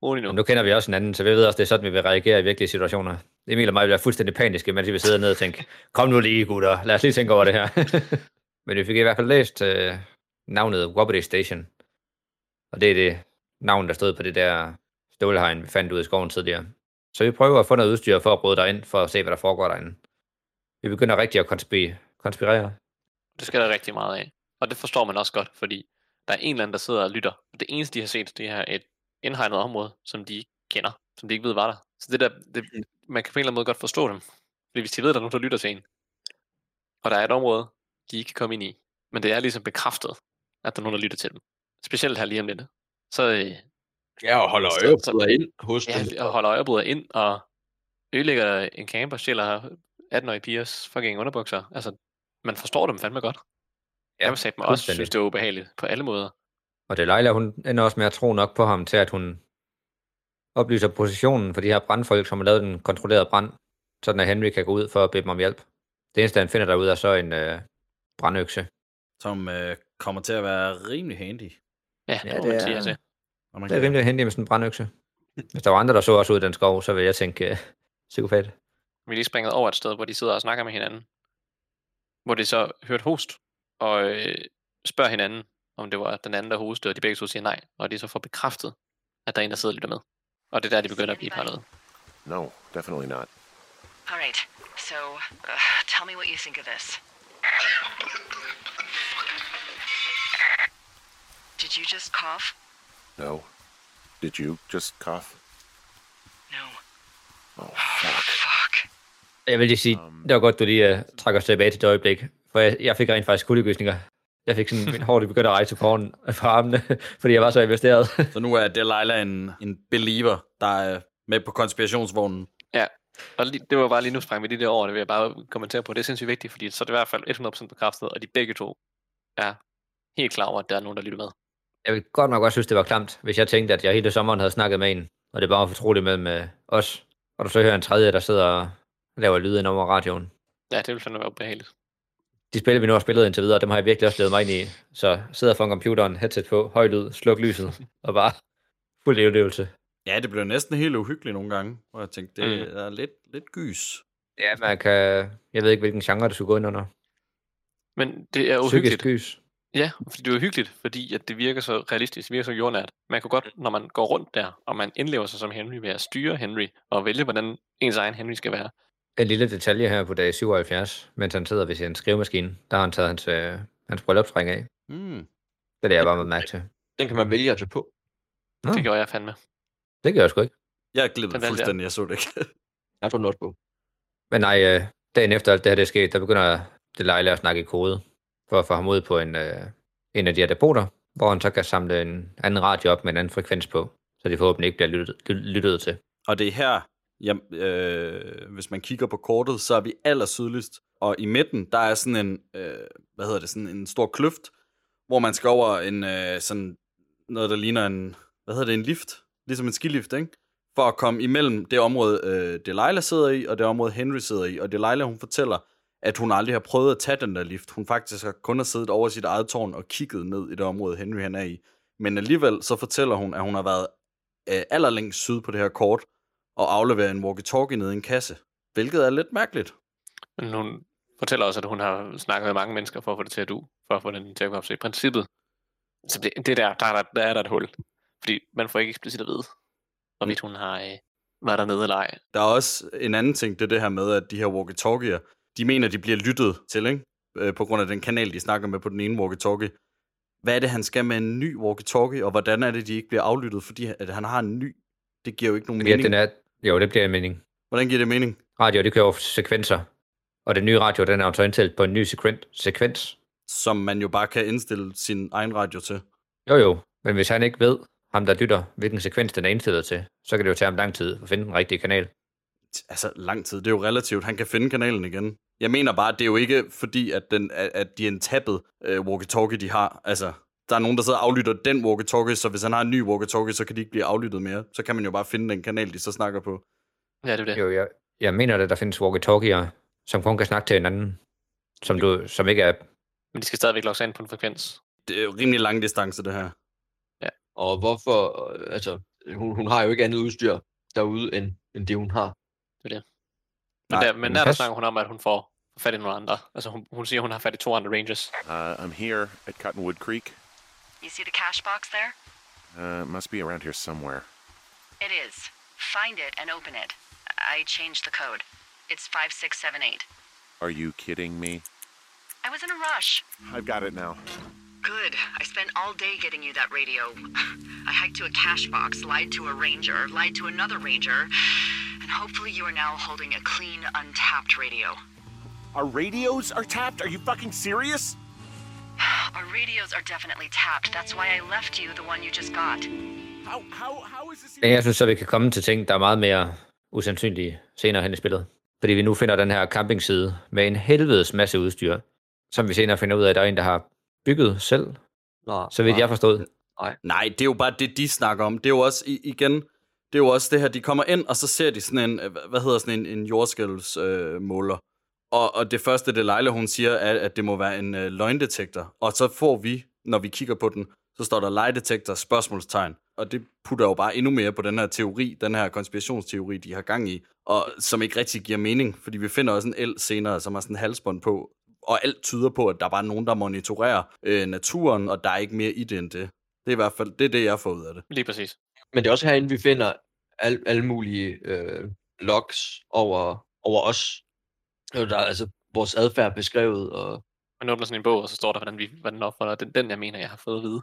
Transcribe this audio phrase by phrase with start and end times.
[0.04, 0.30] rolig nu.
[0.30, 2.02] Men nu kender vi også hinanden, så vi ved også, det er sådan, vi vil
[2.02, 3.18] reagere i virkelige situationer.
[3.48, 6.10] Emil og mig vil være fuldstændig paniske, mens vi vil sidde ned og tænke, kom
[6.10, 7.68] nu lige, gutter, lad os lige tænke over det her.
[8.68, 9.94] Men vi fik i hvert fald læst øh,
[10.48, 11.68] navnet Wobbity Station.
[12.72, 13.20] Og det er det
[13.62, 14.74] navn, der stod på det der
[15.12, 16.66] stålhegn, vi fandt ud i skoven tidligere.
[17.18, 19.32] Så vi prøver at få noget udstyr for at bryde ind for at se, hvad
[19.32, 19.96] der foregår derinde.
[20.82, 21.96] Vi begynder rigtig at konspirere.
[22.18, 22.74] konspirere.
[23.40, 24.32] Det skal der rigtig meget af.
[24.62, 25.86] Og det forstår man også godt, fordi
[26.28, 27.32] der er en eller anden, der sidder og lytter.
[27.54, 28.84] Og det eneste, de har set, det er et
[29.24, 31.78] indhegnet område, som de ikke kender, som de ikke ved, var der.
[32.00, 32.66] Så det der, det,
[33.08, 34.20] man kan på en eller anden måde godt forstå dem.
[34.70, 35.82] Fordi hvis de ved, at der er nogen, der lytter til en,
[37.04, 37.64] og der er et område,
[38.12, 38.78] de ikke kan komme ind i,
[39.12, 40.12] men det er ligesom bekræftet,
[40.64, 41.40] at der er nogen, der lytter til dem.
[41.86, 42.62] Specielt her lige om lidt.
[43.14, 43.52] Så, øh,
[44.24, 46.26] Ja, og holder Så- øje så- på ind hos ja, dem.
[46.26, 47.40] og holder øjebryder ind, og
[48.14, 49.70] ødelægger en camper, stjæler
[50.12, 51.64] 18-årige pigers fucking underbukser.
[51.76, 51.96] Altså,
[52.44, 53.38] man forstår dem fandme godt.
[54.20, 56.30] Ja, jeg sagde mig også synes, det var ubehageligt på alle måder.
[56.92, 59.40] Og Delilah, hun ender også med at tro nok på ham til, at hun
[60.56, 63.50] oplyser positionen for de her brandfolk, som har lavet den kontrollerede brand,
[64.06, 65.58] sådan at Henry kan gå ud for at bede dem om hjælp.
[66.16, 67.62] Det eneste, han finder derude, er så en øh,
[68.18, 68.68] brandøkse.
[69.22, 71.52] Som øh, kommer til at være rimelig handy.
[72.08, 72.98] Ja, Ja, det må det er- sige,
[73.54, 74.90] man Det er rimelig handy med sådan en brandøkse.
[75.52, 77.52] Hvis der var andre, der så også ud af den skov, så vil jeg tænke
[77.52, 77.58] uh,
[78.10, 78.46] psykopat.
[79.08, 81.06] Vi er lige springet over et sted, hvor de sidder og snakker med hinanden.
[82.26, 83.32] Hvor de så hørte host,
[83.80, 84.36] og øh,
[84.86, 85.44] spørger hinanden,
[85.82, 87.60] om det var den anden, der hostede, og de begge to siger nej.
[87.80, 88.74] Og de så får bekræftet,
[89.28, 89.98] at der er en, der sidder og lytter med.
[90.52, 91.58] Og det er der, de begynder at blive paranoid.
[92.26, 93.28] No, definitely not.
[94.12, 94.38] All right,
[94.78, 97.02] so uh, tell me what you think of this.
[101.62, 102.46] Did you just cough?
[103.18, 103.40] No.
[104.22, 105.26] Did you just cough?
[106.52, 106.66] No.
[107.58, 107.70] Oh,
[108.02, 108.24] fuck.
[108.48, 108.92] Fuck.
[109.48, 110.24] Jeg vil lige sige, Um.
[110.28, 112.24] det var godt, du lige uh, trækker os tilbage til det øjeblik.
[112.52, 113.96] For jeg, jeg fik rent faktisk kuldegysninger.
[114.48, 116.82] Jeg fik sådan min hår, det begyndte at rejse på hånden på armene,
[117.22, 118.08] fordi jeg var så investeret.
[118.34, 122.48] Så nu er Delilah en, en believer, der er med på konspirationsvognen.
[122.74, 122.88] Ja,
[123.38, 125.08] og lige, det var bare lige nu sprang vi lige det over, det vil jeg
[125.08, 125.94] bare kommentere på.
[125.94, 128.28] Det er sindssygt vigtigt, fordi så er det i hvert fald 100% bekræftet, og de
[128.28, 128.78] begge to
[129.38, 129.54] er
[130.22, 131.28] helt klar over, at der er nogen, der lytter med.
[131.86, 134.12] Jeg vil godt nok også synes, det var klamt, hvis jeg tænkte, at jeg hele
[134.12, 137.06] sommeren havde snakket med en, og det bare var fortroligt mellem uh, os,
[137.38, 138.70] og du så hører en tredje, der sidder og
[139.18, 140.32] laver lyde ind over radioen.
[140.72, 141.70] Ja, det vil fandme være ubehageligt.
[142.54, 144.42] De spil, vi nu har spillet indtil videre, dem har jeg virkelig også levet mig
[144.42, 144.64] ind i.
[144.94, 148.32] Så sidder foran computeren, headset på, høj lyd, sluk lyset, og bare
[149.04, 149.70] fuld levedøvelse.
[150.06, 152.78] Ja, det blev næsten helt uhyggeligt nogle gange, hvor jeg tænkte, det Mm.
[152.78, 153.98] er lidt, lidt gys.
[154.40, 154.92] Ja, man kan...
[155.54, 156.86] Jeg ved ikke, hvilken genre det skulle gå ind under.
[157.98, 159.02] Men det er Psykisk uhyggeligt.
[159.02, 159.40] gys.
[159.74, 162.92] Ja, fordi det er uhyggeligt, fordi at det virker så realistisk, det virker så jordnært.
[163.10, 165.90] Man kan godt, når man går rundt der, og man indlever sig som Henry ved
[165.90, 168.70] at styre Henry, og vælge, hvordan ens egen Henry skal være.
[169.22, 172.82] En lille detalje her på dag 77, mens han sidder ved sin skrivemaskine, der har
[172.82, 173.60] han taget hans, øh,
[173.90, 174.66] hans bryllupsring af.
[174.90, 175.28] Mm.
[175.78, 176.64] Det er det, jeg bare med mærke til.
[177.00, 177.90] Den kan man vælge at tage på.
[178.64, 179.34] Nå, Det gjorde jeg fandme.
[180.04, 180.56] det gør jeg sgu ikke.
[180.94, 181.48] Jeg jeg.
[181.48, 182.50] fuldstændig, jeg så det ikke.
[183.02, 183.56] Jeg not på.
[184.32, 184.82] Men nej, øh,
[185.16, 186.60] dagen efter alt det her det er sket, der begynder
[186.98, 188.02] Delilah at snakke i kode,
[188.50, 189.62] for at få ham ud på en, øh,
[190.16, 193.14] en af de her depoter, hvor han så kan samle en anden radio op med
[193.14, 195.98] en anden frekvens på, så de forhåbentlig ikke bliver lyttet, ly- lyttet til.
[196.28, 196.82] Og det er her,
[197.24, 200.82] ja, øh, hvis man kigger på kortet, så er vi allersydligst.
[201.02, 204.52] Og i midten, der er sådan en, øh, hvad hedder det, sådan en stor kløft,
[205.08, 206.78] hvor man skal over en, øh, sådan
[207.30, 208.16] noget, der ligner en,
[208.46, 209.24] hvad hedder det, en lift?
[209.48, 210.28] Ligesom en skilift, ikke?
[210.76, 214.46] For at komme imellem det område, øh, Delilah sidder i, og det område, Henry sidder
[214.46, 214.60] i.
[214.60, 215.58] Og Delilah, hun fortæller,
[216.04, 217.72] at hun aldrig har prøvet at tage den der lift.
[217.72, 220.62] Hun faktisk har kun har siddet over sit eget tårn og kigget ned i det
[220.66, 221.60] område, Henry han er i.
[222.00, 223.88] Men alligevel så fortæller hun, at hun har været
[224.50, 226.04] øh, allerlængst syd på det her kort,
[226.62, 228.36] og afleverer en walkie-talkie ned i en kasse.
[228.74, 229.74] Hvilket er lidt mærkeligt.
[230.38, 230.68] Men hun
[231.20, 233.50] fortæller også, at hun har snakket med mange mennesker for at få det til at
[233.50, 233.58] du,
[233.88, 234.66] for at få den til at gå op.
[234.66, 235.26] Så i princippet,
[236.08, 237.68] så det, det der, der, er der, der er der et hul.
[238.24, 239.44] Fordi man får ikke eksplicit at vide,
[240.18, 240.98] hvorvidt hun har øh,
[241.46, 242.18] været dernede eller ej.
[242.34, 245.20] Der er også en anden ting, det er det her med, at de her walkie-talkier,
[245.58, 247.04] de mener, de bliver lyttet til, ikke?
[247.38, 249.72] Øh, på grund af den kanal, de snakker med på den ene walkie-talkie.
[250.44, 253.08] Hvad er det, han skal med en ny walkie-talkie, og hvordan er det, de ikke
[253.08, 254.76] bliver aflyttet, fordi at han har en ny?
[255.26, 256.04] Det giver jo ikke nogen at mening.
[256.04, 256.28] den er,
[256.64, 257.42] jo, det bliver en mening.
[257.70, 258.38] Hvordan giver det mening?
[258.60, 259.80] Radio, det kører over sekvenser,
[260.46, 263.18] og den nye radio, den er jo så indstillet på en ny sekvent, sekvens.
[263.48, 266.02] Som man jo bare kan indstille sin egen radio til.
[266.50, 267.80] Jo jo, men hvis han ikke ved,
[268.14, 270.76] ham der lytter, hvilken sekvens den er indstillet til, så kan det jo tage ham
[270.76, 272.08] lang tid at finde den rigtige kanal.
[272.90, 273.58] Altså, lang tid.
[273.58, 274.24] Det er jo relativt.
[274.24, 275.38] Han kan finde kanalen igen.
[275.60, 278.62] Jeg mener bare, det er jo ikke fordi, at, den, at, de er en tappet
[278.86, 280.02] øh, walkie-talkie, de har.
[280.04, 280.34] Altså,
[280.72, 283.02] der er nogen, der sidder og aflytter den walkie-talkie, så hvis han har en ny
[283.10, 284.64] walkie-talkie, så kan de ikke blive aflyttet mere.
[284.74, 286.54] Så kan man jo bare finde den kanal, de så snakker på.
[287.26, 287.58] Ja, det er det.
[287.62, 287.88] Jo, jeg,
[288.20, 289.62] jeg mener, at der findes walkie-talkier,
[290.12, 291.20] som kun kan snakke til hinanden,
[291.84, 292.74] som, du, som ikke er...
[293.34, 294.82] Men de skal stadigvæk logge sig ind på en frekvens.
[295.08, 296.50] Det er jo rimelig lang distance, det her.
[297.56, 298.18] Og hvorfor,
[298.78, 299.00] altså,
[299.36, 300.60] hun, hun har jo ikke andet udstyr
[300.96, 302.30] derude, end, end det hun har.
[302.84, 303.02] Men,
[303.92, 306.14] Nej, der, men men der, der snakker hun om, at hun får fat i nogle
[306.14, 306.38] andre.
[306.56, 308.32] Altså hun, hun siger, at hun har fat i to andre rangers.
[308.46, 310.36] Uh, I'm here at Cottonwood Creek.
[311.02, 312.14] You see the cash box there?
[312.78, 314.24] Uh, it must be around here somewhere.
[315.02, 315.50] It is.
[315.78, 316.94] Find it and open it.
[317.38, 318.42] I changed the code.
[318.90, 320.04] It's 5678.
[320.62, 321.64] Are you kidding me?
[322.44, 323.24] I was in a rush.
[323.52, 324.16] I've got it now.
[324.84, 325.16] Good.
[325.40, 327.14] I spent all day getting you that radio.
[327.88, 331.28] I hiked to a cash box, lied to a ranger, lied to another ranger,
[332.02, 334.96] and hopefully you are now holding a clean, untapped radio.
[335.74, 337.02] Our radios are tapped?
[337.02, 338.16] Are you fucking serious?
[339.60, 340.90] Radios are definitely tapped.
[340.96, 342.82] That's why I left you the one you just got.
[343.50, 344.60] How how how is this?
[344.62, 346.54] Jeg synes så, vi kan komme til ting, der er meget mere
[346.92, 348.46] usandsynlige senere hen i spillet.
[348.82, 352.00] Fordi vi nu finder den her campingside med en helvedes masse udstyr,
[352.52, 353.88] som vi senere finder ud af, at der er en, der har
[354.26, 354.88] bygget selv,
[355.48, 356.46] Nå, så vidt jeg forstod.
[357.04, 358.58] Nej, det er jo bare det, de snakker om.
[358.58, 359.54] Det er jo også, igen,
[360.12, 362.20] det er jo også det her, de kommer ind, og så ser de sådan en,
[362.20, 364.36] øh, hvad hedder sådan en, en jordskælvsmåler.
[364.36, 364.78] Øh, måler.
[365.32, 368.12] Og, og det første, det Leila, hun siger, er, at det må være en øh,
[368.12, 368.96] løgndetektor.
[369.00, 372.96] Og så får vi, når vi kigger på den, så står der lejedetektor, spørgsmålstegn.
[373.18, 376.74] Og det putter jo bare endnu mere på den her teori, den her konspirationsteori, de
[376.74, 379.94] har gang i, og som ikke rigtig giver mening, fordi vi finder også en el
[379.98, 381.52] senere, som har sådan en halsbånd på,
[381.84, 385.30] og alt tyder på, at der er bare nogen, der monitorerer øh, naturen, og der
[385.30, 386.30] er ikke mere i det end det.
[386.66, 388.04] Det er i hvert fald det, er det jeg får ud af det.
[388.10, 388.58] Lige præcis.
[388.94, 389.94] Men det er også herinde, vi finder
[390.40, 394.24] al, alle mulige øh, logs over, over os.
[394.94, 397.24] Og Der er altså vores adfærd beskrevet, og,
[397.62, 399.56] Man åbner sådan en bog, og så står der, hvordan, vi, hvordan den opfolder.
[399.56, 400.82] Den, den, jeg mener, jeg har fået at vide.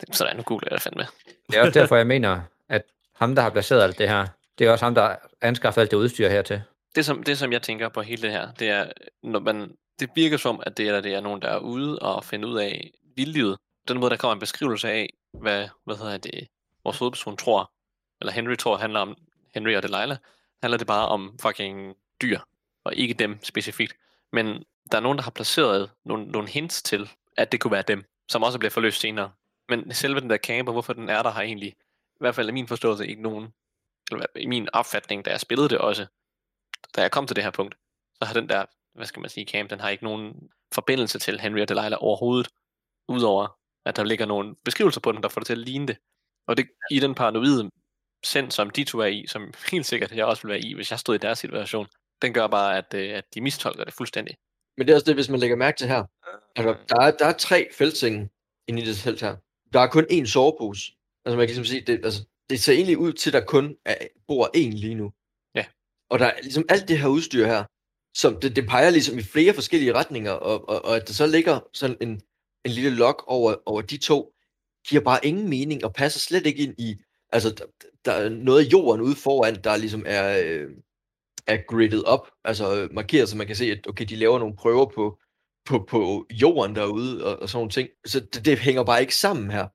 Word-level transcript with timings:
Den, 0.00 0.12
så 0.12 0.24
der 0.24 0.34
nu 0.34 0.42
googler 0.42 0.68
jeg 0.70 0.76
det 0.76 0.82
fandme. 0.82 1.06
Det 1.50 1.56
er 1.56 1.60
også 1.60 1.80
derfor, 1.80 1.96
jeg 1.96 2.06
mener, 2.14 2.40
at 2.68 2.82
ham, 3.16 3.34
der 3.34 3.42
har 3.42 3.50
placeret 3.50 3.82
alt 3.82 3.98
det 3.98 4.08
her, 4.08 4.26
det 4.58 4.66
er 4.66 4.70
også 4.72 4.84
ham, 4.84 4.94
der 4.94 5.02
har 5.02 5.28
anskaffet 5.40 5.80
alt 5.80 5.90
det 5.90 5.96
udstyr 5.96 6.28
hertil. 6.28 6.62
Det 6.94 7.04
som, 7.04 7.22
det, 7.22 7.38
som 7.38 7.52
jeg 7.52 7.62
tænker 7.62 7.88
på 7.88 8.02
hele 8.02 8.22
det 8.22 8.30
her, 8.30 8.52
det 8.52 8.68
er, 8.68 8.92
når 9.22 9.40
man, 9.40 9.72
det 10.00 10.10
virker 10.14 10.36
som, 10.36 10.60
at 10.66 10.76
det 10.76 10.88
er, 10.88 11.00
det 11.00 11.14
er 11.14 11.20
nogen, 11.20 11.42
der 11.42 11.48
er 11.48 11.58
ude 11.58 11.98
og 11.98 12.24
finde 12.24 12.48
ud 12.48 12.58
af 12.58 12.90
vildlivet. 13.16 13.58
Den 13.88 14.00
måde, 14.00 14.10
der 14.10 14.16
kommer 14.16 14.32
en 14.32 14.40
beskrivelse 14.40 14.88
af, 14.90 15.10
hvad, 15.40 15.68
hvad 15.84 15.96
hedder 15.96 16.16
det, 16.16 16.48
vores 16.84 16.98
hovedperson 16.98 17.36
tror, 17.36 17.72
eller 18.20 18.32
Henry 18.32 18.56
tror, 18.56 18.76
handler 18.76 19.00
om 19.00 19.16
Henry 19.54 19.74
og 19.74 19.82
Delilah, 19.82 20.16
handler 20.62 20.78
det 20.78 20.86
bare 20.86 21.08
om 21.08 21.38
fucking 21.42 21.94
dyr, 22.22 22.38
og 22.90 22.96
ikke 22.96 23.14
dem 23.14 23.38
specifikt. 23.42 23.96
Men 24.32 24.64
der 24.92 24.98
er 24.98 25.00
nogen, 25.00 25.18
der 25.18 25.24
har 25.24 25.30
placeret 25.30 25.90
nogle, 26.04 26.26
nogle 26.26 26.48
hints 26.48 26.82
til, 26.82 27.10
at 27.36 27.52
det 27.52 27.60
kunne 27.60 27.70
være 27.72 27.82
dem, 27.82 28.04
som 28.28 28.42
også 28.42 28.58
bliver 28.58 28.70
forløst 28.70 29.00
senere. 29.00 29.32
Men 29.68 29.94
selve 29.94 30.20
den 30.20 30.30
der 30.30 30.36
camper, 30.36 30.72
hvorfor 30.72 30.92
den 30.92 31.08
er 31.08 31.22
der, 31.22 31.30
har 31.30 31.42
egentlig, 31.42 31.68
i 31.68 32.20
hvert 32.20 32.34
fald 32.34 32.48
i 32.48 32.52
min 32.52 32.68
forståelse, 32.68 33.06
ikke 33.06 33.22
nogen, 33.22 33.48
eller 34.12 34.26
i 34.36 34.46
min 34.46 34.68
opfatning, 34.72 35.24
da 35.24 35.30
jeg 35.30 35.40
spillede 35.40 35.68
det 35.68 35.78
også, 35.78 36.06
da 36.96 37.00
jeg 37.02 37.10
kom 37.10 37.26
til 37.26 37.36
det 37.36 37.44
her 37.44 37.50
punkt, 37.50 37.74
så 38.14 38.24
har 38.24 38.34
den 38.34 38.48
der, 38.48 38.64
hvad 38.94 39.06
skal 39.06 39.20
man 39.20 39.30
sige, 39.30 39.46
camp, 39.46 39.70
den 39.70 39.80
har 39.80 39.88
ikke 39.88 40.04
nogen 40.04 40.50
forbindelse 40.74 41.18
til 41.18 41.40
Henry 41.40 41.60
og 41.60 41.68
Delilah 41.68 41.98
overhovedet, 42.00 42.48
udover 43.08 43.60
at 43.84 43.96
der 43.96 44.04
ligger 44.04 44.26
nogle 44.26 44.56
beskrivelser 44.64 45.00
på 45.00 45.12
den, 45.12 45.22
der 45.22 45.28
får 45.28 45.40
det 45.40 45.46
til 45.46 45.52
at 45.52 45.58
ligne 45.58 45.86
det. 45.86 45.98
Og 46.46 46.56
det 46.56 46.68
i 46.90 47.00
den 47.00 47.14
paranoide 47.14 47.70
sind, 48.24 48.50
som 48.50 48.70
de 48.70 48.84
to 48.84 48.98
er 48.98 49.06
i, 49.06 49.26
som 49.26 49.54
helt 49.70 49.86
sikkert 49.86 50.12
jeg 50.12 50.24
også 50.24 50.42
ville 50.42 50.52
være 50.54 50.62
i, 50.62 50.74
hvis 50.74 50.90
jeg 50.90 50.98
stod 50.98 51.14
i 51.14 51.18
deres 51.18 51.38
situation, 51.38 51.86
den 52.22 52.32
gør 52.32 52.46
bare, 52.46 52.78
at, 52.78 52.94
øh, 52.94 53.16
at 53.16 53.24
de 53.34 53.40
mistolker 53.40 53.84
det 53.84 53.94
fuldstændig. 53.94 54.36
Men 54.76 54.86
det 54.86 54.92
er 54.92 54.96
også 54.96 55.06
det, 55.06 55.14
hvis 55.14 55.28
man 55.28 55.40
lægger 55.40 55.56
mærke 55.56 55.78
til 55.78 55.88
her. 55.88 56.04
Altså, 56.56 56.76
der, 56.88 57.00
er, 57.00 57.10
der 57.10 57.26
er 57.26 57.32
tre 57.32 57.68
feltsenge 57.72 58.28
inde 58.68 58.82
i 58.82 58.84
det 58.84 58.96
telt 58.96 59.20
her. 59.20 59.36
Der 59.72 59.80
er 59.80 59.86
kun 59.86 60.04
én 60.04 60.26
sovepose. 60.26 60.92
Altså 61.24 61.36
man 61.36 61.46
kan 61.46 61.56
ligesom 61.56 61.64
sige, 61.64 61.80
det, 61.80 62.04
altså, 62.04 62.24
det 62.50 62.60
ser 62.60 62.72
egentlig 62.72 62.98
ud 62.98 63.12
til, 63.12 63.30
at 63.30 63.34
der 63.34 63.40
kun 63.40 63.76
er, 63.84 63.94
bor 64.28 64.46
én 64.56 64.70
lige 64.76 64.94
nu. 64.94 65.12
Ja. 65.54 65.64
Og 66.10 66.18
der 66.18 66.26
er 66.26 66.40
ligesom 66.42 66.64
alt 66.68 66.88
det 66.88 66.98
her 66.98 67.08
udstyr 67.08 67.46
her, 67.46 67.64
som 68.16 68.40
det, 68.40 68.56
det 68.56 68.66
peger 68.66 68.90
ligesom 68.90 69.18
i 69.18 69.22
flere 69.22 69.54
forskellige 69.54 69.94
retninger, 69.94 70.32
og, 70.32 70.68
og, 70.68 70.84
og 70.84 70.96
at 70.96 71.08
der 71.08 71.12
så 71.12 71.26
ligger 71.26 71.60
sådan 71.72 71.96
en, 72.00 72.20
en 72.64 72.70
lille 72.70 72.90
log 72.90 73.28
over, 73.28 73.54
over 73.66 73.82
de 73.82 73.96
to, 73.96 74.34
giver 74.88 75.02
bare 75.02 75.26
ingen 75.26 75.48
mening, 75.48 75.84
og 75.84 75.94
passer 75.94 76.20
slet 76.20 76.46
ikke 76.46 76.62
ind 76.62 76.74
i, 76.78 76.96
altså 77.32 77.50
der, 77.50 77.64
der 78.04 78.12
er 78.12 78.28
noget 78.28 78.64
af 78.64 78.72
jorden 78.72 79.00
ude 79.00 79.16
foran, 79.16 79.54
der 79.64 79.76
ligesom 79.76 80.02
er, 80.06 80.42
øh, 80.44 80.70
er 81.46 81.58
gridded 81.68 82.04
op, 82.04 82.28
altså 82.44 82.88
markeret, 82.92 83.28
så 83.28 83.36
man 83.36 83.46
kan 83.46 83.56
se, 83.56 83.64
at 83.64 83.86
okay, 83.88 84.04
de 84.04 84.16
laver 84.16 84.38
nogle 84.38 84.56
prøver 84.56 84.86
på, 84.86 85.18
på, 85.66 85.86
på 85.90 86.26
jorden 86.30 86.76
derude, 86.76 87.24
og, 87.24 87.42
og 87.42 87.48
sådan 87.48 87.58
nogle 87.58 87.70
ting. 87.70 87.88
Så 88.06 88.20
det, 88.20 88.44
det 88.44 88.58
hænger 88.58 88.84
bare 88.84 89.00
ikke 89.00 89.16
sammen 89.16 89.50
her. 89.50 89.66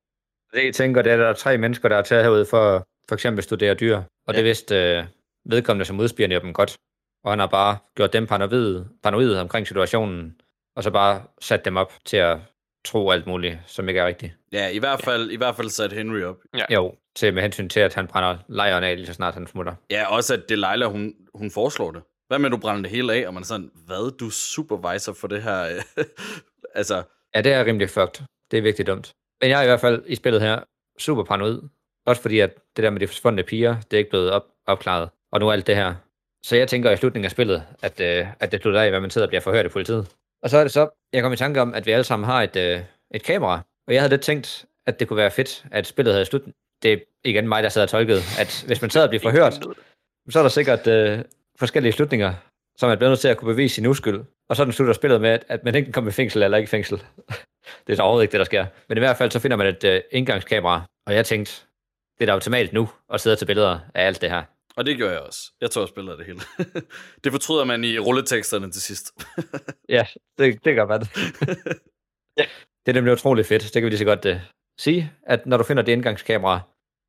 Det 0.53 0.65
jeg 0.65 0.75
tænker, 0.75 1.01
det 1.01 1.09
er, 1.09 1.13
at 1.13 1.19
der 1.19 1.27
er 1.27 1.33
tre 1.33 1.57
mennesker, 1.57 1.89
der 1.89 1.95
er 1.95 2.01
taget 2.01 2.23
herud 2.23 2.45
for 2.45 2.87
for 3.09 3.15
eksempel 3.15 3.43
studere 3.43 3.73
dyr, 3.73 3.97
og 3.97 4.33
ja. 4.33 4.37
det 4.37 4.43
vidste 4.45 4.75
øh, 4.75 5.03
vedkommende 5.45 5.85
som 5.85 5.99
udspionerer 5.99 6.39
dem 6.39 6.53
godt. 6.53 6.77
Og 7.23 7.31
han 7.31 7.39
har 7.39 7.47
bare 7.47 7.77
gjort 7.95 8.13
dem 8.13 8.27
paranoide, 8.27 8.89
paranoide 9.03 9.41
omkring 9.41 9.67
situationen, 9.67 10.41
og 10.75 10.83
så 10.83 10.91
bare 10.91 11.23
sat 11.41 11.65
dem 11.65 11.77
op 11.77 11.93
til 12.05 12.17
at 12.17 12.39
tro 12.85 13.11
alt 13.11 13.27
muligt, 13.27 13.57
som 13.65 13.89
ikke 13.89 13.99
er 13.99 14.07
rigtigt. 14.07 14.33
Ja, 14.51 14.67
i 14.67 14.77
hvert 14.77 15.01
fald, 15.01 15.27
ja. 15.27 15.33
i 15.33 15.37
hvert 15.37 15.55
fald 15.55 15.69
sat 15.69 15.93
Henry 15.93 16.21
op. 16.21 16.37
Ja. 16.57 16.65
Jo, 16.73 16.95
til 17.15 17.33
med 17.33 17.41
hensyn 17.41 17.69
til, 17.69 17.79
at 17.79 17.93
han 17.93 18.07
brænder 18.07 18.37
lejren 18.47 18.83
af, 18.83 18.95
lige 18.95 19.07
så 19.07 19.13
snart 19.13 19.33
han 19.33 19.47
smutter. 19.47 19.73
Ja, 19.91 20.05
også 20.07 20.33
at 20.33 20.49
Delilah, 20.49 20.91
hun, 20.91 21.13
hun 21.33 21.51
foreslår 21.51 21.91
det. 21.91 22.01
Hvad 22.27 22.39
med, 22.39 22.45
at 22.45 22.51
du 22.51 22.57
brænder 22.57 22.81
det 22.81 22.91
hele 22.91 23.13
af, 23.13 23.27
og 23.27 23.33
man 23.33 23.43
er 23.43 23.45
sådan, 23.45 23.71
hvad, 23.85 24.17
du 24.17 24.27
er 24.27 24.31
supervisor 24.31 25.13
for 25.13 25.27
det 25.27 25.43
her? 25.43 25.81
altså... 26.79 27.03
Ja, 27.35 27.41
det 27.41 27.53
er 27.53 27.65
rimelig 27.65 27.89
fucked. 27.89 28.25
Det 28.51 28.57
er 28.57 28.61
virkelig 28.61 28.87
dumt. 28.87 29.13
Men 29.41 29.49
jeg 29.49 29.59
er 29.59 29.63
i 29.63 29.67
hvert 29.67 29.79
fald 29.79 30.03
i 30.05 30.15
spillet 30.15 30.41
her 30.41 30.59
super 30.99 31.23
paranoid. 31.23 31.61
Også 32.05 32.21
fordi, 32.21 32.39
at 32.39 32.55
det 32.75 32.83
der 32.83 32.89
med 32.89 32.99
de 32.99 33.07
forsvundne 33.07 33.43
piger, 33.43 33.75
det 33.81 33.93
er 33.93 33.97
ikke 33.97 34.09
blevet 34.09 34.31
op, 34.31 34.43
opklaret. 34.67 35.09
Og 35.31 35.39
nu 35.39 35.51
alt 35.51 35.67
det 35.67 35.75
her. 35.75 35.95
Så 36.43 36.55
jeg 36.55 36.67
tænker 36.67 36.91
i 36.91 36.97
slutningen 36.97 37.25
af 37.25 37.31
spillet, 37.31 37.63
at, 37.81 37.99
øh, 37.99 38.27
at 38.39 38.51
det 38.51 38.61
slutter 38.61 38.81
af, 38.81 38.89
hvad 38.89 38.99
man 38.99 39.09
sidder 39.09 39.27
og 39.27 39.29
bliver 39.29 39.41
forhørt 39.41 39.65
i 39.65 39.69
politiet. 39.69 40.07
Og 40.43 40.49
så 40.49 40.57
er 40.57 40.63
det 40.63 40.71
så, 40.71 40.89
jeg 41.13 41.23
kom 41.23 41.33
i 41.33 41.35
tanke 41.35 41.61
om, 41.61 41.73
at 41.73 41.85
vi 41.85 41.91
alle 41.91 42.03
sammen 42.03 42.25
har 42.25 42.41
et, 42.41 42.55
øh, 42.55 42.81
et 43.13 43.23
kamera. 43.23 43.61
Og 43.87 43.93
jeg 43.93 44.01
havde 44.01 44.09
lidt 44.09 44.21
tænkt, 44.21 44.65
at 44.87 44.99
det 44.99 45.07
kunne 45.07 45.17
være 45.17 45.31
fedt, 45.31 45.65
at 45.71 45.87
spillet 45.87 46.13
havde 46.13 46.25
slut. 46.25 46.41
Det 46.83 46.93
er 46.93 46.97
igen 47.23 47.47
mig, 47.47 47.63
der 47.63 47.69
sidder 47.69 47.85
og 47.85 47.89
tolket, 47.89 48.21
at 48.39 48.63
hvis 48.67 48.81
man 48.81 48.89
sidder 48.89 49.05
og 49.05 49.09
bliver 49.09 49.21
forhørt, 49.21 49.53
så 50.29 50.39
er 50.39 50.43
der 50.43 50.49
sikkert 50.49 50.87
øh, 50.87 51.19
forskellige 51.59 51.93
slutninger, 51.93 52.33
som 52.77 52.89
man 52.89 52.97
bliver 52.97 53.09
nødt 53.09 53.19
til 53.19 53.27
at 53.27 53.37
kunne 53.37 53.53
bevise 53.53 53.75
sin 53.75 53.85
uskyld. 53.85 54.23
Og 54.49 54.55
sådan 54.55 54.73
slutter 54.73 54.93
spillet 54.93 55.21
med, 55.21 55.39
at, 55.47 55.63
man 55.63 55.75
ikke 55.75 55.85
kan 55.85 55.93
komme 55.93 56.09
i 56.09 56.11
fængsel 56.11 56.43
eller 56.43 56.57
ikke 56.57 56.67
i 56.67 56.75
fængsel. 56.75 56.97
det 57.87 57.93
er 57.93 57.95
så 57.95 58.01
overhovedet 58.01 58.23
ikke 58.23 58.31
det, 58.31 58.39
der 58.39 58.45
sker. 58.45 58.65
Men 58.89 58.97
i 58.97 58.99
hvert 58.99 59.17
fald 59.17 59.31
så 59.31 59.39
finder 59.39 59.57
man 59.57 59.67
et 59.67 59.83
øh, 59.83 60.01
indgangskamera, 60.11 60.81
og 61.07 61.13
jeg 61.15 61.25
tænkte, 61.25 61.53
det 62.17 62.23
er 62.23 62.25
da 62.25 62.33
optimalt 62.35 62.73
nu 62.73 62.89
at 63.13 63.21
sidde 63.21 63.35
til 63.35 63.45
billeder 63.45 63.79
af 63.93 64.05
alt 64.07 64.21
det 64.21 64.29
her. 64.29 64.43
Og 64.77 64.85
det 64.85 64.97
gør 64.97 65.11
jeg 65.11 65.19
også. 65.19 65.51
Jeg 65.61 65.71
tror 65.71 65.81
også 65.81 65.93
billeder 65.93 66.17
af 66.17 66.17
det 66.17 66.25
hele. 66.25 66.39
det 67.23 67.31
fortryder 67.31 67.63
man 67.63 67.83
i 67.83 67.99
rulleteksterne 67.99 68.71
til 68.71 68.81
sidst. 68.81 69.11
ja, 69.89 70.07
det, 70.37 70.65
det 70.65 70.75
gør 70.75 70.85
man. 70.85 71.01
ja. 72.39 72.45
Det 72.85 72.91
er 72.91 72.93
nemlig 72.93 73.13
utroligt 73.13 73.47
fedt. 73.47 73.63
Det 73.63 73.73
kan 73.73 73.83
vi 73.83 73.89
lige 73.89 73.97
så 73.97 74.05
godt 74.05 74.25
uh, 74.25 74.35
sige, 74.79 75.11
at 75.23 75.45
når 75.45 75.57
du 75.57 75.63
finder 75.63 75.83
det 75.83 75.91
indgangskamera, 75.91 76.59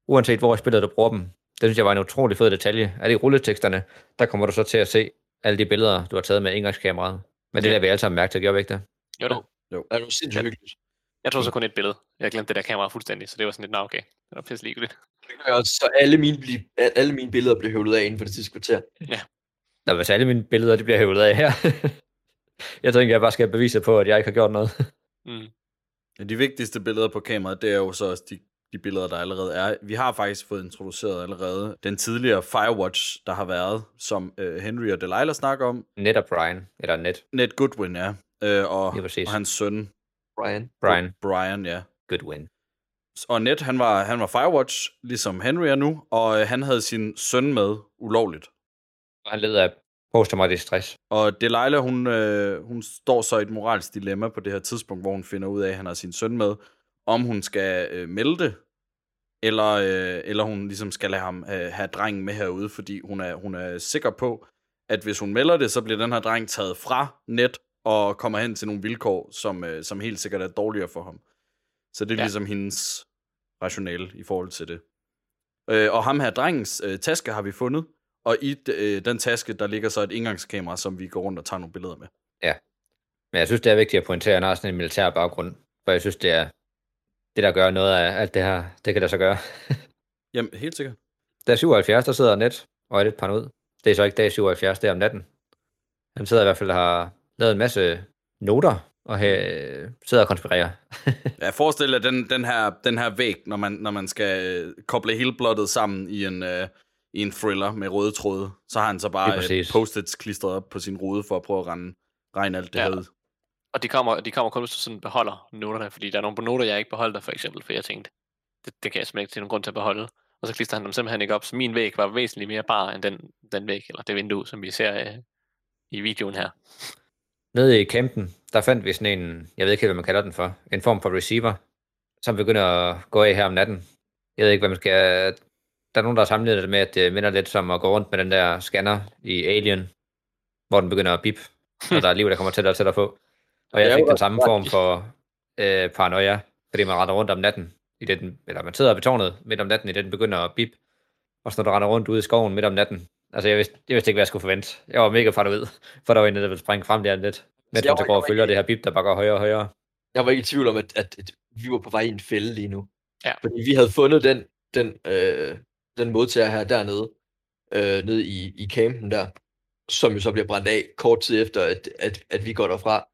uanset 0.09 0.39
hvor 0.39 0.55
i 0.55 0.59
spillet 0.59 0.83
du 0.83 0.89
bruger 0.95 1.11
dem, 1.11 1.21
det 1.61 1.69
synes 1.69 1.79
jeg 1.79 1.85
var 1.85 1.93
en 1.93 1.99
utrolig 1.99 2.37
fed 2.37 2.51
detalje. 2.51 2.99
Er 3.01 3.09
det 3.09 3.13
i 3.15 3.17
rulleteksterne, 3.17 3.83
der 4.19 4.27
kommer 4.27 4.47
du 4.47 4.53
så 4.53 4.63
til 4.63 4.79
at 4.79 4.89
se 4.89 5.11
alle 5.43 5.59
de 5.59 5.67
billeder, 5.67 6.07
du 6.07 6.17
har 6.17 6.21
taget 6.23 6.43
med 6.43 6.55
indgangskameraet. 6.55 7.21
Men 7.53 7.63
det 7.63 7.73
der 7.73 7.79
vi 7.79 7.87
alle 7.87 7.99
sammen 7.99 8.17
mærke 8.17 8.31
til, 8.33 8.41
gjorde 8.41 8.55
vi 8.55 8.61
ikke 8.61 8.75
det? 8.75 8.83
Jo 9.23 9.29
da. 9.29 9.35
Jo. 9.73 9.87
Er 9.91 9.99
du 9.99 10.11
sindssygt 10.11 10.45
hyggeligt? 10.45 10.75
Jeg 11.27 11.33
tror 11.33 11.43
så 11.43 11.51
kun 11.51 11.63
et 11.63 11.75
billede. 11.75 11.95
Jeg 12.21 12.31
glemte 12.31 12.49
det 12.49 12.57
der 12.57 12.63
kamera 12.63 12.89
fuldstændig, 12.89 13.29
så 13.29 13.35
det 13.39 13.47
var 13.47 13.53
sådan 13.53 13.63
lidt, 13.63 13.73
nå 13.73 13.79
okay, 13.79 13.99
det 13.99 14.37
var 14.37 14.43
pisse 14.43 14.65
ligegyldigt. 14.65 14.99
Ja, 15.49 15.63
så 15.65 15.89
alle 16.01 16.19
mine, 16.19 16.65
alle 16.77 17.13
mine 17.15 17.31
billeder 17.31 17.59
blev 17.59 17.73
høvlet 17.73 17.97
af 17.97 18.05
inden 18.05 18.19
for 18.19 18.25
det 18.25 18.35
sidste 18.35 18.53
kvarter. 18.53 18.81
Ja. 19.09 19.21
Nå, 19.87 19.95
hvis 19.95 20.11
alle 20.11 20.27
mine 20.27 20.45
billeder, 20.45 20.77
det 20.77 20.85
bliver 20.85 20.99
hævet 20.99 21.21
af 21.21 21.37
her. 21.37 21.51
jeg 22.85 22.93
tænker, 22.93 23.15
jeg 23.15 23.21
bare 23.21 23.33
skal 23.33 23.49
bevise 23.49 23.81
på, 23.81 23.99
at 23.99 24.09
jeg 24.09 24.19
ikke 24.19 24.27
har 24.27 24.35
gjort 24.35 24.51
noget. 24.51 24.71
Mm. 25.29 25.47
Ja, 26.19 26.25
de 26.25 26.37
vigtigste 26.37 26.81
billeder 26.81 27.09
på 27.09 27.21
kameraet, 27.21 27.63
det 27.63 27.73
er 27.73 27.77
jo 27.77 27.93
så 27.93 28.05
også 28.11 28.25
de, 28.31 28.39
de 28.73 28.79
billeder, 28.79 29.09
der 29.09 29.17
allerede 29.17 29.55
er. 29.55 29.77
Vi 29.83 29.95
har 29.95 30.13
faktisk 30.13 30.47
fået 30.49 30.65
introduceret 30.65 31.23
allerede 31.23 31.77
den 31.83 31.97
tidligere 31.97 32.43
Firewatch, 32.43 33.19
der 33.27 33.35
har 33.35 33.45
været, 33.45 33.83
som 33.99 34.33
uh, 34.41 34.57
Henry 34.57 34.91
og 34.91 35.01
Delilah 35.01 35.35
snakker 35.35 35.67
om. 35.67 35.87
Ned 35.97 36.17
og 36.17 36.25
Brian, 36.27 36.67
eller 36.81 36.97
Ned. 36.97 37.15
Ned 37.33 37.49
Goodwin, 37.57 37.97
ja. 37.97 38.09
Uh, 38.09 38.73
og, 38.73 38.93
præcis. 38.93 39.27
og 39.27 39.33
hans 39.33 39.49
søn, 39.49 39.91
Brian. 40.37 40.71
Brian 40.81 41.13
Brian, 41.23 41.67
ja. 41.67 41.83
Goodwin. 42.09 42.49
Og 43.29 43.43
Ned, 43.43 43.61
han 43.61 43.79
var, 43.79 44.05
han 44.05 44.21
var 44.21 44.27
Firewatch, 44.27 44.91
ligesom 45.03 45.41
Henry 45.41 45.67
er 45.67 45.75
nu, 45.75 46.03
og 46.11 46.41
øh, 46.41 46.47
han 46.49 46.63
havde 46.63 46.83
sin 46.83 47.17
søn 47.17 47.55
med 47.55 47.77
ulovligt. 47.99 48.47
Og 49.25 49.31
han 49.31 49.41
led 49.41 49.55
af 49.55 49.73
posttraumatisk 50.15 50.63
stress. 50.63 50.97
Og 51.11 51.41
Delilah, 51.41 51.81
hun, 51.83 52.07
øh, 52.07 52.65
hun 52.65 52.83
står 52.83 53.23
så 53.23 53.39
i 53.39 53.43
et 53.43 53.51
moralsk 53.51 53.95
dilemma 53.95 54.29
på 54.29 54.41
det 54.41 54.53
her 54.53 54.61
tidspunkt, 54.61 55.03
hvor 55.03 55.13
hun 55.13 55.25
finder 55.25 55.49
ud 55.49 55.63
af, 55.63 55.69
at 55.69 55.77
han 55.77 55.87
har 55.87 55.95
sin 55.95 56.13
søn 56.13 56.37
med, 56.37 56.55
om 57.07 57.23
hun 57.23 57.43
skal 57.43 57.89
øh, 57.91 58.09
melde 58.09 58.39
det, 58.45 58.55
eller, 59.43 59.71
øh, 59.73 60.21
eller 60.25 60.45
hun 60.45 60.69
ligesom 60.69 60.91
skal 60.91 61.11
lade 61.11 61.23
ham 61.23 61.45
øh, 61.49 61.73
have 61.73 61.87
drengen 61.87 62.25
med 62.25 62.35
herude, 62.35 62.69
fordi 62.69 63.01
hun 63.01 63.21
er, 63.21 63.35
hun 63.35 63.55
er 63.55 63.79
sikker 63.79 64.11
på, 64.11 64.47
at 64.89 65.03
hvis 65.03 65.19
hun 65.19 65.33
melder 65.33 65.57
det, 65.57 65.71
så 65.71 65.83
bliver 65.83 65.99
den 65.99 66.13
her 66.13 66.21
dreng 66.21 66.49
taget 66.49 66.77
fra 66.77 67.23
net 67.29 67.59
og 67.87 68.19
kommer 68.19 68.39
hen 68.39 68.55
til 68.55 68.67
nogle 68.69 68.83
vilkår, 68.83 69.31
som, 69.43 69.65
øh, 69.65 69.85
som 69.85 70.01
helt 70.01 70.19
sikkert 70.21 70.43
er 70.43 70.49
dårligere 70.49 70.89
for 70.89 71.03
ham. 71.03 71.21
Så 71.97 72.05
det 72.05 72.11
er 72.11 72.15
Ja. 72.15 72.21
ja. 72.21 72.25
ligesom 72.27 72.47
hendes 72.47 73.07
rationale 73.63 74.11
i 74.15 74.23
forhold 74.23 74.51
til 74.51 74.69
det. 74.69 74.81
Øh, 75.71 75.93
og 75.93 76.05
ham 76.05 76.21
her 76.21 76.31
drengens 76.31 76.83
øh, 76.85 76.99
taske 76.99 77.33
har 77.33 77.43
vi 77.43 77.53
fundet, 77.53 77.87
og 78.25 78.37
i 78.43 78.57
øh, 78.69 79.05
den 79.05 79.19
taske, 79.19 79.53
der 79.53 79.67
ligger 79.67 79.89
så 79.89 80.01
et 80.01 80.13
indgangskamera, 80.13 80.77
som 80.77 80.99
vi 80.99 81.09
går 81.09 81.21
rundt 81.23 81.39
og 81.39 81.45
tager 81.45 81.59
nogle 81.61 81.73
billeder 81.73 81.97
med. 81.97 82.07
Men 83.33 83.39
jeg 83.39 83.47
synes, 83.47 83.61
det 83.61 83.73
er 83.73 83.77
vigtigt 83.77 84.01
at 84.01 84.07
pointere, 84.07 84.35
at 84.35 84.37
han 84.37 84.43
har 84.49 84.55
sådan 84.55 84.71
en 84.75 84.77
militær 84.77 85.11
baggrund. 85.11 85.55
For 85.85 85.93
jeg 85.93 86.01
synes, 86.01 86.17
det 86.17 86.31
er 86.31 86.45
det, 87.37 87.43
der 87.45 87.53
gør 87.53 87.71
noget 87.71 87.93
af 87.95 88.21
alt 88.21 88.35
det 88.35 88.43
her. 88.43 88.65
Det 88.85 88.95
kan 88.95 89.03
der 89.03 89.09
så 89.09 89.19
gøre. 89.19 89.37
Jamen, 90.35 90.51
helt 90.55 90.77
sikkert. 90.77 90.97
Der 91.47 91.57
77, 91.57 92.05
der 92.05 92.13
sidder 92.13 92.37
net 92.37 92.67
og 92.91 93.01
er 93.01 93.05
lidt 93.05 93.17
paranoid. 93.17 93.47
Det 93.85 93.91
er 93.91 93.95
så 93.95 94.05
ikke 94.05 94.15
dag 94.17 94.33
77, 94.33 94.79
det 94.79 94.89
er 94.89 94.93
om 94.93 94.99
natten. 94.99 95.27
Han 96.17 96.27
sidder 96.27 96.43
i 96.43 96.47
hvert 96.47 96.57
fald 96.57 96.71
og 96.71 96.77
har 96.77 97.11
lavet 97.39 97.53
en 97.53 97.59
masse 97.59 98.05
noter, 98.41 98.91
og 99.05 99.27
øh, 99.27 99.91
sidder 100.07 100.23
og 100.25 100.29
konspirerer. 100.29 100.71
Ja, 101.43 101.51
forestil 101.51 101.93
dig 101.93 102.03
den, 102.03 102.31
den, 102.31 102.45
her, 102.45 102.71
den 102.85 102.99
her 102.99 103.11
væg, 103.11 103.37
når 103.47 103.57
man, 103.57 103.73
når 103.73 103.91
man 103.91 104.09
skal 104.09 104.47
øh, 104.47 104.75
koble 104.87 105.17
hele 105.17 105.37
blottet 105.37 105.69
sammen 105.69 106.09
i 106.09 106.25
en, 106.25 106.43
øh, 106.43 106.69
i 107.15 107.23
en 107.23 107.31
thriller 107.31 107.73
med 107.73 107.89
røde 107.89 108.13
tråde. 108.13 108.51
Så 108.69 108.79
har 108.79 108.87
han 108.87 109.01
så 109.01 109.09
bare 109.09 109.63
post-its 109.73 110.15
klistret 110.15 110.53
op 110.53 110.69
på 110.69 110.79
sin 110.79 110.97
rude 110.97 111.23
for 111.29 111.37
at 111.37 111.43
prøve 111.43 111.61
at 111.61 111.67
rende, 111.67 111.95
regne 112.37 112.59
alt 112.59 112.73
det 112.73 112.79
Ja. 112.79 112.85
ja. 112.85 112.91
her 112.91 112.99
ud. 112.99 113.05
Og 113.75 113.83
de 113.83 113.89
kommer, 113.89 114.21
de 114.21 114.31
kommer 114.31 114.51
kun, 114.51 114.63
hvis 114.63 114.71
du 114.71 114.77
sådan 114.77 115.01
beholder 115.01 115.49
noterne, 115.53 115.91
fordi 115.91 116.11
der 116.11 116.19
er 116.19 116.23
nogle 116.23 116.45
noter, 116.45 116.65
jeg 116.65 116.79
ikke 116.79 116.91
beholder, 116.91 117.21
for 117.21 117.33
eksempel, 117.33 117.63
for 117.63 117.73
jeg 117.73 117.85
tænkte, 117.85 118.11
det, 118.65 118.75
det 118.83 118.93
kan 118.93 118.99
jeg 118.99 119.07
simpelthen 119.07 119.23
ikke 119.23 119.33
til 119.33 119.41
nogen 119.43 119.49
grund 119.49 119.63
til 119.63 119.71
at 119.71 119.75
beholde. 119.75 120.09
Og 120.43 120.49
så 120.49 120.55
klister 120.55 120.77
han 120.77 120.85
dem 120.85 120.93
simpelthen 120.93 121.23
ikke 121.23 121.35
op, 121.35 121.45
så 121.45 121.57
min 121.57 121.75
væg 121.75 121.97
var 121.97 122.07
væsentligt 122.07 122.49
mere 122.49 122.63
bar 122.63 122.91
end 122.91 123.03
den, 123.03 123.31
den 123.53 123.67
væg, 123.67 123.83
eller 123.89 124.03
det 124.03 124.15
vindue, 124.15 124.47
som 124.47 124.63
vi 124.63 124.71
ser 124.71 125.01
øh, 125.01 125.19
i 125.91 126.01
videoen 126.01 126.35
her. 126.35 126.51
Nede 127.57 127.81
i 127.81 127.85
campen, 127.85 128.35
der 128.53 128.61
fandt 128.61 128.85
vi 128.85 128.93
sådan 128.93 129.19
en, 129.19 129.51
jeg 129.57 129.65
ved 129.65 129.73
ikke 129.73 129.81
helt, 129.81 129.89
hvad 129.89 129.95
man 129.95 130.05
kalder 130.05 130.23
den 130.23 130.33
for, 130.33 130.57
en 130.73 130.83
form 130.83 131.01
for 131.01 131.17
receiver, 131.17 131.55
som 132.23 132.37
begynder 132.37 132.63
at 132.63 132.97
gå 133.11 133.23
af 133.23 133.35
her 133.35 133.45
om 133.45 133.53
natten. 133.53 133.85
Jeg 134.37 134.45
ved 134.45 134.53
ikke, 134.53 134.61
hvad 134.61 134.69
man 134.69 134.77
skal... 134.77 134.93
Der 135.95 136.01
er 136.01 136.03
nogen, 136.03 136.17
der 136.17 136.21
har 136.21 136.27
sammenlignet 136.27 136.63
det 136.63 136.71
med, 136.71 136.79
at 136.79 136.95
det 136.95 137.13
minder 137.13 137.31
lidt 137.31 137.49
som 137.49 137.71
at 137.71 137.81
gå 137.81 137.89
rundt 137.89 138.11
med 138.11 138.19
den 138.19 138.31
der 138.31 138.61
scanner 138.61 139.01
i 139.23 139.45
Alien, 139.45 139.91
hvor 140.69 140.81
den 140.81 140.91
begynder 140.91 141.13
at 141.13 141.23
bip, 141.23 141.39
og 141.91 142.03
der 142.03 142.09
er 142.09 142.15
liv, 142.15 142.31
der 142.31 142.37
kommer 142.37 142.51
tættere 142.51 142.73
og 142.73 142.77
tættere 142.77 142.95
på. 142.95 143.19
Og 143.73 143.81
jeg 143.81 143.95
fik 143.95 144.07
den 144.09 144.19
samme 144.19 144.41
form 144.45 144.65
for 144.65 145.15
øh, 145.59 145.91
paranoia, 145.91 146.41
fordi 146.71 146.85
man 146.85 146.97
render 146.97 147.15
rundt 147.15 147.31
om 147.31 147.39
natten, 147.39 147.75
i 148.01 148.05
det, 148.05 148.21
den, 148.21 148.39
eller 148.49 148.63
man 148.63 148.75
sidder 148.75 148.95
ved 148.95 149.03
tårnet 149.03 149.37
midt 149.45 149.61
om 149.61 149.67
natten, 149.67 149.89
i 149.89 149.93
det 149.93 150.05
den 150.05 150.11
begynder 150.11 150.39
at 150.39 150.55
bip, 150.57 150.71
og 151.45 151.53
så 151.53 151.63
når 151.63 151.71
du 151.71 151.75
render 151.75 151.89
rundt 151.89 152.09
ude 152.09 152.19
i 152.19 152.23
skoven 152.23 152.55
midt 152.55 152.65
om 152.65 152.73
natten. 152.73 153.09
Altså, 153.37 153.49
jeg 153.49 153.57
vidste, 153.57 153.75
jeg 153.89 153.95
vidste 153.95 154.11
ikke, 154.11 154.17
hvad 154.17 154.21
jeg 154.23 154.27
skulle 154.27 154.41
forvente. 154.41 154.69
Jeg 154.89 155.01
var 155.01 155.11
mega 155.11 155.31
paranoid, 155.31 155.67
for 156.07 156.15
der 156.15 156.21
var 156.21 156.29
en, 156.29 156.35
der 156.37 156.41
ville 156.41 156.59
springe 156.59 156.85
frem 156.85 157.03
der 157.03 157.17
lidt, 157.17 157.25
jeg 157.25 157.33
man 157.73 157.83
så 157.83 158.05
går 158.07 158.17
og 158.17 158.25
følger 158.29 158.45
ikke- 158.45 158.49
det 158.51 158.57
her 158.57 158.67
bip, 158.67 158.85
der 158.85 158.91
bare 158.91 159.05
går 159.05 159.15
højere 159.15 159.33
og 159.33 159.39
højere. 159.39 159.69
Jeg 160.15 160.25
var 160.25 160.31
ikke 160.31 160.41
i 160.41 160.45
tvivl 160.45 160.69
om, 160.69 160.77
at, 160.77 160.93
at, 160.99 161.15
at 161.19 161.31
vi 161.51 161.71
var 161.71 161.79
på 161.79 161.91
vej 161.91 162.01
i 162.01 162.09
en 162.09 162.21
fælde 162.21 162.55
lige 162.55 162.69
nu. 162.69 162.89
Ja. 163.25 163.33
Fordi 163.43 163.55
vi 163.71 163.75
havde 163.75 163.91
fundet 163.91 164.25
den, 164.25 164.45
den, 164.75 164.95
øh, 165.07 165.59
den 165.99 166.11
modtager 166.13 166.49
her 166.51 166.65
dernede, 166.65 167.11
øh, 167.75 168.05
nede 168.05 168.25
i, 168.27 168.53
i 168.63 168.69
campen 168.69 169.11
der, 169.11 169.27
som 169.89 170.13
jo 170.13 170.21
så 170.21 170.33
bliver 170.33 170.47
brændt 170.47 170.69
af 170.69 170.89
kort 170.97 171.21
tid 171.21 171.43
efter, 171.43 171.63
at, 171.63 171.89
at, 171.99 172.25
at 172.31 172.45
vi 172.47 172.53
går 172.53 172.67
derfra. 172.69 173.09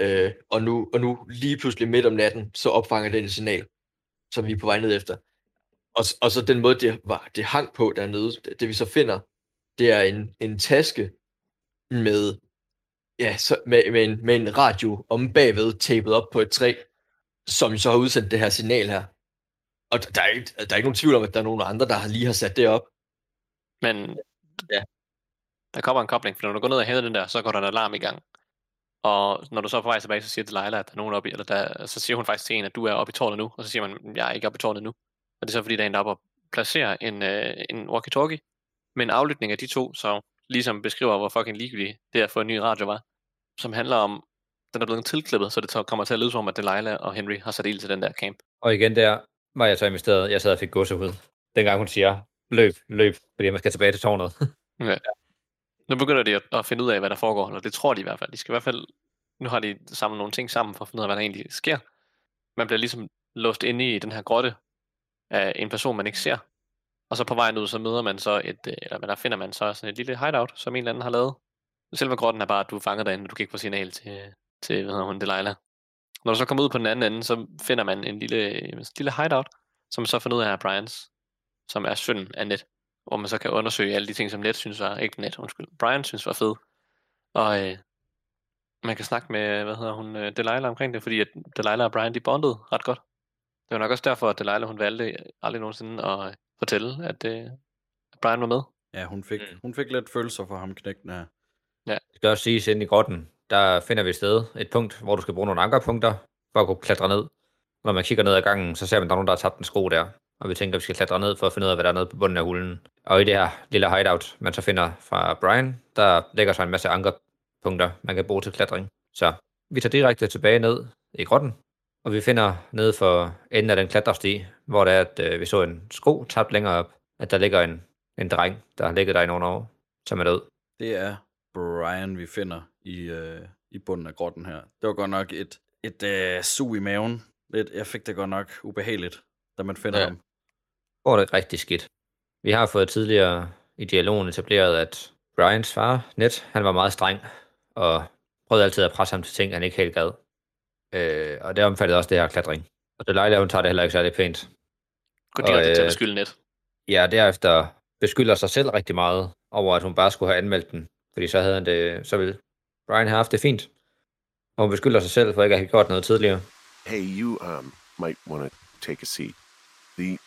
Øh, 0.00 0.32
og, 0.50 0.62
nu, 0.62 0.88
og 0.94 1.00
nu 1.00 1.18
lige 1.30 1.56
pludselig 1.58 1.88
midt 1.88 2.06
om 2.06 2.12
natten, 2.12 2.50
så 2.54 2.70
opfanger 2.70 3.10
den 3.10 3.24
et 3.24 3.32
signal, 3.32 3.66
som 4.34 4.46
vi 4.46 4.52
er 4.52 4.58
på 4.58 4.66
vej 4.66 4.80
ned 4.80 4.96
efter. 4.96 5.16
Og, 5.96 6.04
og 6.22 6.30
så 6.30 6.42
den 6.42 6.60
måde, 6.60 6.80
det, 6.80 7.00
var, 7.04 7.28
det 7.36 7.44
hang 7.44 7.72
på 7.74 7.92
dernede, 7.96 8.30
det, 8.44 8.60
det 8.60 8.68
vi 8.68 8.72
så 8.72 8.86
finder, 8.86 9.20
det 9.78 9.92
er 9.92 10.00
en, 10.02 10.34
en 10.40 10.58
taske 10.58 11.12
med, 11.90 12.38
ja, 13.18 13.36
så, 13.36 13.62
med, 13.66 13.90
med, 13.92 14.04
en, 14.04 14.26
med 14.26 14.36
en 14.36 14.58
radio 14.58 15.06
om 15.08 15.32
bagved 15.32 15.78
tapet 15.78 16.14
op 16.14 16.28
på 16.32 16.40
et 16.40 16.50
træ, 16.50 16.74
som 17.48 17.78
så 17.78 17.90
har 17.90 17.98
udsendt 17.98 18.30
det 18.30 18.38
her 18.38 18.48
signal 18.48 18.86
her. 18.86 19.04
Og 19.92 19.98
der 20.14 20.22
er, 20.22 20.26
ikke, 20.26 20.50
der 20.58 20.72
er 20.72 20.76
ikke 20.76 20.88
nogen 20.88 20.94
tvivl 21.02 21.14
om, 21.14 21.22
at 21.22 21.34
der 21.34 21.40
er 21.40 21.44
nogen 21.44 21.62
andre, 21.64 21.86
der 21.88 21.94
har 21.94 22.08
lige 22.08 22.26
har 22.26 22.32
sat 22.32 22.56
det 22.56 22.68
op. 22.68 22.86
Men 23.82 23.96
Ja. 24.70 24.82
der 25.74 25.80
kommer 25.80 26.02
en 26.02 26.08
kobling, 26.08 26.36
for 26.36 26.46
når 26.46 26.52
du 26.52 26.60
går 26.60 26.68
ned 26.68 26.76
og 26.76 26.84
hæver 26.84 27.00
den 27.00 27.14
der, 27.14 27.26
så 27.26 27.42
går 27.42 27.52
der 27.52 27.58
en 27.58 27.64
alarm 27.64 27.94
i 27.94 27.98
gang. 27.98 28.22
Og 29.02 29.46
når 29.50 29.60
du 29.60 29.68
så 29.68 29.76
er 29.76 29.82
på 29.82 29.88
vej 29.88 30.00
tilbage, 30.00 30.22
så 30.22 30.28
siger 30.28 30.44
Delilah, 30.44 30.80
at 30.80 30.86
der 30.86 30.92
er 30.92 30.96
nogen 30.96 31.14
oppe 31.14 31.28
i, 31.28 31.32
eller 31.32 31.44
der, 31.44 31.86
så 31.86 32.00
siger 32.00 32.16
hun 32.16 32.26
faktisk 32.26 32.46
til 32.46 32.56
en, 32.56 32.64
at 32.64 32.74
du 32.74 32.84
er 32.84 32.92
oppe 32.92 33.10
i 33.10 33.12
tårnet 33.12 33.38
nu, 33.38 33.52
og 33.56 33.64
så 33.64 33.70
siger 33.70 33.88
man, 33.88 34.16
jeg 34.16 34.28
er 34.28 34.32
ikke 34.32 34.46
oppe 34.46 34.56
i 34.56 34.58
tårnet 34.58 34.82
nu. 34.82 34.90
Og 35.40 35.42
det 35.42 35.48
er 35.48 35.52
så 35.52 35.62
fordi, 35.62 35.76
der 35.76 35.82
er 35.82 35.86
en, 35.86 35.92
der 35.94 35.98
er 35.98 36.04
oppe 36.04 36.10
og 36.10 36.20
placerer 36.52 36.96
en, 37.00 37.22
øh, 37.22 37.54
en 37.70 37.88
walkie-talkie 37.88 38.38
med 38.96 39.04
en 39.04 39.10
aflytning 39.10 39.52
af 39.52 39.58
de 39.58 39.66
to, 39.66 39.94
så 39.94 40.20
ligesom 40.48 40.82
beskriver, 40.82 41.18
hvor 41.18 41.28
fucking 41.28 41.56
ligegyldigt 41.56 41.98
det 42.12 42.22
at 42.22 42.30
få 42.30 42.40
en 42.40 42.46
ny 42.46 42.56
radio 42.56 42.86
var, 42.86 43.02
som 43.60 43.72
handler 43.72 43.96
om, 43.96 44.24
den 44.74 44.82
er 44.82 44.86
blevet 44.86 45.04
tilklippet, 45.04 45.52
så 45.52 45.60
det 45.60 45.86
kommer 45.86 46.04
til 46.04 46.14
at 46.14 46.20
lyde 46.20 46.30
som 46.30 46.38
om, 46.38 46.48
at 46.48 46.56
Delilah 46.56 46.96
og 47.00 47.14
Henry 47.14 47.38
har 47.40 47.50
sat 47.50 47.66
ild 47.66 47.78
til 47.78 47.88
den 47.88 48.02
der 48.02 48.12
camp. 48.12 48.38
Og 48.60 48.74
igen 48.74 48.96
der 48.96 49.20
var 49.54 49.66
jeg 49.66 49.78
så 49.78 49.86
investeret, 49.86 50.30
jeg 50.30 50.40
sad 50.40 50.52
og 50.52 50.58
fik 50.58 50.70
gåsehud. 50.70 51.12
Dengang 51.56 51.78
hun 51.78 51.88
siger, 51.88 52.20
løb, 52.50 52.74
løb, 52.88 53.14
fordi 53.36 53.50
man 53.50 53.58
skal 53.58 53.70
tilbage 53.70 53.92
til 53.92 54.00
tårnet. 54.00 54.32
Ja. 54.80 54.96
Nu 55.88 55.96
begynder 55.96 56.22
de 56.22 56.34
at, 56.36 56.42
at 56.52 56.66
finde 56.66 56.84
ud 56.84 56.90
af, 56.90 56.98
hvad 56.98 57.10
der 57.10 57.16
foregår, 57.16 57.46
eller 57.48 57.60
det 57.60 57.72
tror 57.72 57.94
de 57.94 58.00
i 58.00 58.02
hvert 58.02 58.18
fald. 58.18 58.30
De 58.30 58.36
skal 58.36 58.52
i 58.52 58.54
hvert 58.54 58.62
fald, 58.62 58.86
nu 59.40 59.48
har 59.48 59.60
de 59.60 59.78
samlet 59.86 60.18
nogle 60.18 60.32
ting 60.32 60.50
sammen 60.50 60.74
for 60.74 60.84
at 60.84 60.88
finde 60.88 61.00
ud 61.00 61.04
af, 61.04 61.08
hvad 61.08 61.16
der 61.16 61.20
egentlig 61.20 61.52
sker. 61.52 61.78
Man 62.56 62.66
bliver 62.66 62.78
ligesom 62.78 63.08
låst 63.34 63.62
inde 63.62 63.94
i 63.94 63.98
den 63.98 64.12
her 64.12 64.22
grotte 64.22 64.54
af 65.30 65.52
en 65.56 65.68
person, 65.68 65.96
man 65.96 66.06
ikke 66.06 66.18
ser. 66.18 66.36
Og 67.14 67.18
så 67.18 67.24
på 67.24 67.34
vejen 67.34 67.58
ud, 67.58 67.66
så 67.66 67.78
møder 67.78 68.02
man 68.02 68.18
så 68.18 68.42
et, 68.44 68.66
øh, 68.68 68.74
eller 68.82 68.98
der 68.98 69.14
finder 69.14 69.36
man 69.36 69.52
så 69.52 69.72
sådan 69.72 69.90
et 69.90 69.96
lille 69.96 70.18
hideout, 70.18 70.52
som 70.54 70.76
en 70.76 70.78
eller 70.78 70.90
anden 70.90 71.02
har 71.02 71.10
lavet. 71.10 71.34
Selve 71.92 72.16
grotten 72.16 72.42
er 72.42 72.46
bare, 72.46 72.60
at 72.60 72.70
du 72.70 72.76
er 72.76 72.80
fanget 72.80 73.06
derinde, 73.06 73.24
og 73.24 73.30
du 73.30 73.34
kan 73.34 73.42
ikke 73.42 73.50
få 73.50 73.58
signal 73.58 73.90
til, 73.90 74.34
til 74.62 74.82
hvad 74.82 74.92
hedder 74.92 75.06
hun, 75.06 75.20
Delilah. 75.20 75.54
Når 76.24 76.32
du 76.32 76.38
så 76.38 76.44
kommer 76.44 76.64
ud 76.64 76.68
på 76.68 76.78
den 76.78 76.86
anden 76.86 77.12
ende, 77.12 77.22
så 77.24 77.46
finder 77.62 77.84
man 77.84 78.04
en 78.04 78.18
lille, 78.18 78.62
en 78.72 78.84
lille 78.98 79.12
hideout, 79.12 79.48
som 79.90 80.06
så 80.06 80.18
finder 80.18 80.36
ud 80.38 80.42
af 80.42 80.52
er 80.52 80.56
Brians, 80.56 81.10
som 81.70 81.84
er 81.84 81.94
søn 81.94 82.34
af 82.34 82.46
Net, 82.46 82.66
hvor 83.06 83.16
man 83.16 83.28
så 83.28 83.38
kan 83.38 83.50
undersøge 83.50 83.94
alle 83.94 84.08
de 84.08 84.14
ting, 84.14 84.30
som 84.30 84.40
Net 84.40 84.56
synes 84.56 84.80
var, 84.80 84.96
ikke 84.96 85.20
Net, 85.20 85.38
undskyld, 85.38 85.66
Brian 85.78 86.04
synes 86.04 86.26
var 86.26 86.32
fed. 86.32 86.54
Og 87.34 87.50
øh, 87.62 87.78
man 88.84 88.96
kan 88.96 89.04
snakke 89.04 89.32
med, 89.32 89.64
hvad 89.64 89.76
hedder 89.76 89.92
hun, 89.92 90.16
øh, 90.16 90.36
Delilah 90.36 90.68
omkring 90.68 90.94
det, 90.94 91.02
fordi 91.02 91.20
at 91.20 91.28
Delilah 91.56 91.84
og 91.84 91.92
Brian, 91.92 92.14
de 92.14 92.20
bondede 92.20 92.54
ret 92.72 92.84
godt. 92.84 93.00
Det 93.68 93.70
var 93.70 93.78
nok 93.78 93.90
også 93.90 94.04
derfor, 94.04 94.30
at 94.30 94.38
Delilah, 94.38 94.68
hun 94.68 94.78
valgte 94.78 95.16
aldrig 95.42 95.60
nogensinde 95.60 96.04
at 96.04 96.38
fortælle, 96.64 96.90
at, 97.10 97.24
øh, 97.24 97.50
at 98.12 98.18
Brian 98.22 98.40
var 98.40 98.46
med. 98.46 98.60
Ja, 98.94 99.04
hun 99.04 99.24
fik, 99.24 99.40
mm. 99.40 99.58
hun 99.62 99.74
fik 99.74 99.90
lidt 99.92 100.10
følelser 100.10 100.46
for 100.46 100.56
ham, 100.56 100.74
knægten 100.74 101.10
her. 101.10 101.24
Det 101.86 101.98
skal 102.14 102.28
også 102.28 102.44
siges, 102.44 102.68
inde 102.68 102.82
i 102.82 102.86
grotten, 102.86 103.28
der 103.50 103.80
finder 103.80 104.02
vi 104.02 104.10
et 104.10 104.16
sted, 104.16 104.44
et 104.56 104.70
punkt, 104.70 105.00
hvor 105.00 105.16
du 105.16 105.22
skal 105.22 105.34
bruge 105.34 105.46
nogle 105.46 105.62
ankerpunkter, 105.62 106.14
for 106.52 106.60
at 106.60 106.66
kunne 106.66 106.76
klatre 106.76 107.08
ned. 107.08 107.24
Når 107.84 107.92
man 107.92 108.04
kigger 108.04 108.24
ned 108.24 108.34
ad 108.34 108.42
gangen, 108.42 108.74
så 108.76 108.86
ser 108.86 108.98
man, 108.98 109.06
at 109.06 109.10
der 109.10 109.14
er 109.14 109.16
nogen, 109.16 109.26
der 109.26 109.32
har 109.32 109.36
tabt 109.44 109.58
en 109.58 109.64
sko 109.64 109.88
der. 109.88 110.06
Og 110.40 110.48
vi 110.48 110.54
tænker, 110.54 110.76
at 110.76 110.80
vi 110.80 110.82
skal 110.82 110.94
klatre 110.94 111.20
ned 111.20 111.36
for 111.36 111.46
at 111.46 111.52
finde 111.52 111.66
ud 111.66 111.70
af, 111.70 111.76
hvad 111.76 111.84
der 111.84 111.90
er 111.90 111.94
nede 111.94 112.06
på 112.06 112.16
bunden 112.16 112.36
af 112.36 112.44
hulen. 112.44 112.80
Og 113.06 113.20
i 113.20 113.24
det 113.24 113.34
her 113.34 113.48
lille 113.70 113.96
hideout, 113.96 114.36
man 114.38 114.52
så 114.52 114.62
finder 114.62 114.92
fra 115.00 115.34
Brian, 115.34 115.80
der 115.96 116.22
lægger 116.32 116.52
sig 116.52 116.64
en 116.64 116.70
masse 116.70 116.88
ankerpunkter, 116.88 117.90
man 118.02 118.14
kan 118.14 118.24
bruge 118.24 118.42
til 118.42 118.52
klatring. 118.52 118.88
Så 119.14 119.32
vi 119.70 119.80
tager 119.80 119.90
direkte 119.90 120.26
tilbage 120.26 120.58
ned 120.58 120.84
i 121.14 121.24
grotten, 121.24 121.54
og 122.04 122.12
vi 122.12 122.20
finder 122.20 122.54
nede 122.72 122.92
for 122.92 123.34
enden 123.50 123.70
af 123.70 123.76
den 123.76 123.88
klatresti, 123.88 124.44
hvor 124.66 124.84
det 124.84 124.92
er, 124.92 125.00
at 125.00 125.20
øh, 125.20 125.40
vi 125.40 125.46
så 125.46 125.62
en 125.62 125.86
sko 125.90 126.24
tabt 126.24 126.52
længere 126.52 126.74
op, 126.74 126.94
at 127.18 127.30
der 127.30 127.38
ligger 127.38 127.60
en, 127.62 127.82
en 128.18 128.28
dreng, 128.28 128.64
der 128.78 128.86
har 128.86 128.92
ligget 128.92 129.14
der 129.14 129.22
i 129.22 129.26
nogle 129.26 129.46
år, 129.46 129.70
som 130.08 130.20
er 130.20 130.24
død. 130.24 130.42
Det 130.80 130.96
er 130.96 131.16
Brian, 131.54 132.18
vi 132.18 132.26
finder 132.26 132.62
i, 132.82 133.00
øh, 133.00 133.40
i 133.70 133.78
bunden 133.78 134.06
af 134.06 134.14
grotten 134.14 134.46
her. 134.46 134.60
Det 134.60 134.86
var 134.88 134.92
godt 134.92 135.10
nok 135.10 135.32
et, 135.32 135.60
et 135.82 136.02
øh, 136.02 136.42
sug 136.42 136.76
i 136.76 136.80
maven. 136.80 137.22
Lidt, 137.50 137.70
jeg 137.70 137.86
fik 137.86 138.06
det 138.06 138.16
godt 138.16 138.30
nok 138.30 138.50
ubehageligt, 138.62 139.22
da 139.58 139.62
man 139.62 139.76
finder 139.76 139.98
Ja. 140.00 140.04
ham. 140.06 140.20
går 141.04 141.16
det 141.16 141.32
rigtig 141.32 141.58
skidt. 141.58 141.86
Vi 142.42 142.50
har 142.52 142.66
fået 142.66 142.88
tidligere 142.88 143.50
i 143.76 143.84
dialogen 143.84 144.28
etableret, 144.28 144.76
at 144.76 145.12
Brians 145.36 145.72
far, 145.72 146.12
Ned, 146.16 146.30
han 146.52 146.64
var 146.64 146.72
meget 146.72 146.92
streng, 146.92 147.18
og 147.74 148.04
prøvede 148.48 148.64
altid 148.64 148.84
at 148.84 148.92
presse 148.92 149.14
ham 149.14 149.22
til 149.22 149.34
ting, 149.34 149.52
han 149.52 149.62
ikke 149.62 149.76
helt 149.76 149.94
gad. 149.94 150.10
Øh, 150.94 151.38
og 151.40 151.56
det 151.56 151.64
omfattede 151.64 151.98
også 151.98 152.08
det 152.08 152.18
her 152.18 152.28
klatring. 152.28 152.66
Og 152.98 153.06
Delilah, 153.06 153.38
hun 153.38 153.48
tager 153.48 153.62
det 153.62 153.68
heller 153.68 153.82
ikke 153.82 153.92
særlig 153.92 154.12
pænt. 154.12 154.48
Gå 155.34 155.42
Og, 155.42 155.48
direkte 155.48 155.74
til 155.74 155.80
at 155.80 155.84
øh, 155.84 155.88
beskylde 155.88 156.14
Net. 156.14 156.36
Ja, 156.88 157.06
derefter 157.10 157.66
beskylder 158.00 158.34
sig 158.34 158.50
selv 158.50 158.68
rigtig 158.68 158.94
meget 158.94 159.32
over, 159.50 159.76
at 159.76 159.82
hun 159.82 159.94
bare 159.94 160.10
skulle 160.10 160.32
have 160.32 160.38
anmeldt 160.38 160.70
den, 160.70 160.88
fordi 161.14 161.28
så 161.28 161.40
havde 161.40 161.54
han 161.54 161.66
det, 161.66 162.06
så 162.06 162.16
ville 162.16 162.38
Brian 162.86 163.06
have 163.06 163.16
haft 163.16 163.32
det 163.32 163.40
fint. 163.40 163.68
Og 164.56 164.64
hun 164.64 164.70
beskylder 164.70 165.00
sig 165.00 165.10
selv 165.10 165.34
for 165.34 165.42
ikke 165.42 165.54
at 165.54 165.60
have 165.60 165.68
gjort 165.68 165.88
noget 165.88 166.04
tidligere. 166.04 166.40
Hey, 166.86 167.20
you 167.20 167.38
um 167.40 167.72
might 167.98 168.18
want 168.26 168.52
to 168.52 168.58
take 168.80 168.98
a 169.02 169.06
seat. 169.06 169.34
The 169.98 170.18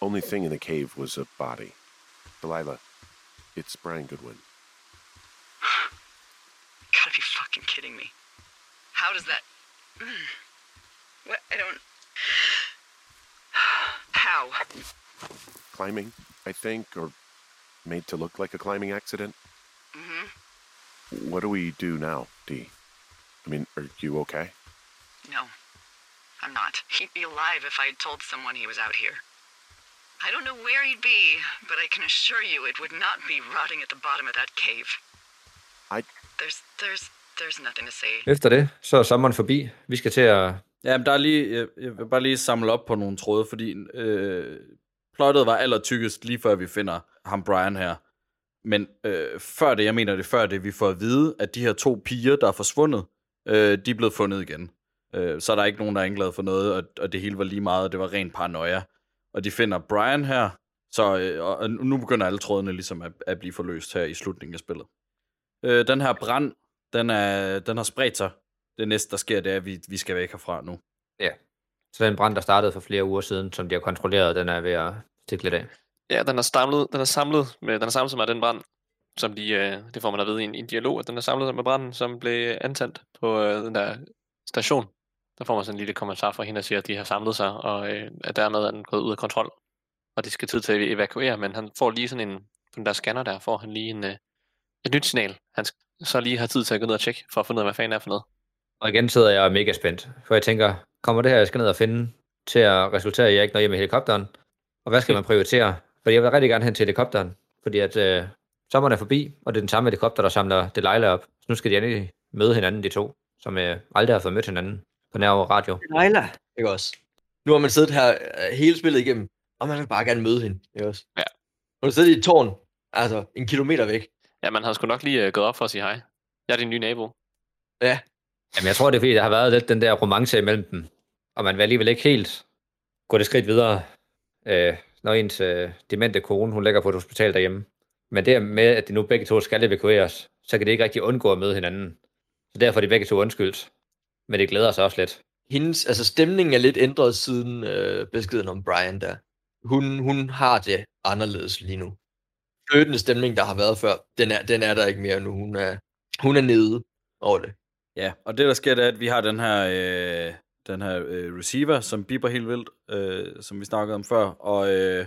only 0.00 0.20
thing 0.20 0.44
in 0.44 0.50
the 0.50 0.58
cave 0.58 0.88
was 0.96 1.18
a 1.18 1.24
body. 1.38 1.70
Delilah, 2.42 2.78
it's 3.56 3.76
Brian 3.82 4.06
Goodwin. 4.06 4.38
Gotta 6.96 7.12
be 7.18 7.22
fucking 7.38 7.66
kidding 7.66 7.96
me. 7.96 8.06
How 8.92 9.12
does 9.14 9.24
that. 9.24 9.42
What? 11.28 11.40
I 11.52 11.56
don't. 11.62 11.78
How? 14.12 14.48
Climbing, 15.72 16.12
I 16.46 16.52
think, 16.52 16.96
or 16.96 17.12
made 17.84 18.06
to 18.08 18.16
look 18.16 18.38
like 18.38 18.54
a 18.54 18.58
climbing 18.58 18.92
accident. 18.92 19.34
Mm-hmm. 19.94 21.30
What 21.30 21.40
do 21.40 21.48
we 21.48 21.72
do 21.78 21.98
now, 21.98 22.26
Dee? 22.46 22.70
I 23.46 23.50
mean, 23.50 23.66
are 23.76 23.86
you 24.00 24.18
okay? 24.20 24.50
No, 25.30 25.42
I'm 26.42 26.52
not. 26.52 26.82
He'd 26.98 27.12
be 27.14 27.22
alive 27.22 27.62
if 27.66 27.76
I 27.80 27.86
had 27.86 27.98
told 27.98 28.22
someone 28.22 28.54
he 28.54 28.66
was 28.66 28.78
out 28.78 28.96
here. 28.96 29.16
I 30.26 30.30
don't 30.32 30.44
know 30.44 30.58
where 30.66 30.82
he'd 30.84 31.00
be, 31.00 31.22
but 31.68 31.76
I 31.84 31.86
can 31.94 32.02
assure 32.04 32.42
you 32.42 32.66
it 32.66 32.80
would 32.80 32.92
not 32.92 33.18
be 33.28 33.40
rotting 33.56 33.80
at 33.82 33.88
the 33.88 34.00
bottom 34.08 34.26
of 34.26 34.34
that 34.34 34.50
cave. 34.56 34.88
I 35.90 36.02
There's, 36.38 36.58
there's, 36.80 37.04
there's 37.38 37.58
nothing 37.68 37.86
to 37.86 37.92
say. 37.92 38.12
Efter 38.26 38.48
det, 38.48 38.68
så 38.80 38.96
er 38.96 39.02
sommeren 39.02 39.34
forbi. 39.34 39.70
Vi 39.86 39.96
skal 39.96 40.12
til 40.12 40.20
at... 40.20 40.54
Ja, 40.84 40.98
men 40.98 41.06
der 41.06 41.12
er 41.12 41.18
lige, 41.18 41.54
jeg, 41.54 41.66
jeg 41.80 41.98
vil 41.98 42.08
bare 42.08 42.20
lige 42.20 42.36
samle 42.36 42.72
op 42.72 42.84
på 42.86 42.94
nogle 42.94 43.16
tråde, 43.16 43.46
fordi 43.48 43.74
øh, 43.94 44.60
plottet 45.14 45.46
var 45.46 45.56
allertykkest 45.56 46.24
lige 46.24 46.38
før 46.38 46.54
vi 46.54 46.66
finder 46.66 47.00
ham 47.28 47.44
Brian 47.44 47.76
her. 47.76 47.94
Men 48.64 48.86
øh, 49.04 49.40
før 49.40 49.74
det, 49.74 49.84
jeg 49.84 49.94
mener 49.94 50.16
det 50.16 50.26
før 50.26 50.46
det, 50.46 50.64
vi 50.64 50.72
får 50.72 50.88
at 50.88 51.00
vide, 51.00 51.34
at 51.38 51.54
de 51.54 51.60
her 51.60 51.72
to 51.72 52.02
piger, 52.04 52.36
der 52.36 52.48
er 52.48 52.52
forsvundet, 52.52 53.04
øh, 53.48 53.78
de 53.86 53.90
er 53.90 53.94
blevet 53.94 54.12
fundet 54.12 54.42
igen. 54.42 54.70
Øh, 55.14 55.40
så 55.40 55.52
er 55.52 55.56
der 55.56 55.64
ikke 55.64 55.78
nogen, 55.78 55.96
der 55.96 56.00
er 56.00 56.06
anklaget 56.06 56.34
for 56.34 56.42
noget, 56.42 56.74
og, 56.74 56.82
og 57.00 57.12
det 57.12 57.20
hele 57.20 57.38
var 57.38 57.44
lige 57.44 57.60
meget, 57.60 57.84
og 57.84 57.92
det 57.92 58.00
var 58.00 58.12
ren 58.12 58.30
paranoia. 58.30 58.82
Og 59.34 59.44
de 59.44 59.50
finder 59.50 59.78
Brian 59.78 60.24
her, 60.24 60.50
så, 60.90 61.18
øh, 61.18 61.44
og, 61.44 61.56
og 61.56 61.70
nu 61.70 61.96
begynder 61.96 62.26
alle 62.26 62.38
trådene 62.38 62.72
ligesom 62.72 63.02
at, 63.02 63.12
at 63.26 63.38
blive 63.38 63.52
forløst 63.52 63.94
her 63.94 64.02
i 64.02 64.14
slutningen 64.14 64.54
af 64.54 64.58
spillet. 64.58 64.86
Øh, 65.64 65.86
den 65.86 66.00
her 66.00 66.12
brand, 66.12 66.52
den, 66.92 67.10
er, 67.10 67.58
den 67.58 67.76
har 67.76 67.84
spredt 67.84 68.16
sig. 68.16 68.30
Det 68.78 68.88
næste, 68.88 69.10
der 69.10 69.16
sker, 69.16 69.40
det 69.40 69.52
er, 69.52 69.56
at 69.56 69.64
vi, 69.64 69.80
vi 69.88 69.96
skal 69.96 70.16
væk 70.16 70.30
herfra 70.30 70.60
nu. 70.62 70.80
Ja. 71.20 71.30
Så 71.92 72.04
den 72.04 72.16
brand, 72.16 72.34
der 72.34 72.40
startede 72.40 72.72
for 72.72 72.80
flere 72.80 73.04
uger 73.04 73.20
siden, 73.20 73.52
som 73.52 73.68
de 73.68 73.74
har 73.74 73.80
kontrolleret, 73.80 74.36
den 74.36 74.48
er 74.48 74.60
ved 74.60 74.72
at 74.72 74.92
stikke 75.26 75.44
lidt 75.44 75.54
af. 75.54 75.66
Ja, 76.10 76.22
den 76.22 76.38
er 76.38 76.42
samlet, 76.42 76.86
den 76.92 77.00
er 77.00 77.04
samlet, 77.04 77.58
med, 77.62 77.74
den 77.74 77.82
er 77.82 77.90
samlet 77.90 78.10
sig 78.10 78.18
med 78.18 78.26
den 78.26 78.40
brand, 78.40 78.60
som 79.18 79.32
de, 79.32 79.50
øh, 79.50 79.78
det 79.94 80.02
får 80.02 80.10
man 80.10 80.20
at 80.20 80.26
vide 80.26 80.42
i 80.42 80.44
en, 80.44 80.54
i 80.54 80.58
en 80.58 80.66
dialog, 80.66 80.98
at 80.98 81.06
den 81.06 81.16
er 81.16 81.20
samlet 81.20 81.54
med 81.54 81.64
branden, 81.64 81.92
som 81.92 82.18
blev 82.18 82.58
antændt 82.60 83.02
på 83.20 83.42
øh, 83.42 83.64
den 83.64 83.74
der 83.74 83.96
station. 84.48 84.86
Der 85.38 85.44
får 85.44 85.54
man 85.54 85.64
sådan 85.64 85.74
en 85.74 85.78
lille 85.78 85.94
kommentar 85.94 86.32
fra 86.32 86.42
hende, 86.42 86.58
der 86.58 86.62
siger, 86.62 86.78
at 86.78 86.86
de 86.86 86.96
har 86.96 87.04
samlet 87.04 87.36
sig, 87.36 87.52
og 87.52 87.90
øh, 87.92 88.10
at 88.24 88.36
dermed 88.36 88.58
er 88.58 88.70
den 88.70 88.84
gået 88.84 89.00
ud 89.00 89.10
af 89.10 89.18
kontrol. 89.18 89.50
Og 90.16 90.24
de 90.24 90.30
skal 90.30 90.48
tid 90.48 90.60
til 90.60 90.72
at 90.72 90.82
evakuere, 90.82 91.36
men 91.36 91.54
han 91.54 91.70
får 91.78 91.90
lige 91.90 92.08
sådan 92.08 92.28
en, 92.28 92.38
på 92.38 92.74
den 92.74 92.86
der 92.86 92.92
scanner 92.92 93.22
der, 93.22 93.38
får 93.38 93.58
han 93.58 93.72
lige 93.72 93.90
en, 93.90 94.04
øh, 94.04 94.16
et 94.84 94.94
nyt 94.94 95.06
signal. 95.06 95.38
Han 95.54 95.64
så 96.04 96.20
lige 96.20 96.38
har 96.38 96.46
tid 96.46 96.64
til 96.64 96.74
at 96.74 96.80
gå 96.80 96.86
ned 96.86 96.94
og 96.94 97.00
tjekke, 97.00 97.24
for 97.32 97.40
at 97.40 97.46
finde 97.46 97.58
ud 97.58 97.62
af, 97.62 97.66
hvad 97.66 97.74
fanden 97.74 97.92
er 97.92 97.98
for 97.98 98.08
noget. 98.08 98.22
Og 98.80 98.88
igen 98.88 99.08
sidder 99.08 99.30
jeg 99.30 99.52
mega 99.52 99.72
spændt, 99.72 100.08
for 100.24 100.34
jeg 100.34 100.42
tænker, 100.42 100.74
kommer 101.02 101.22
det 101.22 101.30
her, 101.30 101.38
jeg 101.38 101.46
skal 101.46 101.58
ned 101.58 101.68
og 101.68 101.76
finde, 101.76 102.12
til 102.46 102.58
at 102.58 102.92
resultere 102.92 103.26
i, 103.26 103.28
at 103.30 103.34
jeg 103.34 103.42
ikke 103.42 103.52
når 103.52 103.60
hjem 103.60 103.72
i 103.72 103.76
helikopteren? 103.76 104.24
Og 104.84 104.90
hvad 104.90 105.00
skal 105.00 105.14
man 105.14 105.24
prioritere? 105.24 105.76
Fordi 106.02 106.14
jeg 106.14 106.22
vil 106.22 106.30
rigtig 106.30 106.50
gerne 106.50 106.64
hen 106.64 106.74
til 106.74 106.84
helikopteren, 106.84 107.36
fordi 107.62 107.78
at 107.78 107.96
øh, 107.96 108.24
sommeren 108.72 108.92
er 108.92 108.96
forbi, 108.96 109.34
og 109.46 109.54
det 109.54 109.58
er 109.58 109.62
den 109.62 109.68
samme 109.68 109.86
helikopter, 109.90 110.22
der 110.22 110.28
samler 110.28 110.68
Delilah 110.68 111.10
op. 111.10 111.22
Så 111.22 111.46
nu 111.48 111.54
skal 111.54 111.70
de 111.70 111.76
endelig 111.76 112.10
møde 112.32 112.54
hinanden, 112.54 112.82
de 112.82 112.88
to, 112.88 113.14
som 113.40 113.58
øh, 113.58 113.76
aldrig 113.94 114.14
har 114.14 114.20
fået 114.20 114.34
mødt 114.34 114.46
hinanden 114.46 114.82
på 115.12 115.18
nær 115.18 115.30
radio. 115.30 115.78
Delilah, 115.88 116.28
ikke 116.58 116.70
også? 116.70 116.96
Nu 117.46 117.52
har 117.52 117.58
man 117.58 117.70
siddet 117.70 117.90
her 117.90 118.10
øh, 118.10 118.56
hele 118.58 118.78
spillet 118.78 119.00
igennem, 119.00 119.28
og 119.60 119.68
man 119.68 119.78
vil 119.78 119.86
bare 119.86 120.04
gerne 120.04 120.22
møde 120.22 120.42
hende, 120.42 120.60
ikke 120.74 120.88
også? 120.88 121.04
Ja. 121.16 121.22
Hun 121.82 121.86
har 121.86 121.90
siddet 121.90 122.08
i 122.08 122.18
et 122.18 122.24
tårn, 122.24 122.54
altså 122.92 123.24
en 123.36 123.46
kilometer 123.46 123.86
væk. 123.86 124.08
Ja, 124.42 124.50
man 124.50 124.62
havde 124.62 124.74
sgu 124.74 124.86
nok 124.86 125.02
lige 125.02 125.26
øh, 125.26 125.32
gået 125.32 125.46
op 125.46 125.56
for 125.56 125.64
at 125.64 125.70
sige 125.70 125.82
hej. 125.82 126.00
Jeg 126.48 126.54
er 126.54 126.58
din 126.58 126.70
nye 126.70 126.78
nabo. 126.78 127.10
Ja. 127.82 127.98
Jamen, 128.56 128.66
jeg 128.66 128.76
tror, 128.76 128.90
det 128.90 128.96
er 128.96 129.00
fordi, 129.00 129.14
der 129.14 129.22
har 129.22 129.30
været 129.30 129.52
lidt 129.52 129.68
den 129.68 129.80
der 129.80 129.92
romance 129.92 130.38
imellem 130.38 130.64
dem, 130.70 130.86
og 131.36 131.44
man 131.44 131.56
vil 131.56 131.62
alligevel 131.62 131.88
ikke 131.88 132.02
helt 132.02 132.46
gå 133.08 133.18
det 133.18 133.26
skridt 133.26 133.46
videre, 133.46 133.82
øh, 134.46 134.76
når 135.02 135.12
ens 135.12 135.40
øh, 135.40 135.70
demente 135.90 136.20
kone, 136.20 136.52
hun 136.52 136.64
ligger 136.64 136.80
på 136.80 136.88
et 136.88 136.94
hospital 136.94 137.32
derhjemme. 137.32 137.64
Men 138.10 138.26
det 138.26 138.42
med, 138.42 138.64
at 138.64 138.88
de 138.88 138.92
nu 138.92 139.02
begge 139.02 139.26
to 139.26 139.40
skal 139.40 139.64
evakueres, 139.64 140.28
så 140.42 140.58
kan 140.58 140.66
det 140.66 140.72
ikke 140.72 140.84
rigtig 140.84 141.02
undgå 141.02 141.32
at 141.32 141.38
møde 141.38 141.54
hinanden. 141.54 141.98
Så 142.52 142.58
derfor 142.60 142.80
er 142.80 142.82
de 142.82 142.88
begge 142.88 143.06
to 143.06 143.20
undskyldt. 143.20 143.70
Men 144.28 144.40
det 144.40 144.48
glæder 144.48 144.72
sig 144.72 144.84
også 144.84 145.00
lidt. 145.00 145.22
Hendes, 145.50 145.86
altså 145.86 146.04
stemningen 146.04 146.54
er 146.54 146.58
lidt 146.58 146.76
ændret 146.76 147.16
siden 147.16 147.64
øh, 147.64 148.06
beskeden 148.12 148.48
om 148.48 148.64
Brian 148.64 149.00
der. 149.00 149.16
Hun, 149.68 149.98
hun 149.98 150.30
har 150.30 150.58
det 150.58 150.84
anderledes 151.04 151.60
lige 151.60 151.76
nu. 151.76 151.96
Fløtende 152.70 152.98
stemning, 152.98 153.36
der 153.36 153.44
har 153.44 153.54
været 153.54 153.78
før, 153.78 153.94
den 154.18 154.30
er, 154.30 154.42
den 154.42 154.62
er 154.62 154.74
der 154.74 154.86
ikke 154.86 155.00
mere 155.00 155.20
nu. 155.20 155.30
Hun 155.32 155.56
er, 155.56 155.78
hun 156.22 156.36
er 156.36 156.40
nede 156.40 156.84
over 157.20 157.38
det. 157.38 157.52
Ja, 157.98 158.12
og 158.24 158.38
det 158.38 158.46
der 158.46 158.54
sker, 158.54 158.74
det 158.74 158.84
er, 158.84 158.88
at 158.88 159.00
vi 159.00 159.06
har 159.06 159.20
den 159.20 159.40
her, 159.40 159.58
øh, 159.66 160.34
den 160.66 160.82
her 160.82 161.02
øh, 161.06 161.38
receiver, 161.38 161.80
som 161.80 162.04
biber 162.04 162.28
helt 162.28 162.48
vildt, 162.48 162.70
øh, 162.90 163.42
som 163.42 163.60
vi 163.60 163.64
snakkede 163.64 163.94
om 163.94 164.04
før, 164.04 164.24
og, 164.26 164.74
øh, 164.74 165.06